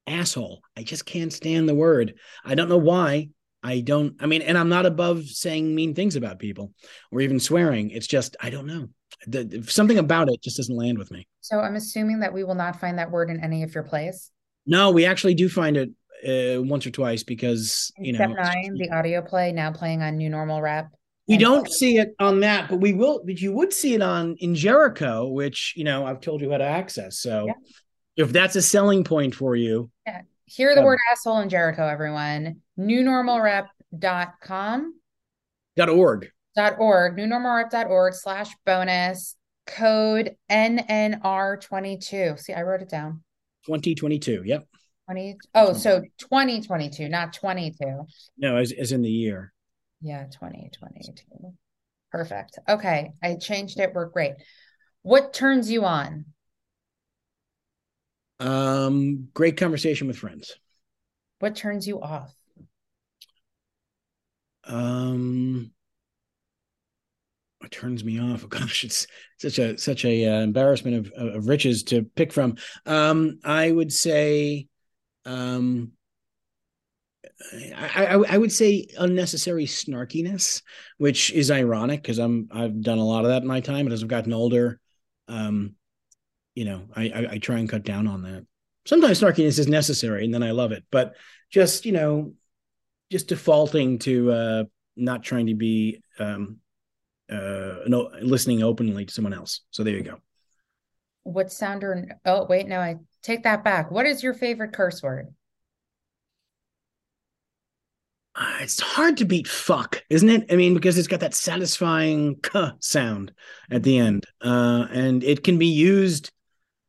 [0.06, 0.60] asshole.
[0.76, 2.14] I just can't stand the word.
[2.44, 3.30] I don't know why.
[3.62, 4.14] I don't.
[4.20, 6.72] I mean, and I'm not above saying mean things about people
[7.10, 7.90] or even swearing.
[7.90, 8.88] It's just I don't know.
[9.26, 11.26] The, something about it just doesn't land with me.
[11.40, 14.30] So I'm assuming that we will not find that word in any of your plays.
[14.66, 15.90] No, we actually do find it
[16.26, 18.18] uh, once or twice because you know.
[18.18, 20.88] Step nine, the audio play now playing on New Normal Rep.
[21.26, 23.22] We don't see it on that, but we will.
[23.24, 26.58] But you would see it on in Jericho, which you know I've told you how
[26.58, 27.18] to access.
[27.18, 28.24] So, yeah.
[28.24, 30.22] if that's a selling point for you, yeah.
[30.44, 32.60] hear the um, word asshole in Jericho, everyone.
[32.78, 33.68] Newnormalrep.com.
[33.96, 34.94] Dot com
[35.76, 36.28] dot org.
[36.56, 37.16] Dot org.
[37.16, 39.36] Newnormalrep.org slash bonus
[39.66, 42.38] code NNR22.
[42.38, 43.22] See, I wrote it down.
[43.66, 44.42] 2022.
[44.44, 44.66] Yep.
[45.06, 48.06] 20 oh so 2022 not 22
[48.38, 49.52] no as, as in the year.
[50.00, 51.54] Yeah 2022
[52.10, 52.58] perfect.
[52.68, 53.92] Okay i changed it.
[53.94, 54.34] We're great.
[55.02, 56.26] What turns you on?
[58.40, 60.54] Um great conversation with friends.
[61.38, 62.34] What turns you off?
[64.64, 65.70] Um
[67.58, 68.44] what turns me off?
[68.44, 69.06] Oh gosh it's
[69.38, 72.56] such a such a uh, embarrassment of, of riches to pick from.
[72.86, 74.68] Um i would say
[75.24, 75.92] um
[77.76, 80.62] I, I, I would say unnecessary snarkiness,
[80.98, 83.92] which is ironic because I'm I've done a lot of that in my time, but
[83.92, 84.80] as I've gotten older,
[85.28, 85.74] um,
[86.54, 88.46] you know, I, I, I try and cut down on that.
[88.86, 90.84] Sometimes snarkiness is necessary, and then I love it.
[90.90, 91.14] But
[91.50, 92.34] just you know,
[93.10, 94.64] just defaulting to uh,
[94.96, 96.58] not trying to be um,
[97.30, 99.62] uh, no, listening openly to someone else.
[99.70, 100.18] So there you go.
[101.24, 103.90] What sound or oh wait, no, I Take that back.
[103.90, 105.34] What is your favorite curse word?
[108.36, 110.52] Uh, it's hard to beat fuck, isn't it?
[110.52, 113.32] I mean, because it's got that satisfying k sound
[113.70, 114.24] at the end.
[114.42, 116.32] Uh, and it can be used,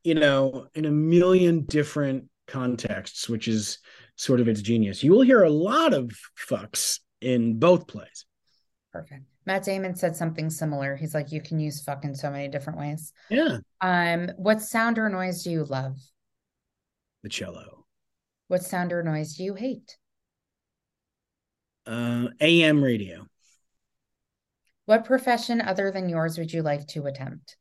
[0.04, 3.78] you know, in a million different contexts, which is
[4.16, 5.02] sort of its genius.
[5.02, 8.26] You will hear a lot of fucks in both plays.
[8.92, 9.24] Perfect.
[9.46, 10.96] Matt Damon said something similar.
[10.96, 13.12] He's like, you can use fuck in so many different ways.
[13.30, 13.58] Yeah.
[13.80, 15.96] Um, what sound or noise do you love?
[17.26, 17.84] The cello.
[18.46, 19.96] What sound or noise do you hate?
[21.84, 23.26] Uh, AM radio.
[24.84, 27.56] What profession other than yours would you like to attempt?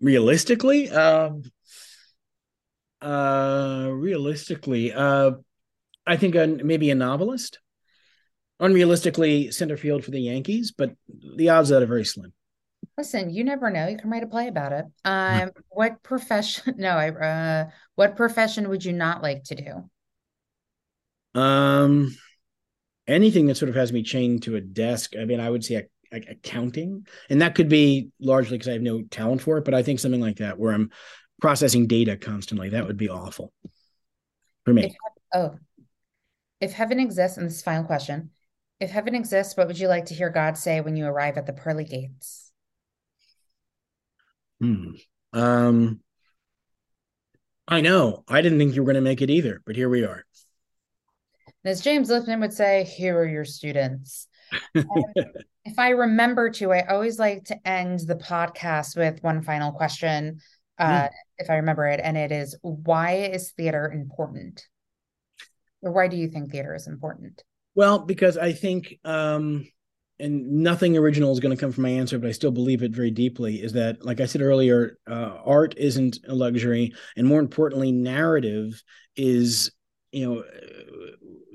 [0.00, 1.44] Realistically, um,
[3.00, 5.32] uh, realistically, uh,
[6.04, 7.60] I think a, maybe a novelist.
[8.60, 10.96] Unrealistically, center field for the Yankees, but
[11.36, 12.32] the odds of that are very slim.
[12.98, 13.86] Listen, you never know.
[13.86, 14.84] You can write a play about it.
[15.04, 16.74] Um, what profession?
[16.78, 17.10] No, I.
[17.10, 21.40] Uh, what profession would you not like to do?
[21.40, 22.16] Um,
[23.06, 25.14] anything that sort of has me chained to a desk.
[25.18, 28.82] I mean, I would say like accounting, and that could be largely because I have
[28.82, 29.64] no talent for it.
[29.64, 30.90] But I think something like that, where I'm
[31.40, 33.52] processing data constantly, that would be awful
[34.64, 34.86] for me.
[34.86, 34.92] If,
[35.34, 35.54] oh,
[36.60, 38.30] if heaven exists, and this is final question,
[38.80, 41.46] if heaven exists, what would you like to hear God say when you arrive at
[41.46, 42.47] the pearly gates?
[44.60, 44.90] Hmm.
[45.32, 46.00] Um,
[47.66, 48.24] I know.
[48.26, 50.24] I didn't think you were going to make it either, but here we are.
[51.64, 54.26] as James Lipton would say, here are your students.
[54.74, 60.40] if I remember to, I always like to end the podcast with one final question,
[60.78, 61.08] uh, mm.
[61.36, 64.66] if I remember it, and it is why is theater important?
[65.82, 67.44] Or why do you think theater is important?
[67.74, 69.66] Well, because I think, um,
[70.20, 72.92] and nothing original is going to come from my answer, but I still believe it
[72.92, 73.62] very deeply.
[73.62, 78.82] Is that, like I said earlier, uh, art isn't a luxury, and more importantly, narrative
[79.16, 79.70] is
[80.12, 80.44] you know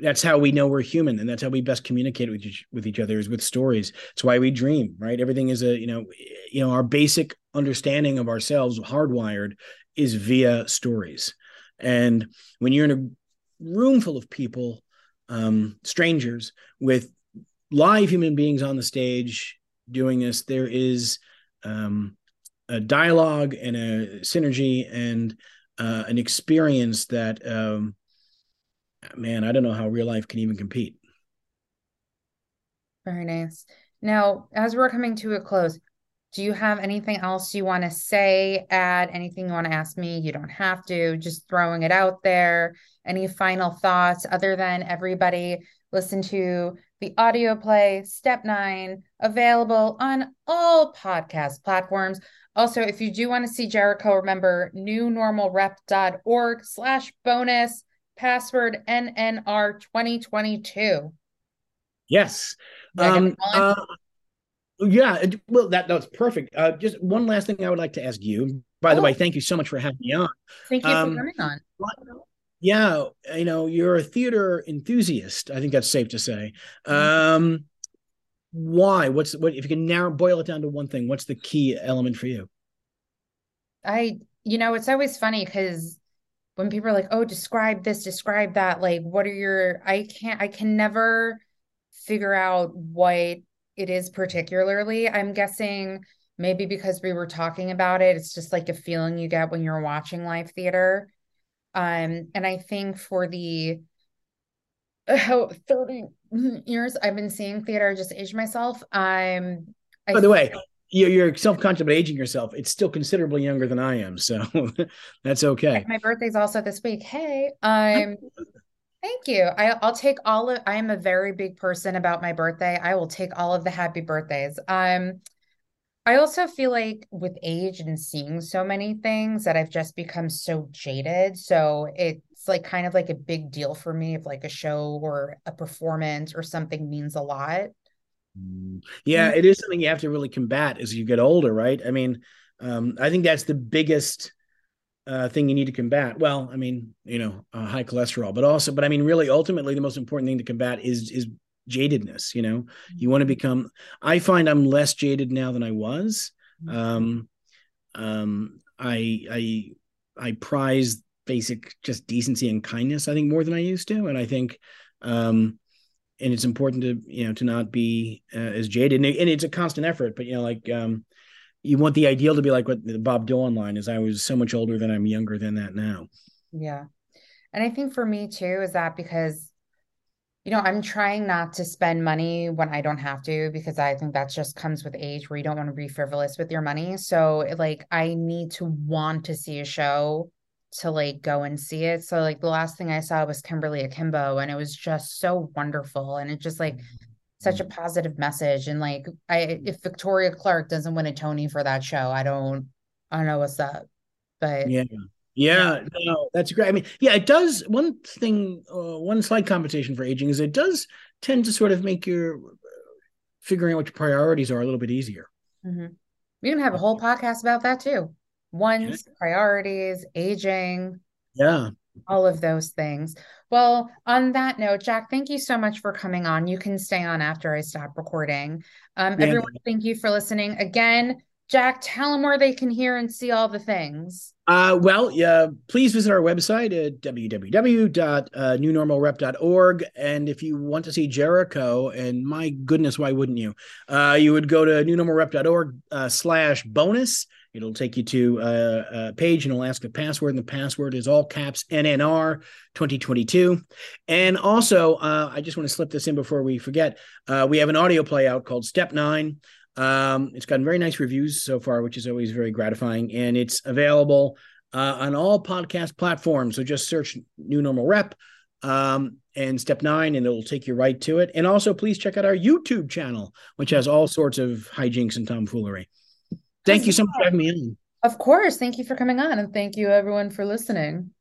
[0.02, 2.86] that's how we know we're human and that's how we best communicate with each, with
[2.86, 6.06] each other is with stories it's why we dream right everything is a you know
[6.52, 9.54] you know our basic understanding of ourselves hardwired
[9.96, 11.36] is via stories
[11.80, 12.28] and
[12.60, 14.84] when you're in a room full of people
[15.30, 17.10] um strangers with
[17.74, 19.58] live human beings on the stage
[19.92, 21.20] doing this there is
[21.64, 22.16] um
[22.70, 25.36] a dialogue and a synergy and
[25.80, 27.96] uh, an experience that um
[29.16, 30.96] man, I don't know how real life can even compete.
[33.06, 33.66] Very nice.
[34.02, 35.80] Now, as we're coming to a close,
[36.34, 39.98] do you have anything else you want to say, add anything you want to ask
[39.98, 40.20] me?
[40.20, 42.76] You don't have to, just throwing it out there.
[43.06, 45.60] Any final thoughts other than everybody
[45.92, 52.22] listen to the audio play, step nine, available on all podcast platforms.
[52.56, 57.84] Also, if you do want to see Jericho, remember newnormalrep.org slash bonus
[58.16, 61.12] password NNR 2022.
[62.08, 62.56] Yes.
[62.98, 63.76] Um, uh,
[64.80, 66.56] yeah, well, that that's perfect.
[66.56, 68.64] Uh, just one last thing I would like to ask you.
[68.82, 68.96] By oh.
[68.96, 70.30] the way, thank you so much for having me on.
[70.70, 71.60] Thank you um, for coming on.
[72.64, 75.52] Yeah, you know, you're a theater enthusiast.
[75.52, 76.54] I think that's safe to say.
[76.88, 77.44] Mm-hmm.
[77.44, 77.66] Um,
[78.54, 79.10] why?
[79.10, 79.54] What's what?
[79.54, 82.28] If you can narrow boil it down to one thing, what's the key element for
[82.28, 82.50] you?
[83.84, 86.00] I, you know, it's always funny because
[86.56, 90.42] when people are like, oh, describe this, describe that, like, what are your, I can't,
[90.42, 91.42] I can never
[92.06, 93.40] figure out what
[93.76, 95.10] it is particularly.
[95.10, 96.06] I'm guessing
[96.38, 99.64] maybe because we were talking about it, it's just like a feeling you get when
[99.64, 101.10] you're watching live theater.
[101.76, 103.82] Um, and I think for the
[105.08, 106.04] oh, 30
[106.66, 108.82] years I've been seeing theater, just age myself.
[108.92, 109.74] Um,
[110.08, 110.54] by the way,
[110.90, 112.54] you're, you're self-conscious about aging yourself.
[112.54, 114.46] It's still considerably younger than i am so
[115.24, 115.84] that's okay.
[115.88, 117.04] My birthday's also this week.
[117.04, 118.18] Hey i'm
[119.02, 119.44] thank you.
[119.58, 122.78] I, i'll take all of i am a very big person about my birthday.
[122.82, 124.60] I will take all of the happy birthdays.
[124.68, 125.22] Um
[126.06, 130.30] i also feel like with age and seeing so many things that i've just become
[130.30, 134.44] so jaded so it's like kind of like a big deal for me if like
[134.44, 137.70] a show or a performance or something means a lot
[138.40, 138.84] Mm.
[139.06, 141.80] Yeah, it is something you have to really combat as you get older, right?
[141.86, 142.22] I mean,
[142.60, 144.34] um, I think that's the biggest
[145.06, 146.18] uh, thing you need to combat.
[146.20, 149.76] Well, I mean, you know, uh, high cholesterol, but also, but I mean, really, ultimately,
[149.76, 151.28] the most important thing to combat is is
[151.70, 152.36] jadedness.
[152.36, 152.66] You know,
[152.96, 153.30] you want to mm-hmm.
[153.30, 153.70] become.
[154.02, 156.32] I find I'm less jaded now than I was.
[156.64, 156.78] Mm-hmm.
[156.78, 157.30] Um,
[157.96, 159.72] um, I I
[160.18, 163.08] I prize basic just decency and kindness.
[163.08, 164.60] I think more than I used to, and I think
[165.02, 165.60] um
[166.20, 169.30] and it's important to you know to not be uh, as jaded and, it, and,
[169.30, 171.04] it's a constant effort but you know like um
[171.62, 174.24] you want the ideal to be like what the bob dylan line is i was
[174.24, 176.08] so much older than i'm younger than that now
[176.52, 176.86] yeah
[177.52, 179.50] and i think for me too is that because
[180.46, 183.96] you know i'm trying not to spend money when i don't have to because i
[183.96, 186.62] think that just comes with age where you don't want to be frivolous with your
[186.62, 190.30] money so like i need to want to see a show
[190.80, 192.04] to like go and see it.
[192.04, 195.52] So like the last thing I saw was Kimberly Akimbo and it was just so
[195.56, 196.80] wonderful and it just like
[197.40, 197.82] such a mm-hmm.
[197.82, 202.10] positive message and like I if Victoria Clark doesn't win a Tony for that show,
[202.10, 202.68] I don't
[203.12, 203.86] I don't know what's up.
[204.40, 204.84] But yeah.
[205.36, 205.88] Yeah, yeah.
[206.06, 206.68] no, that's great.
[206.68, 207.64] I mean, yeah, it does.
[207.68, 210.88] One thing, uh, one slight compensation for aging is it does
[211.22, 212.40] tend to sort of make your
[213.42, 215.30] figuring out what your priorities are a little bit easier.
[215.66, 215.88] Mm-hmm.
[216.42, 218.14] We can have a whole podcast about that too
[218.54, 219.14] one's yeah.
[219.18, 221.02] priorities, aging.
[221.36, 221.72] Yeah.
[222.08, 223.16] All of those things.
[223.50, 226.48] Well, on that note, Jack, thank you so much for coming on.
[226.48, 228.64] You can stay on after I stop recording.
[228.96, 229.28] Um, yeah.
[229.28, 230.58] Everyone, thank you for listening.
[230.58, 234.34] Again, Jack, tell them where they can hear and see all the things.
[234.46, 239.86] Uh, well, yeah, please visit our website at www.newnormalrep.org.
[239.96, 243.54] And if you want to see Jericho, and my goodness, why wouldn't you?
[243.88, 247.26] Uh, you would go to newnormalrep.org uh, slash bonus.
[247.54, 250.96] It'll take you to a, a, page and it'll ask a password, and the password
[250.96, 252.42] is all caps NNR
[252.74, 253.62] 2022.
[254.08, 256.98] And also, uh, I just want to slip this in before we forget.
[257.28, 259.38] Uh, we have an audio play out called Step Nine.
[259.76, 263.62] Um, it's gotten very nice reviews so far, which is always very gratifying, and it's
[263.66, 264.38] available
[264.74, 266.56] uh, on all podcast platforms.
[266.56, 268.16] So just search New Normal Rep
[268.62, 271.32] um, and Step Nine, and it'll take you right to it.
[271.34, 275.28] And also, please check out our YouTube channel, which has all sorts of hijinks and
[275.28, 275.90] tomfoolery.
[276.66, 277.78] Thank you so much for having me on.
[278.04, 278.58] Of course.
[278.58, 281.12] Thank you for coming on, and thank you everyone for listening.